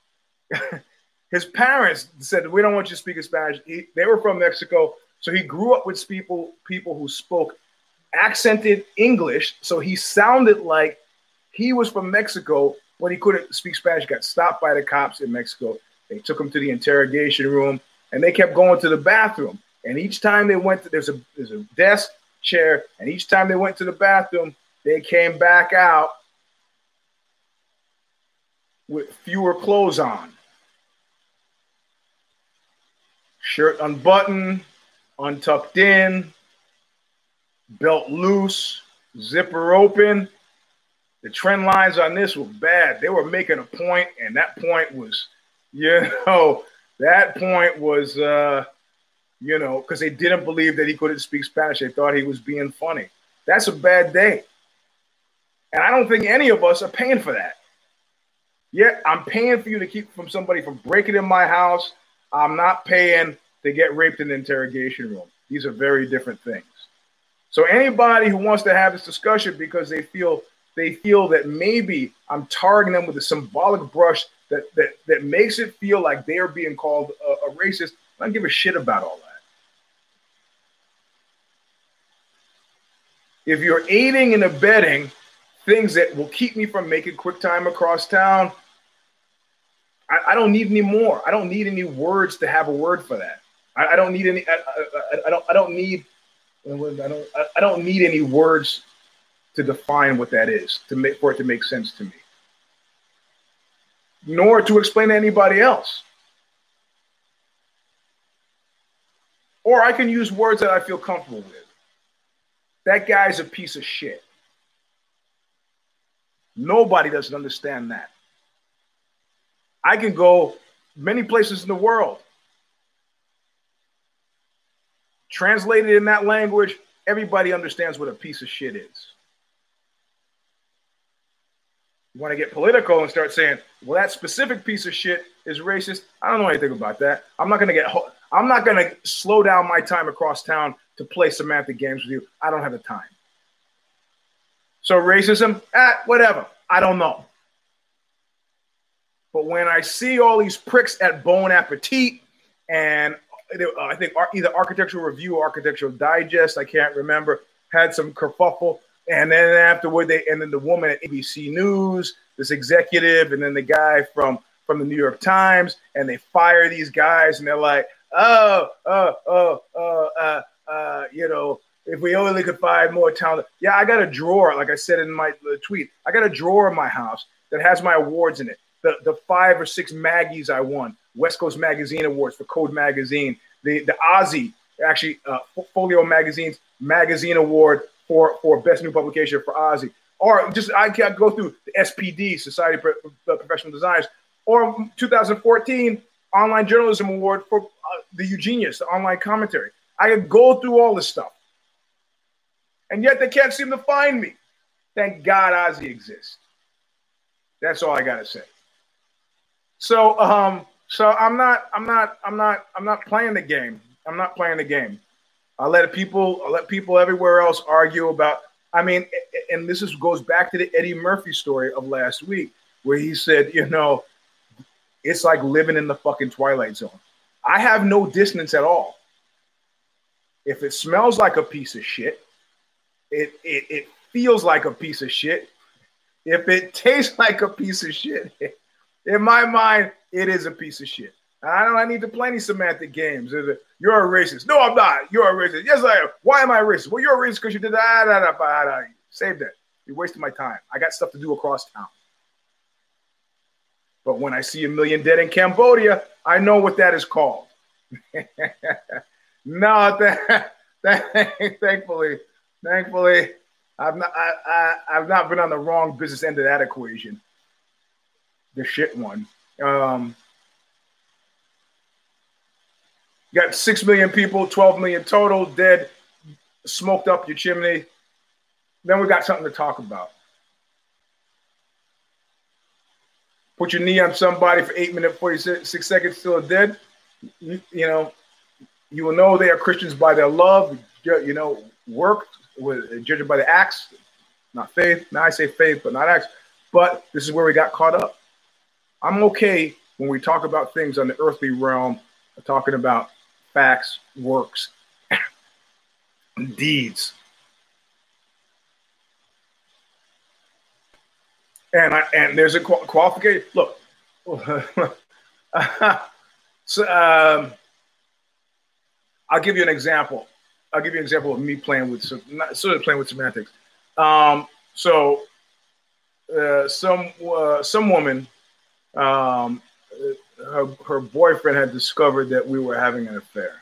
His 1.31 1.45
parents 1.45 2.07
said, 2.19 2.47
"We 2.47 2.61
don't 2.61 2.73
want 2.73 2.89
you 2.89 2.95
speaking 2.95 3.21
Spanish." 3.21 3.59
He, 3.65 3.87
they 3.95 4.05
were 4.05 4.21
from 4.21 4.39
Mexico, 4.39 4.95
so 5.19 5.31
he 5.31 5.43
grew 5.43 5.73
up 5.75 5.85
with 5.85 6.07
people 6.07 6.53
people 6.65 6.97
who 6.97 7.07
spoke 7.07 7.57
accented 8.13 8.85
English. 8.95 9.55
So 9.61 9.79
he 9.79 9.95
sounded 9.95 10.59
like 10.59 10.99
he 11.53 11.71
was 11.71 11.89
from 11.89 12.11
Mexico, 12.11 12.75
but 12.99 13.11
he 13.11 13.17
couldn't 13.17 13.55
speak 13.55 13.75
Spanish. 13.75 14.05
Got 14.05 14.25
stopped 14.25 14.61
by 14.61 14.73
the 14.73 14.83
cops 14.83 15.21
in 15.21 15.31
Mexico. 15.31 15.77
They 16.09 16.19
took 16.19 16.39
him 16.39 16.51
to 16.51 16.59
the 16.59 16.69
interrogation 16.69 17.47
room 17.47 17.79
and 18.11 18.21
they 18.21 18.31
kept 18.31 18.53
going 18.53 18.79
to 18.81 18.89
the 18.89 18.97
bathroom. 18.97 19.59
And 19.85 19.97
each 19.97 20.21
time 20.21 20.47
they 20.47 20.55
went 20.55 20.83
to 20.83 20.89
there's 20.89 21.09
a 21.09 21.19
there's 21.35 21.51
a 21.51 21.63
desk 21.75 22.09
chair, 22.41 22.83
and 22.99 23.09
each 23.09 23.27
time 23.27 23.47
they 23.47 23.55
went 23.55 23.77
to 23.77 23.85
the 23.85 23.91
bathroom, 23.91 24.55
they 24.83 25.01
came 25.01 25.37
back 25.37 25.73
out 25.73 26.09
with 28.87 29.11
fewer 29.23 29.53
clothes 29.53 29.99
on. 29.99 30.31
Shirt 33.41 33.79
unbuttoned, 33.81 34.61
untucked 35.19 35.77
in, 35.77 36.33
belt 37.69 38.09
loose, 38.09 38.81
zipper 39.19 39.73
open. 39.73 40.29
The 41.23 41.29
trend 41.29 41.65
lines 41.65 41.97
on 41.97 42.13
this 42.13 42.35
were 42.35 42.45
bad. 42.45 42.99
They 43.01 43.09
were 43.09 43.25
making 43.25 43.59
a 43.59 43.63
point, 43.63 44.09
and 44.21 44.35
that 44.35 44.59
point 44.59 44.93
was, 44.93 45.27
you 45.71 46.01
know, 46.27 46.63
that 46.99 47.37
point 47.37 47.79
was, 47.79 48.17
uh, 48.17 48.65
you 49.41 49.57
know, 49.57 49.81
because 49.81 50.01
they 50.01 50.09
didn't 50.09 50.43
believe 50.43 50.75
that 50.77 50.87
he 50.87 50.95
couldn't 50.95 51.19
speak 51.19 51.45
Spanish. 51.45 51.79
They 51.79 51.89
thought 51.89 52.15
he 52.15 52.23
was 52.23 52.39
being 52.39 52.71
funny. 52.71 53.07
That's 53.45 53.67
a 53.67 53.71
bad 53.71 54.13
day. 54.13 54.43
And 55.71 55.81
I 55.81 55.89
don't 55.89 56.07
think 56.07 56.25
any 56.25 56.49
of 56.49 56.63
us 56.63 56.81
are 56.81 56.89
paying 56.89 57.19
for 57.19 57.33
that. 57.33 57.55
Yeah, 58.71 58.99
I'm 59.05 59.23
paying 59.23 59.61
for 59.61 59.69
you 59.69 59.79
to 59.79 59.87
keep 59.87 60.13
from 60.13 60.29
somebody 60.29 60.61
from 60.61 60.75
breaking 60.85 61.15
in 61.15 61.25
my 61.25 61.47
house. 61.47 61.93
I'm 62.31 62.55
not 62.55 62.85
paying 62.85 63.37
to 63.63 63.71
get 63.71 63.95
raped 63.95 64.19
in 64.19 64.27
the 64.27 64.33
interrogation 64.33 65.09
room. 65.09 65.27
These 65.49 65.65
are 65.65 65.71
very 65.71 66.07
different 66.07 66.41
things. 66.41 66.65
So 67.49 67.63
anybody 67.65 68.29
who 68.29 68.37
wants 68.37 68.63
to 68.63 68.73
have 68.73 68.93
this 68.93 69.05
discussion 69.05 69.57
because 69.57 69.89
they 69.89 70.01
feel 70.01 70.41
they 70.75 70.93
feel 70.93 71.27
that 71.29 71.47
maybe 71.47 72.13
I'm 72.29 72.45
targeting 72.47 72.93
them 72.93 73.05
with 73.05 73.17
a 73.17 73.21
symbolic 73.21 73.91
brush 73.91 74.25
that 74.49 74.73
that 74.75 74.93
that 75.07 75.23
makes 75.23 75.59
it 75.59 75.75
feel 75.75 76.01
like 76.01 76.25
they 76.25 76.37
are 76.37 76.47
being 76.47 76.75
called 76.75 77.11
a, 77.25 77.51
a 77.51 77.55
racist. 77.55 77.91
I 78.19 78.25
don't 78.25 78.33
give 78.33 78.45
a 78.45 78.49
shit 78.49 78.75
about 78.75 79.03
all 79.03 79.17
that. 79.17 79.23
If 83.45 83.59
you're 83.59 83.87
aiding 83.89 84.33
and 84.33 84.43
abetting 84.43 85.11
things 85.65 85.93
that 85.95 86.15
will 86.15 86.29
keep 86.29 86.55
me 86.55 86.65
from 86.65 86.87
making 86.89 87.17
quick 87.17 87.39
time 87.39 87.67
across 87.67 88.07
town, 88.07 88.51
I, 90.09 90.19
I, 90.29 90.35
don't 90.35 90.51
need 90.51 90.69
any 90.69 90.81
more. 90.81 91.21
I 91.27 91.31
don't 91.31 91.49
need 91.49 91.67
any 91.67 91.83
words 91.83 92.37
to 92.37 92.47
have 92.47 92.67
a 92.67 92.71
word 92.71 93.03
for 93.03 93.17
that. 93.17 93.41
I, 93.75 93.87
I 93.87 93.95
don't 93.95 94.13
need 94.13 94.27
any. 94.27 94.47
I, 94.47 94.57
I, 95.25 95.29
don't. 95.29 95.45
I 95.49 95.53
don't 95.53 95.75
need. 95.75 96.05
I 96.65 96.69
don't. 96.69 97.25
I 97.57 97.59
don't 97.59 97.83
need 97.83 98.01
any 98.01 98.21
words 98.21 98.83
to 99.55 99.63
define 99.63 100.17
what 100.17 100.31
that 100.31 100.49
is 100.49 100.79
to 100.89 100.95
make 100.95 101.19
for 101.19 101.31
it 101.31 101.37
to 101.37 101.43
make 101.43 101.63
sense 101.63 101.93
to 101.93 102.03
me 102.03 102.13
nor 104.25 104.61
to 104.61 104.79
explain 104.79 105.09
to 105.09 105.15
anybody 105.15 105.59
else. 105.59 106.03
Or 109.63 109.83
I 109.83 109.93
can 109.93 110.09
use 110.09 110.31
words 110.31 110.61
that 110.61 110.69
I 110.69 110.79
feel 110.79 110.97
comfortable 110.97 111.39
with. 111.39 111.65
That 112.85 113.07
guy's 113.07 113.39
a 113.39 113.45
piece 113.45 113.75
of 113.75 113.85
shit. 113.85 114.21
Nobody 116.55 117.09
doesn't 117.09 117.33
understand 117.33 117.91
that. 117.91 118.09
I 119.83 119.97
can 119.97 120.13
go 120.13 120.55
many 120.95 121.23
places 121.23 121.61
in 121.61 121.67
the 121.67 121.75
world. 121.75 122.19
Translated 125.29 125.95
in 125.95 126.05
that 126.05 126.25
language, 126.25 126.77
everybody 127.07 127.53
understands 127.53 127.97
what 127.97 128.07
a 128.07 128.13
piece 128.13 128.41
of 128.41 128.49
shit 128.49 128.75
is. 128.75 129.07
You 132.02 132.02
want 132.15 132.31
to 132.31 132.37
get 132.37 132.51
political 132.51 133.01
and 133.01 133.09
start 133.09 133.33
saying, 133.33 133.57
well, 133.85 134.01
that 134.01 134.11
specific 134.11 134.63
piece 134.63 134.85
of 134.85 134.93
shit 134.93 135.23
is 135.45 135.59
racist. 135.59 136.03
I 136.21 136.31
don't 136.31 136.41
know 136.41 136.47
anything 136.47 136.71
about 136.71 136.99
that. 136.99 137.25
I'm 137.39 137.49
not 137.49 137.57
going 137.57 137.69
to 137.69 137.73
get, 137.73 137.85
I'm 138.31 138.47
not 138.47 138.65
going 138.65 138.77
to 138.77 138.95
slow 139.03 139.43
down 139.43 139.67
my 139.67 139.81
time 139.81 140.07
across 140.07 140.43
town 140.43 140.75
to 140.97 141.05
play 141.05 141.29
semantic 141.29 141.77
games 141.77 142.03
with 142.03 142.11
you. 142.11 142.27
I 142.41 142.51
don't 142.51 142.61
have 142.61 142.71
the 142.71 142.79
time. 142.79 143.01
So 144.81 144.95
racism, 144.99 145.61
ah, 145.73 146.01
whatever. 146.05 146.45
I 146.69 146.79
don't 146.79 146.97
know. 146.97 147.25
But 149.31 149.45
when 149.45 149.67
I 149.67 149.81
see 149.81 150.19
all 150.19 150.37
these 150.37 150.57
pricks 150.57 151.01
at 151.01 151.23
Bon 151.23 151.51
Appetit 151.51 152.21
and 152.69 153.15
uh, 153.59 153.81
I 153.81 153.95
think 153.95 154.13
either 154.35 154.55
Architectural 154.55 155.03
Review 155.03 155.37
or 155.37 155.45
Architectural 155.45 155.91
Digest, 155.91 156.57
I 156.57 156.65
can't 156.65 156.95
remember, 156.95 157.41
had 157.71 157.93
some 157.93 158.13
kerfuffle 158.13 158.79
and 159.07 159.31
then 159.31 159.53
afterward, 159.55 160.07
they 160.07 160.23
and 160.29 160.41
then 160.41 160.51
the 160.51 160.59
woman 160.59 160.89
at 160.89 161.03
ABC 161.03 161.51
News, 161.51 162.15
this 162.37 162.51
executive, 162.51 163.31
and 163.33 163.41
then 163.41 163.53
the 163.53 163.61
guy 163.61 164.03
from 164.13 164.39
from 164.65 164.79
the 164.79 164.85
New 164.85 164.95
York 164.95 165.19
Times, 165.19 165.77
and 165.95 166.07
they 166.07 166.17
fire 166.17 166.69
these 166.69 166.89
guys, 166.89 167.39
and 167.39 167.47
they're 167.47 167.57
like, 167.57 167.87
oh, 168.13 168.69
oh, 168.85 169.13
oh, 169.27 169.63
oh, 169.75 170.09
uh, 170.19 170.41
uh, 170.71 171.03
you 171.11 171.27
know, 171.27 171.59
if 171.85 171.99
we 171.99 172.15
only 172.15 172.43
could 172.43 172.59
find 172.59 172.93
more 172.93 173.11
talent. 173.11 173.45
Yeah, 173.59 173.75
I 173.75 173.83
got 173.85 174.01
a 174.01 174.07
drawer, 174.07 174.55
like 174.55 174.69
I 174.69 174.75
said 174.75 174.99
in 174.99 175.11
my 175.11 175.33
tweet, 175.65 175.89
I 176.05 176.11
got 176.11 176.23
a 176.23 176.29
drawer 176.29 176.69
in 176.69 176.75
my 176.75 176.87
house 176.87 177.25
that 177.51 177.61
has 177.61 177.83
my 177.83 177.95
awards 177.95 178.39
in 178.39 178.49
it. 178.49 178.59
The 178.83 178.95
the 179.03 179.15
five 179.27 179.59
or 179.59 179.65
six 179.65 179.91
Maggies 179.91 180.49
I 180.49 180.61
won, 180.61 180.95
West 181.15 181.39
Coast 181.39 181.57
Magazine 181.57 182.05
Awards 182.05 182.35
for 182.35 182.45
Code 182.45 182.71
Magazine, 182.71 183.37
the 183.63 183.83
the 183.83 183.95
Aussie 184.03 184.53
actually, 184.85 185.19
uh, 185.25 185.39
Folio 185.73 186.03
Magazine's 186.03 186.59
Magazine 186.79 187.37
Award 187.37 187.83
for 188.07 188.37
for 188.41 188.59
best 188.59 188.83
new 188.83 188.91
publication 188.91 189.41
for 189.43 189.53
OZY, 189.53 189.91
or 190.19 190.51
just 190.51 190.71
I 190.73 190.89
can 190.89 191.15
go 191.15 191.29
through 191.29 191.55
the 191.65 191.73
SPD 191.79 192.39
Society 192.39 192.81
of 193.27 193.39
Professional 193.39 193.71
Designers, 193.71 194.07
or 194.45 194.89
2014 194.97 196.01
Online 196.33 196.67
Journalism 196.67 197.09
Award 197.09 197.43
for 197.49 197.61
uh, 197.61 198.01
the 198.13 198.25
Eugenius, 198.25 198.79
the 198.79 198.85
online 198.85 199.19
commentary. 199.19 199.71
I 199.99 200.09
can 200.09 200.27
go 200.27 200.59
through 200.59 200.79
all 200.79 200.95
this 200.95 201.07
stuff, 201.07 201.31
and 202.89 203.03
yet 203.03 203.19
they 203.19 203.29
can't 203.29 203.53
seem 203.53 203.69
to 203.69 203.77
find 203.77 204.19
me. 204.19 204.33
Thank 204.95 205.23
God 205.23 205.53
OZY 205.53 205.89
exists. 205.89 206.37
That's 207.61 207.81
all 207.81 207.95
I 207.95 208.01
gotta 208.01 208.25
say. 208.25 208.41
So, 209.77 210.19
um, 210.19 210.65
so 210.87 211.09
I'm 211.09 211.37
not, 211.37 211.69
I'm 211.73 211.85
not, 211.85 212.17
I'm 212.23 212.37
not, 212.37 212.65
I'm 212.75 212.85
not 212.85 213.05
playing 213.05 213.33
the 213.33 213.41
game. 213.41 213.81
I'm 214.07 214.17
not 214.17 214.35
playing 214.35 214.57
the 214.57 214.63
game. 214.63 214.99
I 215.59 215.67
let 215.67 215.91
people, 215.93 216.41
I 216.45 216.49
let 216.49 216.67
people 216.67 216.97
everywhere 216.97 217.41
else 217.41 217.61
argue 217.67 218.09
about. 218.09 218.39
I 218.73 218.81
mean, 218.81 219.05
and 219.51 219.69
this 219.69 219.81
is 219.83 219.95
goes 219.95 220.21
back 220.21 220.51
to 220.51 220.57
the 220.57 220.71
Eddie 220.75 220.95
Murphy 220.95 221.31
story 221.31 221.71
of 221.73 221.87
last 221.87 222.23
week, 222.23 222.51
where 222.83 222.97
he 222.97 223.13
said, 223.13 223.53
you 223.53 223.67
know, 223.67 224.03
it's 225.03 225.23
like 225.23 225.43
living 225.43 225.77
in 225.77 225.87
the 225.87 225.95
fucking 225.95 226.31
twilight 226.31 226.77
zone. 226.77 226.99
I 227.45 227.59
have 227.59 227.85
no 227.85 228.07
distance 228.07 228.53
at 228.53 228.63
all. 228.63 228.97
If 230.45 230.63
it 230.63 230.73
smells 230.73 231.17
like 231.17 231.37
a 231.37 231.43
piece 231.43 231.75
of 231.75 231.85
shit, 231.85 232.19
it, 233.11 233.33
it, 233.43 233.65
it 233.69 233.87
feels 234.11 234.43
like 234.43 234.65
a 234.65 234.71
piece 234.71 235.01
of 235.01 235.11
shit. 235.11 235.49
If 236.25 236.47
it 236.47 236.73
tastes 236.73 237.17
like 237.19 237.41
a 237.41 237.49
piece 237.49 237.83
of 237.83 237.93
shit, 237.93 238.31
in 239.05 239.21
my 239.21 239.45
mind, 239.45 239.91
it 240.11 240.29
is 240.29 240.45
a 240.45 240.51
piece 240.51 240.81
of 240.81 240.87
shit. 240.87 241.13
I 241.43 241.65
don't 241.65 241.77
I 241.77 241.85
need 241.85 242.01
to 242.01 242.07
play 242.07 242.29
any 242.29 242.39
semantic 242.39 242.93
games. 242.93 243.31
You're 243.31 244.15
a 244.15 244.23
racist. 244.23 244.47
No, 244.47 244.59
I'm 244.61 244.75
not. 244.75 245.11
You're 245.11 245.29
a 245.29 245.49
racist. 245.49 245.65
Yes, 245.65 245.83
I 245.83 245.97
am. 245.97 246.07
Why 246.21 246.41
am 246.41 246.51
I 246.51 246.61
racist? 246.61 246.89
Well, 246.89 247.01
you're 247.01 247.21
a 247.21 247.29
racist 247.29 247.35
because 247.41 247.53
you 247.53 247.59
did 247.59 247.73
that. 247.73 248.85
Save 249.09 249.39
that. 249.39 249.51
You're 249.85 249.95
wasting 249.97 250.21
my 250.21 250.29
time. 250.29 250.57
I 250.71 250.79
got 250.79 250.93
stuff 250.93 251.11
to 251.11 251.19
do 251.19 251.33
across 251.33 251.69
town. 251.71 251.87
But 254.05 254.19
when 254.19 254.33
I 254.33 254.41
see 254.41 254.63
a 254.65 254.69
million 254.69 255.01
dead 255.01 255.19
in 255.19 255.29
Cambodia, 255.29 256.03
I 256.25 256.39
know 256.39 256.57
what 256.57 256.77
that 256.77 256.93
is 256.93 257.05
called. 257.05 257.47
not 259.45 259.99
that 260.83 261.33
thankfully, 261.59 262.19
thankfully, 262.63 263.29
I've 263.77 263.97
not 263.97 264.11
I, 264.15 264.31
I, 264.45 264.75
I've 264.97 265.07
not 265.07 265.29
been 265.29 265.39
on 265.39 265.49
the 265.49 265.57
wrong 265.57 265.97
business 265.97 266.23
end 266.23 266.37
of 266.37 266.45
that 266.45 266.61
equation. 266.61 267.21
The 268.55 268.63
shit 268.63 268.97
one. 268.97 269.27
Um, 269.61 270.15
got 273.33 273.55
six 273.55 273.83
million 273.83 274.09
people, 274.09 274.47
12 274.47 274.79
million 274.79 275.03
total 275.03 275.45
dead, 275.45 275.89
smoked 276.65 277.07
up 277.07 277.27
your 277.27 277.35
chimney. 277.35 277.85
Then 278.85 278.99
we 278.99 279.07
got 279.07 279.25
something 279.25 279.45
to 279.45 279.51
talk 279.51 279.79
about. 279.79 280.11
Put 283.57 283.73
your 283.73 283.83
knee 283.83 283.99
on 283.99 284.13
somebody 284.13 284.63
for 284.63 284.73
eight 284.75 284.93
minutes, 284.93 285.17
46 285.17 285.87
seconds, 285.87 286.17
still 286.17 286.41
dead. 286.41 286.79
You, 287.39 287.61
you 287.71 287.87
know, 287.87 288.11
you 288.91 289.05
will 289.05 289.15
know 289.15 289.37
they 289.37 289.49
are 289.49 289.57
Christians 289.57 289.93
by 289.93 290.13
their 290.13 290.27
love, 290.27 290.77
you 291.03 291.33
know, 291.33 291.63
work, 291.87 292.27
with, 292.57 293.03
judging 293.03 293.27
by 293.27 293.37
the 293.37 293.49
acts, 293.49 293.93
not 294.53 294.71
faith. 294.71 295.05
Now 295.11 295.23
I 295.23 295.29
say 295.29 295.47
faith, 295.47 295.81
but 295.83 295.93
not 295.93 296.07
acts. 296.07 296.27
But 296.71 297.05
this 297.13 297.23
is 297.23 297.31
where 297.31 297.45
we 297.45 297.53
got 297.53 297.71
caught 297.71 297.95
up. 297.95 298.17
I'm 299.01 299.23
okay 299.23 299.75
when 299.97 300.09
we 300.09 300.19
talk 300.19 300.43
about 300.43 300.73
things 300.73 300.97
on 300.97 301.07
the 301.07 301.19
earthly 301.19 301.51
realm, 301.51 301.99
talking 302.45 302.73
about 302.73 303.09
facts, 303.53 303.99
works, 304.15 304.69
deeds. 306.55 307.13
And 311.73 311.93
I 311.93 312.03
and 312.15 312.37
there's 312.37 312.55
a 312.55 312.59
qualification. 312.59 313.47
Look, 313.55 313.79
so 316.65 316.83
um, 316.83 317.53
I'll 319.29 319.39
give 319.41 319.57
you 319.57 319.63
an 319.63 319.69
example. 319.69 320.27
I'll 320.71 320.81
give 320.81 320.93
you 320.93 320.99
an 320.99 321.03
example 321.03 321.33
of 321.33 321.39
me 321.39 321.55
playing 321.55 321.89
with 321.89 322.03
sort 322.03 322.75
of 322.75 322.83
playing 322.83 322.99
with 322.99 323.09
semantics. 323.09 323.51
Um, 323.97 324.47
so 324.75 325.23
uh, 326.35 326.67
some 326.67 327.11
uh, 327.27 327.63
some 327.63 327.89
woman, 327.89 328.27
um, 328.95 329.61
her 330.45 330.67
her 330.85 330.99
boyfriend 330.99 331.57
had 331.57 331.71
discovered 331.71 332.29
that 332.29 332.47
we 332.47 332.59
were 332.59 332.77
having 332.77 333.07
an 333.07 333.17
affair, 333.17 333.61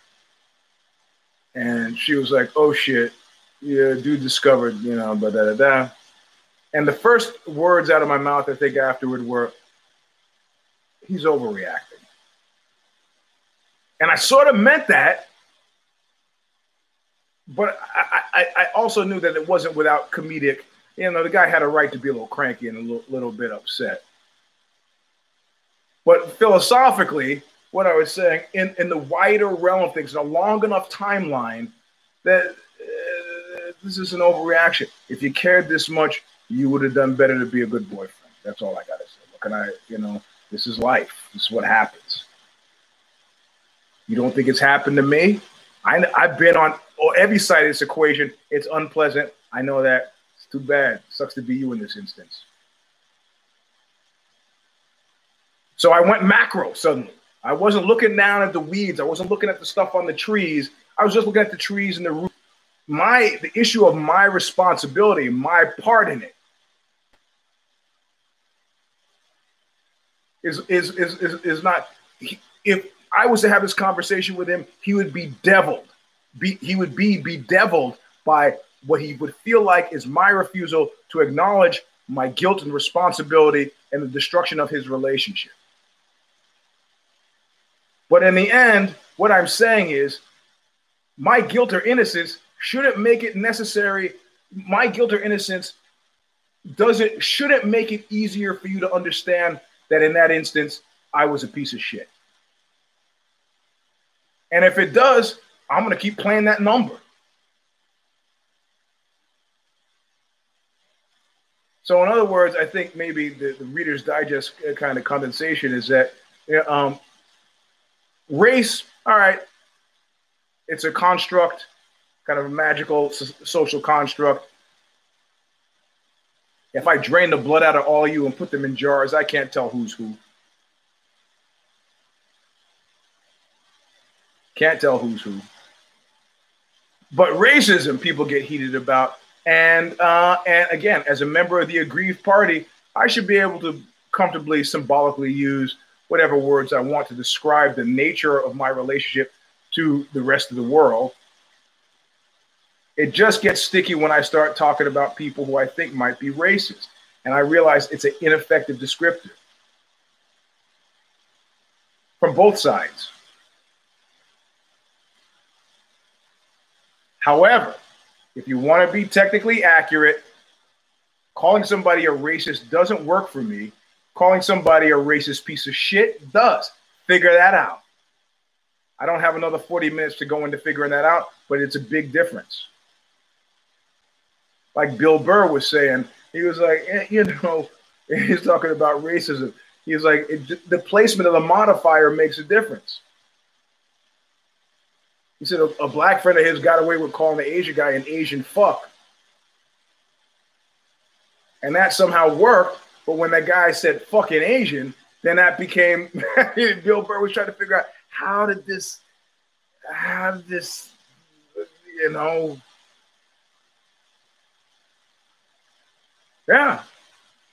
and 1.56 1.98
she 1.98 2.16
was 2.16 2.32
like, 2.32 2.52
"Oh 2.56 2.74
shit, 2.74 3.14
yeah, 3.62 3.94
dude 3.94 4.22
discovered, 4.22 4.76
you 4.76 4.96
know, 4.96 5.16
but 5.16 5.34
da 5.34 5.46
da 5.46 5.56
da." 5.56 5.90
And 6.74 6.88
the 6.88 6.94
first 6.94 7.48
words 7.48 7.90
out 7.90 8.02
of 8.02 8.08
my 8.08 8.18
mouth, 8.18 8.48
I 8.48 8.56
think, 8.56 8.78
afterward 8.78 9.26
were, 9.26 9.52
"He's 11.08 11.26
overreacting," 11.26 12.04
and 14.00 14.10
I 14.10 14.16
sort 14.16 14.48
of 14.48 14.56
meant 14.56 14.88
that 14.88 15.28
but 17.56 17.80
I, 17.94 18.22
I, 18.34 18.46
I, 18.56 18.66
also 18.76 19.04
knew 19.04 19.20
that 19.20 19.36
it 19.36 19.48
wasn't 19.48 19.76
without 19.76 20.12
comedic. 20.12 20.60
You 20.96 21.12
know, 21.12 21.24
the 21.24 21.30
guy 21.30 21.48
had 21.48 21.62
a 21.62 21.68
right 21.68 21.92
to 21.92 22.00
be 22.00 22.10
a 22.10 22.14
little 22.14 22.28
cranky 22.28 22.68
and 22.68 22.78
a 22.78 22.82
little, 22.82 23.04
little 23.10 23.32
bit 23.32 23.52
upset. 23.52 24.04
But 26.06 26.38
philosophically, 26.38 27.44
what 27.72 27.88
I 27.88 27.94
was 27.94 28.12
saying, 28.12 28.42
in, 28.54 28.76
in 28.80 28.90
the 28.90 28.98
wider 28.98 29.48
realm 29.48 29.84
of 29.84 29.94
things, 29.94 30.14
in 30.14 30.20
a 30.20 30.24
long 30.24 30.64
enough 30.64 30.90
timeline, 30.90 31.72
that 32.24 32.48
uh, 32.48 33.72
this 33.84 33.98
is 33.98 34.14
an 34.14 34.20
overreaction. 34.20 34.88
If 35.10 35.22
you 35.22 35.32
cared 35.32 35.70
this 35.70 35.90
much, 35.90 36.24
you 36.50 36.70
would 36.70 36.84
have 36.84 36.94
done 36.94 37.16
better 37.16 37.40
to 37.40 37.46
be 37.46 37.62
a 37.62 37.68
good 37.68 37.90
boyfriend. 37.90 38.34
That's 38.44 38.62
all 38.62 38.78
I 38.78 38.84
got 38.84 39.00
to 39.00 39.06
say. 39.06 39.20
What 39.32 39.42
can 39.42 39.54
I, 39.54 39.70
you 39.88 39.98
know, 39.98 40.22
this 40.52 40.68
is 40.68 40.80
life. 40.80 41.30
This 41.34 41.44
is 41.44 41.52
what 41.52 41.64
happens. 41.64 42.26
You 44.08 44.18
don't 44.18 44.36
think 44.36 44.50
it's 44.50 44.60
happened 44.60 44.98
to 44.98 45.04
me? 45.04 45.40
I, 45.86 46.06
I've 46.18 46.38
been 46.38 46.58
on 46.58 46.78
every 47.18 47.40
side 47.40 47.64
of 47.64 47.70
this 47.70 47.82
equation. 47.82 48.34
It's 48.50 48.68
unpleasant. 48.72 49.32
I 49.54 49.62
know 49.62 49.82
that. 49.82 50.14
It's 50.36 50.46
too 50.52 50.60
bad. 50.60 51.02
sucks 51.10 51.34
to 51.36 51.42
be 51.42 51.56
you 51.56 51.72
in 51.72 51.80
this 51.80 51.96
instance. 51.96 52.44
So 55.82 55.92
I 55.92 56.00
went 56.00 56.24
macro 56.24 56.74
suddenly. 56.74 57.10
I 57.44 57.54
wasn't 57.54 57.88
looking 57.88 58.16
down 58.16 58.44
at 58.44 58.54
the 58.54 58.60
weeds. 58.60 59.00
I 59.00 59.04
wasn't 59.04 59.32
looking 59.32 59.50
at 59.50 59.60
the 59.60 59.66
stuff 59.66 59.96
on 59.96 60.06
the 60.06 60.14
trees. 60.14 60.70
I 60.96 61.04
was 61.04 61.12
just 61.12 61.26
looking 61.26 61.42
at 61.42 61.50
the 61.50 61.58
trees 61.58 61.98
and 61.98 62.06
the 62.06 62.12
root. 62.12 62.32
My 62.86 63.40
the 63.42 63.52
issue 63.60 63.88
of 63.88 63.96
my 63.96 64.26
responsibility, 64.26 65.28
my 65.30 65.66
part 65.82 66.12
in 66.12 66.22
it, 66.22 66.36
is 70.44 70.62
is 70.70 70.92
is 71.00 71.16
is, 71.18 71.42
is 71.44 71.64
not. 71.64 71.88
If 72.64 72.86
I 73.18 73.26
was 73.26 73.42
to 73.42 73.50
have 73.50 73.64
this 73.64 73.74
conversation 73.74 74.36
with 74.36 74.48
him, 74.48 74.68
he 74.82 74.94
would 74.94 75.12
be 75.12 75.34
deviled. 75.42 75.88
Be, 76.38 76.60
he 76.62 76.76
would 76.76 76.96
be 76.96 77.18
bedeviled 77.18 77.98
by 78.24 78.58
what 78.86 79.02
he 79.02 79.16
would 79.16 79.34
feel 79.38 79.64
like 79.64 79.94
is 79.94 80.06
my 80.06 80.30
refusal 80.30 80.92
to 81.10 81.22
acknowledge 81.22 81.82
my 82.08 82.28
guilt 82.28 82.62
and 82.62 82.72
responsibility 82.72 83.72
and 83.92 84.04
the 84.04 84.08
destruction 84.08 84.60
of 84.60 84.70
his 84.70 84.88
relationship. 84.88 85.54
But 88.12 88.24
in 88.24 88.36
the 88.36 88.52
end, 88.52 88.94
what 89.16 89.32
I'm 89.32 89.48
saying 89.48 89.92
is 89.92 90.20
my 91.18 91.40
guilt 91.40 91.72
or 91.72 91.80
innocence 91.80 92.40
shouldn't 92.60 93.00
make 93.00 93.24
it 93.24 93.38
necessary. 93.38 94.16
My 94.54 94.88
guilt 94.88 95.14
or 95.14 95.22
innocence 95.22 95.74
doesn't 96.76 97.24
shouldn't 97.24 97.66
make 97.66 97.94
it 97.94 98.06
easier 98.10 98.54
for 98.54 98.68
you 98.68 98.82
to 98.82 98.92
understand 98.92 99.62
that 99.90 100.04
in 100.04 100.12
that 100.14 100.30
instance 100.30 100.82
I 101.14 101.26
was 101.26 101.46
a 101.46 101.48
piece 101.48 101.72
of 101.72 101.82
shit. 101.82 102.10
And 104.52 104.66
if 104.66 104.78
it 104.78 104.92
does, 104.92 105.40
I'm 105.70 105.86
going 105.86 105.96
to 105.96 106.02
keep 106.02 106.18
playing 106.18 106.46
that 106.46 106.62
number. 106.62 106.98
So, 111.84 112.04
in 112.04 112.10
other 112.10 112.26
words, 112.26 112.58
I 112.58 112.66
think 112.66 112.94
maybe 112.94 113.30
the, 113.30 113.54
the 113.54 113.66
Reader's 113.66 114.04
Digest 114.04 114.52
kind 114.76 114.98
of 114.98 115.06
condensation 115.06 115.74
is 115.74 115.88
that 115.88 116.14
um, 116.68 117.00
race, 118.32 118.84
all 119.06 119.18
right, 119.18 119.40
it's 120.68 120.86
a 120.86 120.92
construct, 120.92 121.68
kind 122.26 122.40
of 122.40 122.46
a 122.46 122.50
magical 122.50 123.12
social 123.12 123.82
construct. 123.82 124.48
If 126.74 126.88
I 126.88 126.96
drain 126.98 127.30
the 127.30 127.38
blood 127.38 127.64
out 127.64 127.76
of 127.76 127.86
all 127.86 128.08
you 128.08 128.26
and 128.26 128.36
put 128.36 128.50
them 128.50 128.64
in 128.64 128.78
jars, 128.78 129.14
I 129.14 129.26
can't 129.26 129.52
tell 129.52 129.70
who's 129.70 129.94
who. 129.94 130.16
Can't 134.56 134.80
tell 134.80 134.98
who's 134.98 135.22
who. 135.22 135.42
But 137.12 137.32
racism, 137.32 138.00
people 138.00 138.24
get 138.24 138.44
heated 138.44 138.76
about. 138.76 139.18
And 139.46 140.00
uh, 140.00 140.38
and 140.48 140.68
again, 140.72 141.04
as 141.08 141.22
a 141.22 141.26
member 141.26 141.60
of 141.60 141.68
the 141.68 141.80
aggrieved 141.80 142.24
party, 142.24 142.68
I 142.96 143.08
should 143.08 143.28
be 143.28 143.38
able 143.38 143.60
to 143.62 143.82
comfortably, 144.12 144.64
symbolically 144.64 145.34
use 145.34 145.78
whatever 146.12 146.38
words 146.38 146.74
I 146.74 146.82
want 146.82 147.08
to 147.08 147.14
describe 147.14 147.74
the 147.74 147.86
nature 147.86 148.38
of 148.38 148.54
my 148.54 148.68
relationship 148.68 149.32
to 149.76 150.06
the 150.12 150.22
rest 150.22 150.52
of 150.52 150.58
the 150.58 150.64
world. 150.64 151.14
It 152.98 153.14
just 153.14 153.42
gets 153.42 153.62
sticky 153.62 153.96
when 153.96 154.12
I 154.12 154.20
start 154.20 154.58
talking 154.58 154.88
about 154.88 155.16
people 155.16 155.46
who 155.46 155.56
I 155.56 155.66
think 155.66 155.94
might 155.94 156.20
be 156.20 156.30
racist. 156.30 156.88
And 157.24 157.34
I 157.34 157.40
realize 157.40 157.90
it's 157.92 158.04
an 158.04 158.12
ineffective 158.20 158.76
descriptor 158.76 159.30
from 162.20 162.36
both 162.36 162.60
sides. 162.60 163.10
However, 167.20 167.74
if 168.36 168.50
you 168.50 168.60
want 168.60 168.86
to 168.86 168.92
be 168.92 169.06
technically 169.06 169.64
accurate, 169.64 170.26
calling 171.36 171.64
somebody 171.64 172.04
a 172.04 172.12
racist 172.12 172.70
doesn't 172.70 173.06
work 173.06 173.30
for 173.30 173.42
me. 173.42 173.72
Calling 174.14 174.42
somebody 174.42 174.88
a 174.88 174.96
racist 174.96 175.46
piece 175.46 175.68
of 175.68 175.76
shit 175.76 176.32
does. 176.32 176.72
Figure 177.08 177.32
that 177.32 177.54
out. 177.54 177.82
I 179.00 179.06
don't 179.06 179.22
have 179.22 179.36
another 179.36 179.58
40 179.58 179.90
minutes 179.90 180.18
to 180.18 180.26
go 180.26 180.46
into 180.46 180.58
figuring 180.58 180.92
that 180.92 181.06
out, 181.06 181.30
but 181.50 181.60
it's 181.60 181.76
a 181.76 181.80
big 181.80 182.12
difference. 182.12 182.68
Like 184.76 184.98
Bill 184.98 185.18
Burr 185.18 185.48
was 185.48 185.68
saying, 185.68 186.08
he 186.32 186.42
was 186.44 186.60
like, 186.60 186.86
eh, 186.88 187.08
you 187.10 187.24
know, 187.24 187.70
he's 188.08 188.44
talking 188.44 188.72
about 188.72 189.04
racism. 189.04 189.54
He 189.86 189.96
was 189.96 190.04
like, 190.04 190.28
it, 190.30 190.70
the 190.70 190.80
placement 190.80 191.28
of 191.28 191.34
the 191.34 191.40
modifier 191.40 192.12
makes 192.12 192.38
a 192.38 192.44
difference. 192.44 193.00
He 195.40 195.46
said 195.46 195.60
a, 195.60 195.84
a, 195.84 195.88
black 195.88 196.22
friend 196.22 196.38
of 196.38 196.46
his 196.46 196.60
got 196.60 196.82
away 196.82 196.98
with 196.98 197.14
calling 197.14 197.38
the 197.38 197.52
Asian 197.52 197.74
guy 197.74 197.94
an 197.94 198.06
Asian 198.08 198.44
fuck. 198.44 198.88
And 201.64 201.76
that 201.76 201.94
somehow 201.94 202.36
worked. 202.36 202.80
But 203.06 203.18
when 203.18 203.32
that 203.32 203.46
guy 203.46 203.72
said 203.72 204.02
fucking 204.04 204.42
Asian, 204.42 204.94
then 205.24 205.38
that 205.38 205.58
became 205.58 206.10
Bill 206.56 207.02
Burr 207.02 207.20
was 207.20 207.32
trying 207.32 207.48
to 207.48 207.54
figure 207.54 207.78
out 207.78 207.86
how 208.10 208.46
did 208.46 208.66
this, 208.66 209.00
how 209.92 210.32
did 210.32 210.48
this, 210.48 210.92
you 211.96 212.12
know. 212.12 212.60
Yeah. 216.48 216.84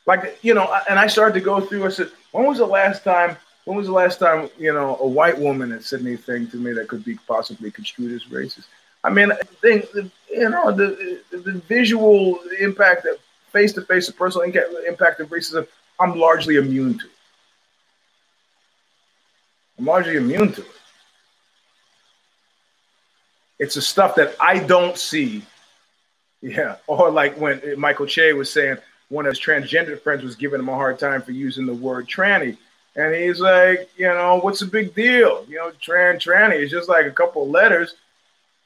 Like, 0.07 0.39
you 0.43 0.55
know, 0.55 0.75
and 0.89 0.99
I 0.99 1.07
started 1.07 1.35
to 1.35 1.41
go 1.41 1.61
through, 1.61 1.85
I 1.85 1.91
said, 1.91 2.11
when 2.33 2.47
was 2.47 2.59
the 2.59 2.67
last 2.67 3.05
time 3.05 3.37
when 3.69 3.77
was 3.77 3.87
the 3.87 3.93
last 3.93 4.19
time 4.19 4.49
you 4.59 4.73
know 4.73 4.97
a 4.99 5.07
white 5.07 5.39
woman 5.39 5.71
had 5.71 5.85
said 5.85 6.01
anything 6.01 6.49
to 6.49 6.57
me 6.57 6.73
that 6.73 6.89
could 6.89 7.05
be 7.05 7.17
possibly 7.29 7.71
construed 7.71 8.13
as 8.13 8.25
racist? 8.25 8.65
I 9.05 9.11
mean, 9.11 9.31
thing, 9.61 9.83
you 10.31 10.49
know, 10.49 10.73
the 10.73 11.21
the 11.31 11.63
visual 11.69 12.39
impact 12.59 13.05
of 13.05 13.19
face 13.53 13.73
to 13.75 13.83
face, 13.83 14.07
the 14.07 14.13
personal 14.13 14.45
impact 14.45 15.21
of 15.21 15.29
racism, 15.29 15.67
I'm 16.01 16.19
largely 16.19 16.57
immune 16.57 16.99
to. 16.99 17.07
I'm 19.79 19.85
largely 19.85 20.17
immune 20.17 20.53
to 20.53 20.61
it. 20.61 20.69
It's 23.59 23.75
the 23.75 23.83
stuff 23.83 24.15
that 24.17 24.37
I 24.41 24.59
don't 24.59 24.97
see. 24.97 25.45
Yeah. 26.41 26.77
Or 26.87 27.11
like 27.11 27.37
when 27.37 27.61
Michael 27.79 28.07
Che 28.07 28.33
was 28.33 28.51
saying 28.51 28.79
one 29.09 29.27
of 29.27 29.31
his 29.31 29.41
transgender 29.41 30.01
friends 30.01 30.23
was 30.23 30.37
giving 30.37 30.61
him 30.61 30.69
a 30.69 30.75
hard 30.75 30.99
time 30.99 31.23
for 31.23 31.33
using 31.33 31.67
the 31.67 31.75
word 31.75 32.09
tranny. 32.09 32.57
And 32.97 33.15
he's 33.15 33.41
like, 33.41 33.89
you 33.97 34.07
know, 34.09 34.41
what's 34.41 34.61
the 34.61 34.67
big 34.67 34.95
deal? 34.95 35.45
You 35.49 35.57
know, 35.57 35.73
tran 35.81 36.17
tranny 36.17 36.57
is 36.57 36.71
just 36.71 36.89
like 36.89 37.07
a 37.07 37.11
couple 37.11 37.43
of 37.43 37.49
letters. 37.49 37.95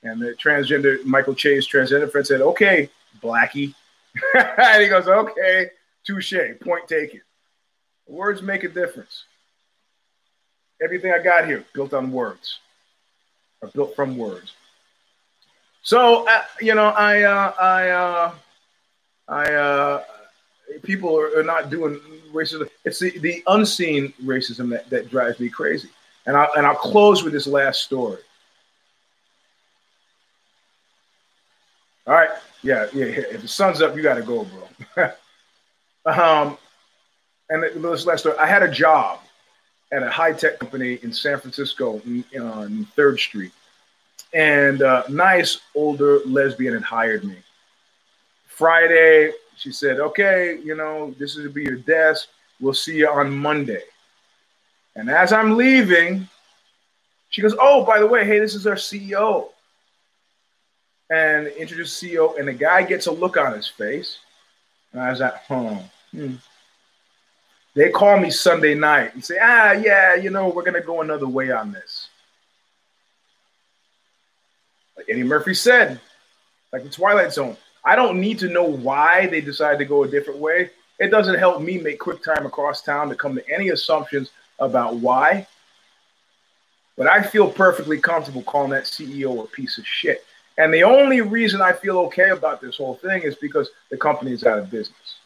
And 0.02 0.20
the 0.20 0.32
transgender 0.32 1.04
Michael 1.04 1.34
Che's 1.34 1.68
transgender 1.68 2.10
friend 2.10 2.26
said, 2.26 2.40
"Okay, 2.40 2.90
Blackie," 3.22 3.74
and 4.34 4.82
he 4.82 4.88
goes, 4.88 5.08
"Okay, 5.08 5.70
touche, 6.04 6.34
point 6.60 6.88
taken." 6.88 7.20
Words 8.06 8.42
make 8.42 8.64
a 8.64 8.68
difference. 8.68 9.24
Everything 10.82 11.12
I 11.12 11.22
got 11.22 11.46
here 11.46 11.64
built 11.72 11.94
on 11.94 12.10
words, 12.12 12.58
or 13.60 13.68
built 13.68 13.94
from 13.96 14.16
words. 14.16 14.52
So 15.82 16.28
uh, 16.28 16.42
you 16.60 16.74
know, 16.74 16.88
I, 16.88 17.22
uh, 17.22 17.54
I, 17.60 17.88
uh, 17.90 18.32
I, 19.28 19.52
uh, 19.52 20.04
people 20.82 21.18
are, 21.18 21.38
are, 21.38 21.42
not 21.42 21.70
doing 21.70 22.00
racism. 22.32 22.68
It's 22.84 23.00
the, 23.00 23.18
the 23.18 23.42
unseen 23.46 24.12
racism 24.22 24.70
that, 24.70 24.88
that 24.90 25.10
drives 25.10 25.40
me 25.40 25.48
crazy. 25.48 25.88
And 26.26 26.36
I 26.36 26.46
and 26.56 26.66
I'll 26.66 26.74
close 26.74 27.24
with 27.24 27.32
this 27.32 27.46
last 27.46 27.82
story. 27.82 28.20
All 32.06 32.14
right. 32.14 32.30
Yeah, 32.62 32.86
yeah. 32.92 33.06
If 33.06 33.42
the 33.42 33.48
sun's 33.48 33.80
up, 33.80 33.96
you 33.96 34.02
got 34.02 34.14
to 34.14 34.22
go, 34.22 34.44
bro. 34.44 35.10
um, 36.06 36.58
and 37.48 37.62
this 37.62 38.06
last 38.06 38.20
story, 38.20 38.36
I 38.38 38.46
had 38.46 38.62
a 38.62 38.70
job 38.70 39.20
at 39.92 40.02
a 40.02 40.10
high 40.10 40.32
tech 40.32 40.58
company 40.58 40.98
in 41.02 41.12
San 41.12 41.38
Francisco 41.38 42.00
on 42.40 42.86
Third 42.96 43.20
Street, 43.20 43.52
and 44.32 44.80
a 44.80 45.04
nice 45.08 45.60
older 45.74 46.20
lesbian 46.24 46.74
had 46.74 46.82
hired 46.82 47.24
me. 47.24 47.36
Friday, 48.46 49.32
she 49.56 49.70
said, 49.70 50.00
"Okay, 50.00 50.58
you 50.64 50.74
know, 50.74 51.14
this 51.18 51.36
is 51.36 51.44
to 51.44 51.50
be 51.50 51.62
your 51.62 51.76
desk. 51.76 52.28
We'll 52.58 52.74
see 52.74 52.96
you 52.96 53.08
on 53.08 53.30
Monday." 53.30 53.82
And 54.96 55.08
as 55.10 55.32
I'm 55.32 55.56
leaving, 55.56 56.28
she 57.30 57.42
goes, 57.42 57.54
"Oh, 57.60 57.84
by 57.84 57.98
the 57.98 58.06
way, 58.06 58.24
hey, 58.24 58.38
this 58.38 58.54
is 58.54 58.66
our 58.66 58.76
CEO." 58.76 59.51
And 61.12 61.48
introduce 61.48 62.00
CEO, 62.00 62.38
and 62.38 62.48
the 62.48 62.54
guy 62.54 62.82
gets 62.82 63.06
a 63.06 63.12
look 63.12 63.36
on 63.36 63.52
his 63.52 63.68
face. 63.68 64.18
And 64.92 65.02
I 65.02 65.10
was 65.10 65.20
like, 65.20 65.34
huh. 65.46 65.78
Hmm. 66.10 66.34
They 67.74 67.90
call 67.90 68.18
me 68.18 68.30
Sunday 68.30 68.74
night 68.74 69.14
and 69.14 69.24
say, 69.24 69.36
ah, 69.40 69.72
yeah, 69.72 70.14
you 70.14 70.30
know, 70.30 70.48
we're 70.48 70.62
going 70.62 70.74
to 70.74 70.80
go 70.80 71.02
another 71.02 71.28
way 71.28 71.50
on 71.50 71.72
this. 71.72 72.08
Like 74.96 75.06
Eddie 75.08 75.22
Murphy 75.22 75.54
said, 75.54 76.00
like 76.72 76.82
the 76.82 76.90
Twilight 76.90 77.32
Zone, 77.32 77.56
I 77.84 77.96
don't 77.96 78.20
need 78.20 78.38
to 78.40 78.48
know 78.48 78.64
why 78.64 79.26
they 79.26 79.40
decided 79.40 79.78
to 79.78 79.84
go 79.84 80.04
a 80.04 80.08
different 80.08 80.40
way. 80.40 80.70
It 80.98 81.08
doesn't 81.08 81.38
help 81.38 81.60
me 81.62 81.78
make 81.78 81.98
quick 81.98 82.22
time 82.22 82.46
across 82.46 82.82
town 82.82 83.08
to 83.08 83.14
come 83.14 83.34
to 83.34 83.50
any 83.50 83.70
assumptions 83.70 84.30
about 84.58 84.96
why. 84.96 85.46
But 86.96 87.06
I 87.06 87.22
feel 87.22 87.50
perfectly 87.50 87.98
comfortable 87.98 88.42
calling 88.42 88.70
that 88.70 88.84
CEO 88.84 89.42
a 89.42 89.46
piece 89.48 89.78
of 89.78 89.86
shit. 89.86 90.24
And 90.58 90.72
the 90.72 90.84
only 90.84 91.20
reason 91.20 91.62
I 91.62 91.72
feel 91.72 91.98
okay 92.00 92.30
about 92.30 92.60
this 92.60 92.76
whole 92.76 92.96
thing 92.96 93.22
is 93.22 93.36
because 93.36 93.70
the 93.90 93.96
company 93.96 94.32
is 94.32 94.44
out 94.44 94.58
of 94.58 94.70
business. 94.70 95.16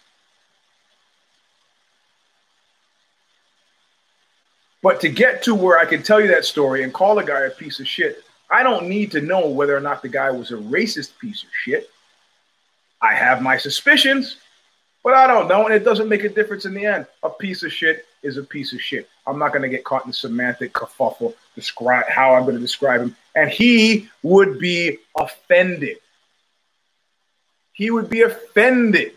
But 4.83 5.01
to 5.01 5.09
get 5.09 5.43
to 5.45 5.55
where 5.55 5.79
I 5.79 5.85
can 5.85 6.03
tell 6.03 6.21
you 6.21 6.29
that 6.29 6.45
story 6.45 6.85
and 6.85 6.95
call 6.95 7.19
a 7.19 7.25
guy 7.25 7.41
a 7.41 7.51
piece 7.51 7.81
of 7.81 7.89
shit, 7.89 8.23
I 8.51 8.63
don't 8.63 8.89
need 8.89 9.11
to 9.13 9.21
know 9.21 9.49
whether 9.49 9.77
or 9.77 9.81
not 9.81 10.01
the 10.01 10.09
guy 10.09 10.31
was 10.31 10.53
a 10.53 10.57
racist 10.57 11.19
piece 11.19 11.43
of 11.43 11.49
shit. 11.65 11.91
I 13.03 13.15
have 13.15 13.43
my 13.43 13.57
suspicions, 13.57 14.37
but 15.03 15.15
I 15.15 15.27
don't 15.27 15.49
know, 15.49 15.65
and 15.67 15.75
it 15.75 15.85
doesn't 15.85 16.09
make 16.09 16.23
a 16.23 16.29
difference 16.29 16.65
in 16.67 16.75
the 16.75 16.87
end. 16.87 17.07
A 17.25 17.31
piece 17.31 17.65
of 17.65 17.73
shit 17.73 18.07
is 18.23 18.37
a 18.37 18.45
piece 18.45 18.73
of 18.73 18.81
shit. 18.81 19.09
I'm 19.27 19.39
not 19.39 19.53
going 19.53 19.63
to 19.63 19.69
get 19.69 19.85
caught 19.85 20.05
in 20.05 20.11
the 20.11 20.17
semantic 20.17 20.73
kerfuffle, 20.73 21.35
describe 21.55 22.07
how 22.09 22.35
I'm 22.35 22.43
going 22.43 22.55
to 22.55 22.61
describe 22.61 23.01
him, 23.01 23.17
and 23.35 23.51
he 23.51 24.09
would 24.23 24.59
be 24.59 24.99
offended. 25.19 25.99
He 27.73 27.91
would 27.91 28.09
be 28.09 28.23
offended 28.23 29.13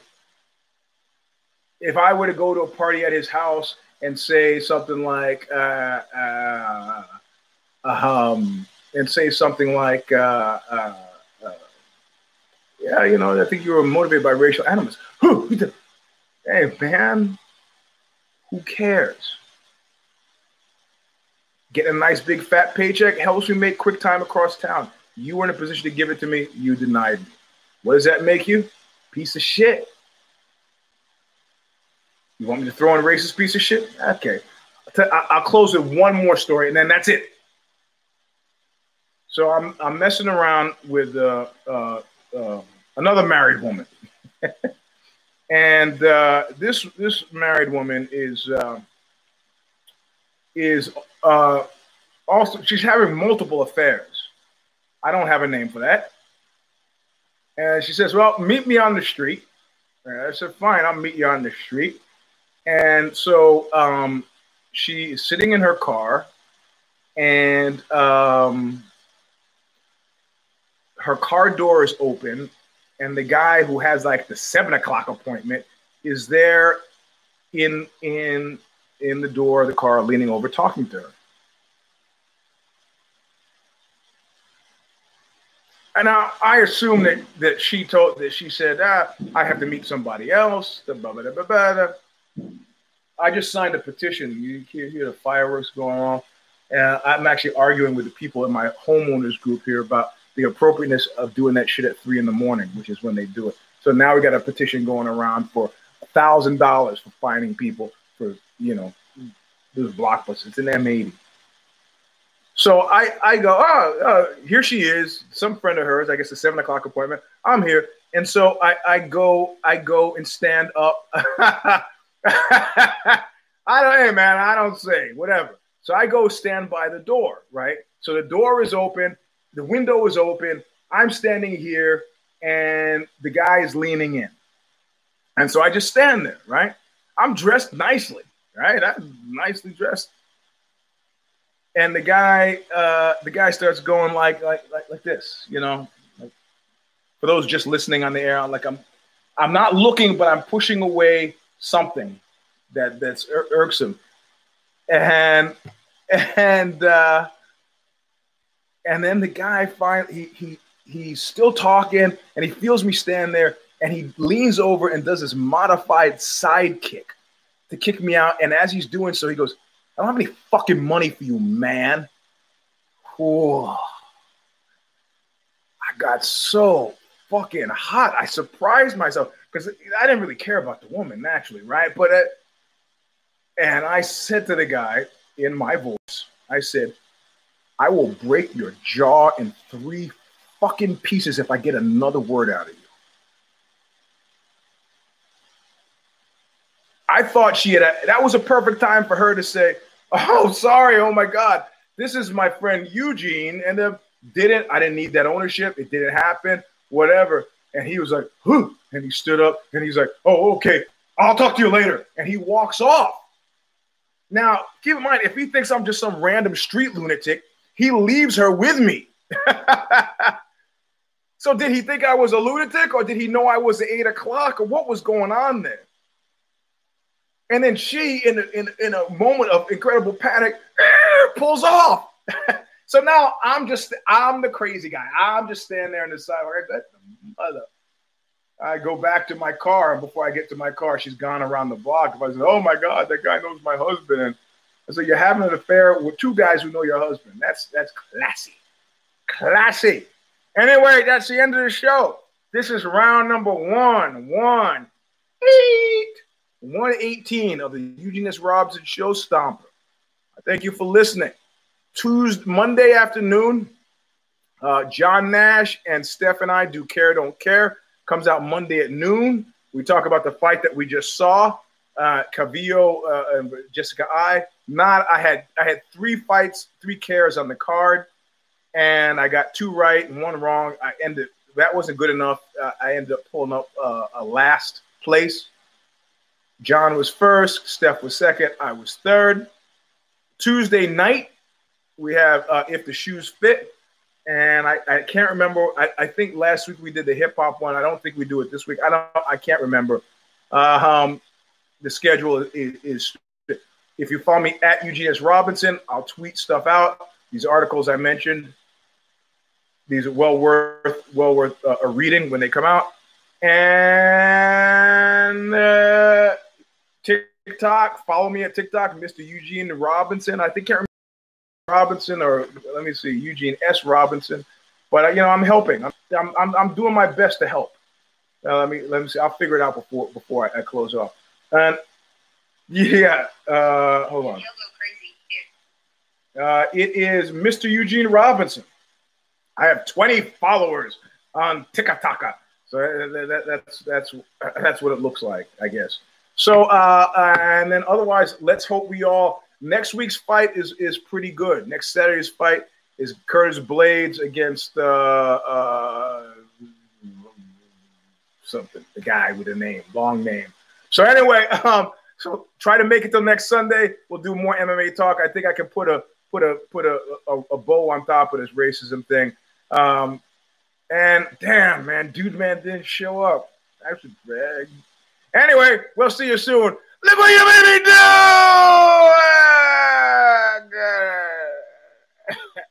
if 1.80 1.96
I 1.96 2.14
were 2.14 2.28
to 2.28 2.34
go 2.34 2.54
to 2.54 2.62
a 2.62 2.68
party 2.68 3.06
at 3.06 3.14
his 3.14 3.30
house 3.30 3.76
and 4.02 4.20
say 4.20 4.60
something 4.60 5.04
like, 5.04 5.48
uh, 5.52 6.02
uh, 6.16 7.04
um, 7.84 8.66
and 8.94 9.10
say 9.10 9.30
something 9.30 9.76
like, 9.76 10.12
uh, 10.12 10.60
uh, 10.70 10.96
uh 11.46 11.54
yeah, 12.80 13.04
you 13.04 13.18
know, 13.18 13.40
I 13.40 13.46
think 13.46 13.64
you 13.64 13.74
were 13.74 13.84
motivated 13.84 14.24
by 14.24 14.32
racial 14.32 14.68
animus. 14.68 14.98
Hey, 16.46 16.76
man, 16.82 17.38
who 18.50 18.62
cares? 18.62 19.36
Getting 21.72 21.96
a 21.96 22.00
nice 22.00 22.20
big 22.20 22.42
fat 22.42 22.74
paycheck 22.74 23.18
helps 23.18 23.50
me 23.50 23.56
make 23.56 23.78
quick 23.78 24.00
time 24.00 24.22
across 24.22 24.58
town. 24.58 24.90
You 25.16 25.38
were 25.38 25.44
in 25.44 25.50
a 25.50 25.54
position 25.54 25.84
to 25.84 25.96
give 25.96 26.10
it 26.10 26.20
to 26.22 26.28
me, 26.28 26.48
you 26.56 26.76
denied 26.76 27.20
me. 27.20 27.26
What 27.84 27.94
does 27.94 28.06
that 28.06 28.24
make 28.24 28.48
you? 28.48 28.68
Piece 29.12 29.36
of 29.36 29.42
shit. 29.42 29.88
You 32.40 32.48
want 32.48 32.62
me 32.62 32.68
to 32.68 32.74
throw 32.74 32.98
in 32.98 33.04
racist 33.04 33.38
piece 33.38 33.54
of 33.56 33.62
shit? 33.62 33.90
Okay. 34.02 34.40
I'll 35.12 35.42
close 35.42 35.74
with 35.74 35.94
one 35.96 36.16
more 36.16 36.38
story 36.38 36.70
and 36.70 36.76
then 36.76 36.88
that's 36.88 37.08
it. 37.08 37.30
So 39.28 39.52
I'm, 39.52 39.76
I'm 39.80 40.00
messing 40.00 40.28
around 40.28 40.74
with 40.88 41.16
uh, 41.16 41.48
uh, 41.68 42.02
uh, 42.36 42.62
another 42.98 43.28
married 43.28 43.62
woman. 43.62 43.86
and 45.50 46.04
uh, 46.04 46.46
this 46.58 46.84
this 46.98 47.26
married 47.32 47.72
woman 47.72 48.08
is 48.12 48.50
uh, 48.50 48.80
is 50.56 50.92
uh, 51.24 51.64
also 52.28 52.62
she's 52.62 52.82
having 52.82 53.14
multiple 53.14 53.62
affairs. 53.62 54.08
I 55.04 55.12
don't 55.12 55.28
have 55.28 55.44
a 55.44 55.48
name 55.48 55.70
for 55.70 55.80
that. 55.80 56.12
And 57.58 57.84
she 57.84 57.94
says, 57.94 58.14
"Well, 58.14 58.38
meet 58.40 58.68
me 58.68 58.78
on 58.78 58.94
the 58.94 59.02
street." 59.02 59.44
And 60.06 60.22
I 60.22 60.32
said, 60.32 60.56
"Fine, 60.56 60.86
I'll 60.86 60.96
meet 60.96 61.16
you 61.16 61.28
on 61.28 61.44
the 61.44 61.52
street." 61.52 62.02
And 62.66 63.16
so 63.16 63.72
um, 63.74 64.24
she's 64.72 65.26
sitting 65.26 65.54
in 65.54 65.62
her 65.62 65.76
car, 65.76 66.26
and 67.18 67.84
um, 67.92 68.84
her 71.00 71.16
car 71.16 71.50
door 71.50 71.84
is 71.84 71.96
open, 72.00 72.50
and 73.00 73.16
the 73.16 73.24
guy 73.24 73.64
who 73.64 73.80
has 73.80 74.06
like 74.06 74.28
the 74.28 74.36
seven 74.36 74.74
o'clock 74.74 75.08
appointment 75.08 75.66
is 76.04 76.28
there 76.28 76.78
in 77.54 77.88
in 78.02 78.60
in 79.02 79.22
the 79.22 79.30
door 79.30 79.62
of 79.62 79.68
the 79.68 79.74
car 79.74 80.02
leaning 80.02 80.30
over 80.30 80.50
talking 80.50 80.88
to 80.90 81.00
her 81.00 81.14
and 86.00 86.08
I, 86.08 86.32
I 86.42 86.58
assume 86.60 87.04
that 87.04 87.20
that 87.40 87.62
she 87.62 87.84
told 87.84 88.20
that 88.20 88.32
she 88.32 88.50
said 88.50 88.80
ah, 88.82 89.14
I 89.36 89.44
have 89.44 89.60
to 89.60 89.66
meet 89.66 89.86
somebody 89.86 90.32
else. 90.32 90.82
Blah, 90.86 90.96
blah, 90.96 91.44
blah, 91.44 91.88
I 93.20 93.32
just 93.32 93.52
signed 93.52 93.76
a 93.76 93.80
petition. 93.80 94.42
You 94.42 94.60
hear 94.62 95.06
the 95.06 95.14
fireworks 95.14 95.72
going 95.72 96.00
on, 96.00 96.22
and 96.72 97.02
I'm 97.06 97.28
actually 97.28 97.54
arguing 97.56 97.96
with 97.96 98.06
the 98.06 98.12
people 98.12 98.46
in 98.46 98.52
my 98.52 98.70
homeowners 98.86 99.40
group 99.42 99.64
here 99.66 99.82
about 99.82 100.12
the 100.36 100.44
appropriateness 100.44 101.08
of 101.18 101.34
doing 101.34 101.54
that 101.56 101.70
shit 101.70 101.84
at 101.84 101.98
three 101.98 102.18
in 102.18 102.26
the 102.26 102.32
morning, 102.32 102.70
which 102.76 102.90
is 102.90 103.04
when 103.04 103.14
they 103.14 103.26
do 103.26 103.50
it. 103.50 103.58
So 103.82 103.92
now 103.92 104.16
we 104.16 104.22
got 104.22 104.34
a 104.34 104.40
petition 104.40 104.86
going 104.86 105.08
around 105.08 105.52
for 105.52 105.70
thousand 106.14 106.58
dollars 106.58 107.00
for 107.00 107.12
finding 107.20 107.56
people 107.56 107.92
for 108.18 108.36
you 108.60 108.76
know 108.76 108.94
this 109.76 109.92
blockbuster. 109.94 110.48
It's 110.48 110.58
an 110.58 110.66
M80. 110.66 111.12
So 112.56 112.82
I 112.82 113.12
I 113.24 113.38
go 113.38 113.56
oh 113.58 114.00
uh, 114.06 114.46
here 114.46 114.64
she 114.64 114.82
is, 114.82 115.24
some 115.32 115.58
friend 115.58 115.80
of 115.80 115.86
hers. 115.86 116.10
I 116.10 116.16
guess 116.16 116.32
a 116.32 116.36
seven 116.36 116.60
o'clock 116.60 116.86
appointment. 116.86 117.22
I'm 117.46 117.62
here, 117.62 117.88
and 118.14 118.28
so 118.28 118.58
I 118.62 118.76
I 118.88 119.00
go 119.00 119.56
I 119.64 119.78
go 119.78 120.16
and 120.16 120.28
stand 120.28 120.70
up. 120.76 121.08
I 121.14 121.84
don't 123.68 123.98
hey 123.98 124.12
man 124.12 124.38
I 124.38 124.56
don't 124.56 124.78
say 124.78 125.14
whatever. 125.14 125.58
So 125.82 125.94
I 125.96 126.06
go 126.06 126.28
stand 126.28 126.70
by 126.70 126.90
the 126.90 127.00
door 127.00 127.44
right. 127.52 127.78
So 128.02 128.14
the 128.14 128.24
door 128.24 128.62
is 128.62 128.74
open 128.74 129.18
the 129.54 129.64
window 129.64 130.06
is 130.06 130.18
open. 130.18 130.64
I'm 130.92 131.10
standing 131.10 131.56
here, 131.56 132.04
and 132.42 133.08
the 133.22 133.30
guy 133.30 133.60
is 133.60 133.76
leaning 133.76 134.16
in. 134.16 134.30
And 135.38 135.50
so 135.50 135.62
I 135.62 135.70
just 135.70 135.90
stand 135.90 136.26
there, 136.26 136.40
right? 136.48 136.76
I'm 137.18 137.34
dressed 137.34 137.74
nicely, 137.74 138.24
right? 138.56 138.84
I'm 138.84 139.18
nicely 139.30 139.72
dressed. 139.72 140.10
and 141.76 141.96
the 141.96 142.02
guy 142.02 142.60
uh, 142.76 143.14
the 143.24 143.32
guy 143.32 143.52
starts 143.52 143.80
going 143.80 144.14
like 144.14 144.42
like 144.44 144.64
like, 144.72 144.90
like 144.90 145.04
this, 145.04 145.46
you 145.50 145.60
know. 145.60 145.88
Like, 146.20 146.32
for 147.20 147.28
those 147.28 147.46
just 147.46 147.68
listening 147.68 148.04
on 148.04 148.14
the 148.14 148.22
air, 148.22 148.46
like 148.48 148.66
I'm 148.66 148.80
I'm 149.38 149.54
not 149.54 149.76
looking, 149.76 150.18
but 150.18 150.28
I'm 150.28 150.44
pushing 150.44 150.82
away 150.82 151.36
something 151.60 152.20
that 152.74 153.00
that's 153.00 153.26
ir- 153.30 153.48
irksome, 153.52 154.00
and 154.90 155.56
and 156.36 156.84
uh, 156.84 157.30
and 158.86 159.04
then 159.04 159.20
the 159.20 159.28
guy 159.28 159.66
finally 159.66 160.14
he 160.14 160.26
he 160.36 160.60
he's 160.86 161.22
still 161.22 161.54
talking, 161.54 162.18
and 162.36 162.46
he 162.46 162.52
feels 162.52 162.84
me 162.84 162.94
stand 162.94 163.34
there, 163.34 163.58
and 163.82 163.94
he 163.94 164.12
leans 164.18 164.60
over 164.60 164.90
and 164.90 165.06
does 165.06 165.22
this 165.22 165.36
modified 165.36 166.22
side 166.22 166.82
kick 166.82 167.14
to 167.70 167.78
kick 167.78 168.02
me 168.02 168.16
out, 168.16 168.36
and 168.42 168.54
as 168.54 168.72
he's 168.72 168.86
doing 168.86 169.14
so, 169.14 169.28
he 169.28 169.36
goes, 169.36 169.56
"I 169.98 170.02
don't 170.02 170.08
have 170.08 170.16
any 170.16 170.36
fucking 170.52 170.84
money 170.84 171.10
for 171.10 171.24
you, 171.24 171.40
man." 171.40 172.08
Whoa. 173.18 173.76
I 175.82 175.98
got 175.98 176.24
so 176.24 176.96
fucking 177.30 177.70
hot. 177.70 178.16
I 178.18 178.26
surprised 178.26 178.98
myself 178.98 179.32
because 179.52 179.70
I 180.00 180.08
didn't 180.08 180.22
really 180.22 180.36
care 180.36 180.58
about 180.58 180.82
the 180.82 180.88
woman 180.88 181.22
naturally, 181.22 181.62
right? 181.62 181.94
But 181.96 182.12
uh, 182.12 182.22
and 183.60 183.86
I 183.86 184.02
said 184.02 184.48
to 184.48 184.56
the 184.56 184.66
guy 184.66 185.06
in 185.38 185.56
my 185.56 185.76
voice, 185.76 186.26
I 186.50 186.60
said, 186.60 186.94
"I 187.78 187.90
will 187.90 188.10
break 188.24 188.56
your 188.56 188.76
jaw 188.84 189.32
in 189.38 189.54
three 189.70 190.12
fucking 190.60 190.98
pieces 190.98 191.40
if 191.40 191.52
I 191.52 191.58
get 191.58 191.76
another 191.76 192.20
word 192.20 192.50
out 192.50 192.70
of 192.70 192.74
you." 192.74 192.79
I 197.10 197.24
thought 197.24 197.58
she 197.58 197.72
had. 197.72 197.84
That 198.06 198.22
was 198.22 198.36
a 198.36 198.40
perfect 198.40 198.80
time 198.80 199.06
for 199.06 199.16
her 199.16 199.34
to 199.36 199.44
say, 199.44 199.78
"Oh, 200.12 200.52
sorry. 200.52 200.98
Oh 200.98 201.12
my 201.12 201.26
God, 201.26 201.66
this 201.98 202.16
is 202.16 202.32
my 202.32 202.50
friend 202.50 202.88
Eugene," 202.92 203.64
and 203.66 203.78
then 203.78 203.98
didn't. 204.34 204.68
I 204.70 204.80
didn't 204.80 204.96
need 204.96 205.14
that 205.14 205.26
ownership. 205.26 205.78
It 205.80 205.92
didn't 205.92 206.14
happen. 206.14 206.64
Whatever. 206.90 207.48
And 207.74 207.88
he 207.88 208.00
was 208.00 208.12
like, 208.12 208.30
"Who?" 208.44 208.76
And 208.92 209.04
he 209.04 209.12
stood 209.12 209.40
up 209.40 209.62
and 209.74 209.84
he's 209.84 209.98
like, 209.98 210.10
"Oh, 210.26 210.56
okay. 210.56 210.84
I'll 211.18 211.36
talk 211.36 211.56
to 211.56 211.62
you 211.62 211.70
later." 211.70 212.06
And 212.18 212.28
he 212.28 212.38
walks 212.38 212.82
off. 212.82 213.16
Now, 214.32 214.66
keep 214.84 214.96
in 214.98 215.04
mind, 215.04 215.22
if 215.24 215.36
he 215.36 215.48
thinks 215.48 215.72
I'm 215.72 215.86
just 215.86 216.00
some 216.00 216.24
random 216.24 216.56
street 216.56 216.94
lunatic, 216.94 217.44
he 217.74 217.92
leaves 217.92 218.36
her 218.36 218.52
with 218.52 218.80
me. 218.80 219.08
so, 221.38 221.54
did 221.56 221.72
he 221.72 221.82
think 221.82 222.04
I 222.04 222.14
was 222.14 222.34
a 222.34 222.38
lunatic, 222.38 222.94
or 222.94 223.04
did 223.04 223.18
he 223.18 223.28
know 223.28 223.48
I 223.48 223.58
was 223.58 223.82
at 223.82 223.90
eight 223.90 224.06
o'clock, 224.06 224.60
or 224.60 224.66
what 224.66 224.88
was 224.88 225.02
going 225.02 225.32
on 225.32 225.64
there? 225.64 225.82
And 227.50 227.64
then 227.64 227.76
she, 227.76 228.20
in 228.26 228.40
a, 228.40 228.44
in, 228.54 228.70
in 228.80 228.94
a 228.94 229.10
moment 229.18 229.50
of 229.52 229.70
incredible 229.72 230.14
panic, 230.14 230.56
pulls 231.36 231.64
off. 231.64 232.10
so 232.86 233.00
now 233.00 233.36
I'm 233.44 233.68
just, 233.68 233.94
I'm 234.08 234.42
the 234.42 234.50
crazy 234.50 234.90
guy. 234.90 235.06
I'm 235.18 235.48
just 235.48 235.66
standing 235.66 235.92
there 235.92 236.04
in 236.04 236.12
the 236.12 236.20
sidewalk. 236.20 236.54
Mother. 237.38 237.62
I 238.62 238.78
go 238.78 238.98
back 238.98 239.28
to 239.30 239.36
my 239.36 239.54
car, 239.54 239.94
and 239.94 240.02
before 240.02 240.28
I 240.28 240.32
get 240.32 240.50
to 240.50 240.56
my 240.56 240.70
car, 240.70 241.00
she's 241.00 241.14
gone 241.14 241.42
around 241.42 241.70
the 241.70 241.76
block. 241.76 242.18
I 242.22 242.32
say, 242.32 242.40
"Oh 242.42 242.62
my 242.62 242.76
God, 242.76 243.08
that 243.08 243.24
guy 243.24 243.40
knows 243.40 243.62
my 243.64 243.78
husband," 243.78 244.22
and 244.22 244.36
I 244.90 244.94
say, 244.94 245.06
"You're 245.06 245.16
having 245.16 245.44
an 245.44 245.54
affair 245.54 245.98
with 246.00 246.18
two 246.18 246.36
guys 246.36 246.62
who 246.62 246.72
know 246.72 246.84
your 246.84 247.00
husband." 247.00 247.36
That's 247.40 247.68
that's 247.68 247.92
classy, 248.12 248.54
classy. 249.28 250.06
Anyway, 250.58 251.04
that's 251.06 251.30
the 251.30 251.42
end 251.42 251.56
of 251.56 251.64
the 251.64 251.70
show. 251.70 252.20
This 252.52 252.70
is 252.70 252.84
round 252.84 253.30
number 253.30 253.54
one, 253.54 254.28
one. 254.28 254.88
118 256.62 257.62
of 257.62 257.72
the 257.72 257.80
Eugene 257.80 258.28
S. 258.28 258.40
Robinson 258.40 258.84
Show 258.84 259.14
Stomper. 259.14 259.64
I 260.38 260.42
thank 260.46 260.64
you 260.64 260.72
for 260.72 260.86
listening. 260.86 261.32
Tuesday, 261.94 262.44
Monday 262.46 262.94
afternoon, 262.94 263.70
uh, 264.62 264.84
John 264.86 265.32
Nash 265.32 265.80
and 265.88 266.06
Steph 266.06 266.42
and 266.42 266.52
I 266.52 266.66
do 266.66 266.84
Care 266.86 267.14
Don't 267.14 267.38
Care. 267.40 267.78
Comes 268.06 268.28
out 268.28 268.44
Monday 268.44 268.80
at 268.80 268.92
noon. 268.92 269.46
We 269.74 269.84
talk 269.84 270.06
about 270.06 270.24
the 270.24 270.32
fight 270.32 270.62
that 270.64 270.76
we 270.76 270.86
just 270.86 271.16
saw. 271.16 271.58
Uh, 271.96 272.24
Calvillo 272.36 273.02
uh, 273.10 273.38
and 273.38 273.54
Jessica 273.72 274.06
Eye. 274.14 274.44
Not 274.68 275.06
I 275.12 275.20
had 275.20 275.46
I 275.60 275.64
had 275.64 275.82
three 275.92 276.16
fights, 276.16 276.68
three 276.82 276.96
cares 276.96 277.38
on 277.38 277.48
the 277.48 277.56
card, 277.56 278.06
and 278.74 279.20
I 279.20 279.28
got 279.28 279.54
two 279.54 279.72
right 279.72 280.10
and 280.10 280.22
one 280.22 280.40
wrong. 280.40 280.76
I 280.82 280.94
ended 281.04 281.28
that 281.56 281.74
wasn't 281.76 281.98
good 281.98 282.10
enough. 282.10 282.42
Uh, 282.62 282.72
I 282.82 282.96
ended 282.96 283.14
up 283.14 283.20
pulling 283.32 283.52
up 283.52 283.70
uh, 283.82 284.06
a 284.16 284.24
last 284.24 284.82
place 285.04 285.48
John 286.62 286.96
was 286.96 287.10
first, 287.10 287.68
Steph 287.68 288.04
was 288.04 288.16
second, 288.18 288.52
I 288.60 288.72
was 288.74 288.98
third. 289.04 289.48
Tuesday 290.38 290.88
night, 290.88 291.30
we 291.98 292.14
have 292.14 292.46
uh, 292.50 292.64
If 292.68 292.86
the 292.86 292.94
Shoes 292.94 293.30
Fit. 293.30 293.74
And 294.28 294.68
I, 294.68 294.78
I 294.88 295.02
can't 295.02 295.32
remember. 295.32 295.68
I, 295.76 295.90
I 295.98 296.06
think 296.08 296.36
last 296.36 296.68
week 296.68 296.78
we 296.82 296.92
did 296.92 297.08
the 297.08 297.16
hip 297.16 297.36
hop 297.36 297.62
one. 297.62 297.76
I 297.76 297.82
don't 297.82 298.02
think 298.04 298.16
we 298.16 298.26
do 298.26 298.42
it 298.42 298.52
this 298.52 298.68
week. 298.68 298.78
I 298.86 298.90
don't. 298.90 299.08
I 299.28 299.38
can't 299.38 299.60
remember. 299.60 300.02
Uh, 300.52 301.06
um, 301.08 301.22
the 301.82 301.90
schedule 301.90 302.44
is, 302.54 302.78
is, 302.84 303.18
if 303.98 304.12
you 304.12 304.20
follow 304.20 304.42
me 304.42 304.60
at 304.62 304.82
UGS 304.82 305.22
Robinson, 305.22 305.80
I'll 305.90 306.04
tweet 306.04 306.38
stuff 306.38 306.68
out. 306.68 307.08
These 307.32 307.46
articles 307.46 307.90
I 307.90 307.96
mentioned, 307.96 308.54
these 309.88 310.06
are 310.06 310.12
well 310.12 310.38
worth 310.38 311.04
well 311.16 311.34
worth 311.34 311.56
uh, 311.66 311.78
a 311.84 311.88
reading 311.88 312.30
when 312.30 312.40
they 312.40 312.50
come 312.50 312.66
out. 312.66 312.90
And 313.42 313.56
uh, 315.56 316.36
TikTok. 317.50 318.06
Follow 318.06 318.30
me 318.30 318.44
at 318.44 318.56
TikTok, 318.56 318.96
Mr. 318.96 319.26
Eugene 319.26 319.72
Robinson. 319.72 320.40
I 320.40 320.50
think 320.50 320.68
can't 320.68 320.80
remember 320.80 320.86
Robinson 321.68 322.22
or 322.22 322.48
let 322.74 322.84
me 322.84 322.94
see, 322.94 323.12
Eugene 323.12 323.56
S. 323.68 323.86
Robinson. 323.86 324.46
But 324.92 325.16
you 325.16 325.22
know, 325.22 325.30
I'm 325.30 325.44
helping. 325.44 325.84
I'm, 325.84 325.94
I'm, 326.38 326.56
I'm 326.56 326.74
doing 326.74 326.94
my 326.94 327.08
best 327.08 327.40
to 327.40 327.48
help. 327.48 327.74
Uh, 328.46 328.60
let 328.60 328.70
me 328.70 328.82
let 328.82 329.02
me 329.02 329.08
see. 329.08 329.20
I'll 329.20 329.30
figure 329.32 329.56
it 329.58 329.62
out 329.62 329.76
before 329.76 330.10
before 330.10 330.50
I, 330.56 330.60
I 330.60 330.62
close 330.62 330.94
off. 330.94 331.14
And 331.52 331.78
yeah, 332.70 333.28
uh, 333.48 334.06
hold 334.06 334.26
on. 334.28 334.44
Uh, 336.40 336.66
it 336.74 336.96
is 336.96 337.32
Mr. 337.32 337.70
Eugene 337.70 338.08
Robinson. 338.08 338.64
I 339.58 339.66
have 339.66 339.86
20 339.86 340.22
followers 340.22 340.98
on 341.34 341.66
TikTok. 341.74 342.40
So 342.68 342.78
that, 342.78 343.28
that, 343.28 343.44
that's 343.46 343.80
that's 343.80 344.16
that's 344.62 344.82
what 344.82 344.94
it 344.94 345.02
looks 345.02 345.22
like, 345.22 345.50
I 345.62 345.68
guess. 345.68 346.00
So, 346.40 346.64
uh, 346.64 347.36
and 347.42 347.70
then 347.70 347.84
otherwise, 347.86 348.38
let's 348.40 348.64
hope 348.64 348.88
we 348.88 349.04
all. 349.04 349.44
Next 349.60 349.94
week's 349.94 350.16
fight 350.16 350.56
is 350.56 350.74
is 350.80 350.98
pretty 350.98 351.32
good. 351.32 351.68
Next 351.68 351.92
Saturday's 351.92 352.30
fight 352.30 352.62
is 352.98 353.16
Curtis 353.26 353.60
Blaydes 353.60 354.20
against 354.20 354.78
uh, 354.78 355.40
uh, 355.46 356.32
something. 358.46 358.86
The 358.96 359.02
guy 359.02 359.34
with 359.34 359.50
a 359.50 359.56
name, 359.56 359.84
long 359.94 360.24
name. 360.24 360.48
So 360.92 361.04
anyway, 361.04 361.46
um, 361.66 361.92
so 362.18 362.48
try 362.58 362.78
to 362.78 362.86
make 362.86 363.04
it 363.04 363.12
till 363.12 363.22
next 363.22 363.50
Sunday. 363.50 363.96
We'll 364.08 364.22
do 364.22 364.34
more 364.34 364.56
MMA 364.56 364.96
talk. 364.96 365.18
I 365.22 365.28
think 365.28 365.46
I 365.46 365.52
can 365.52 365.66
put 365.66 365.90
a 365.90 366.06
put 366.32 366.42
a 366.42 366.56
put 366.72 366.86
a, 366.86 367.00
a, 367.28 367.42
a 367.52 367.58
bow 367.58 367.90
on 367.90 368.06
top 368.06 368.34
of 368.34 368.40
this 368.40 368.52
racism 368.52 369.06
thing. 369.08 369.34
Um, 369.72 370.22
and 370.90 371.28
damn, 371.42 371.86
man, 371.86 372.12
dude, 372.12 372.36
man 372.36 372.64
didn't 372.64 372.86
show 372.86 373.22
up. 373.24 373.50
That's 373.84 374.00
should 374.00 374.16
brag. 374.26 374.70
Anyway, 375.36 375.78
we'll 375.96 376.10
see 376.10 376.28
you 376.28 376.38
soon. 376.38 376.76
Live 377.04 377.18
what 377.18 377.30
you 377.32 377.46
made 377.46 377.80
me 377.80 377.86
do! 377.86 377.92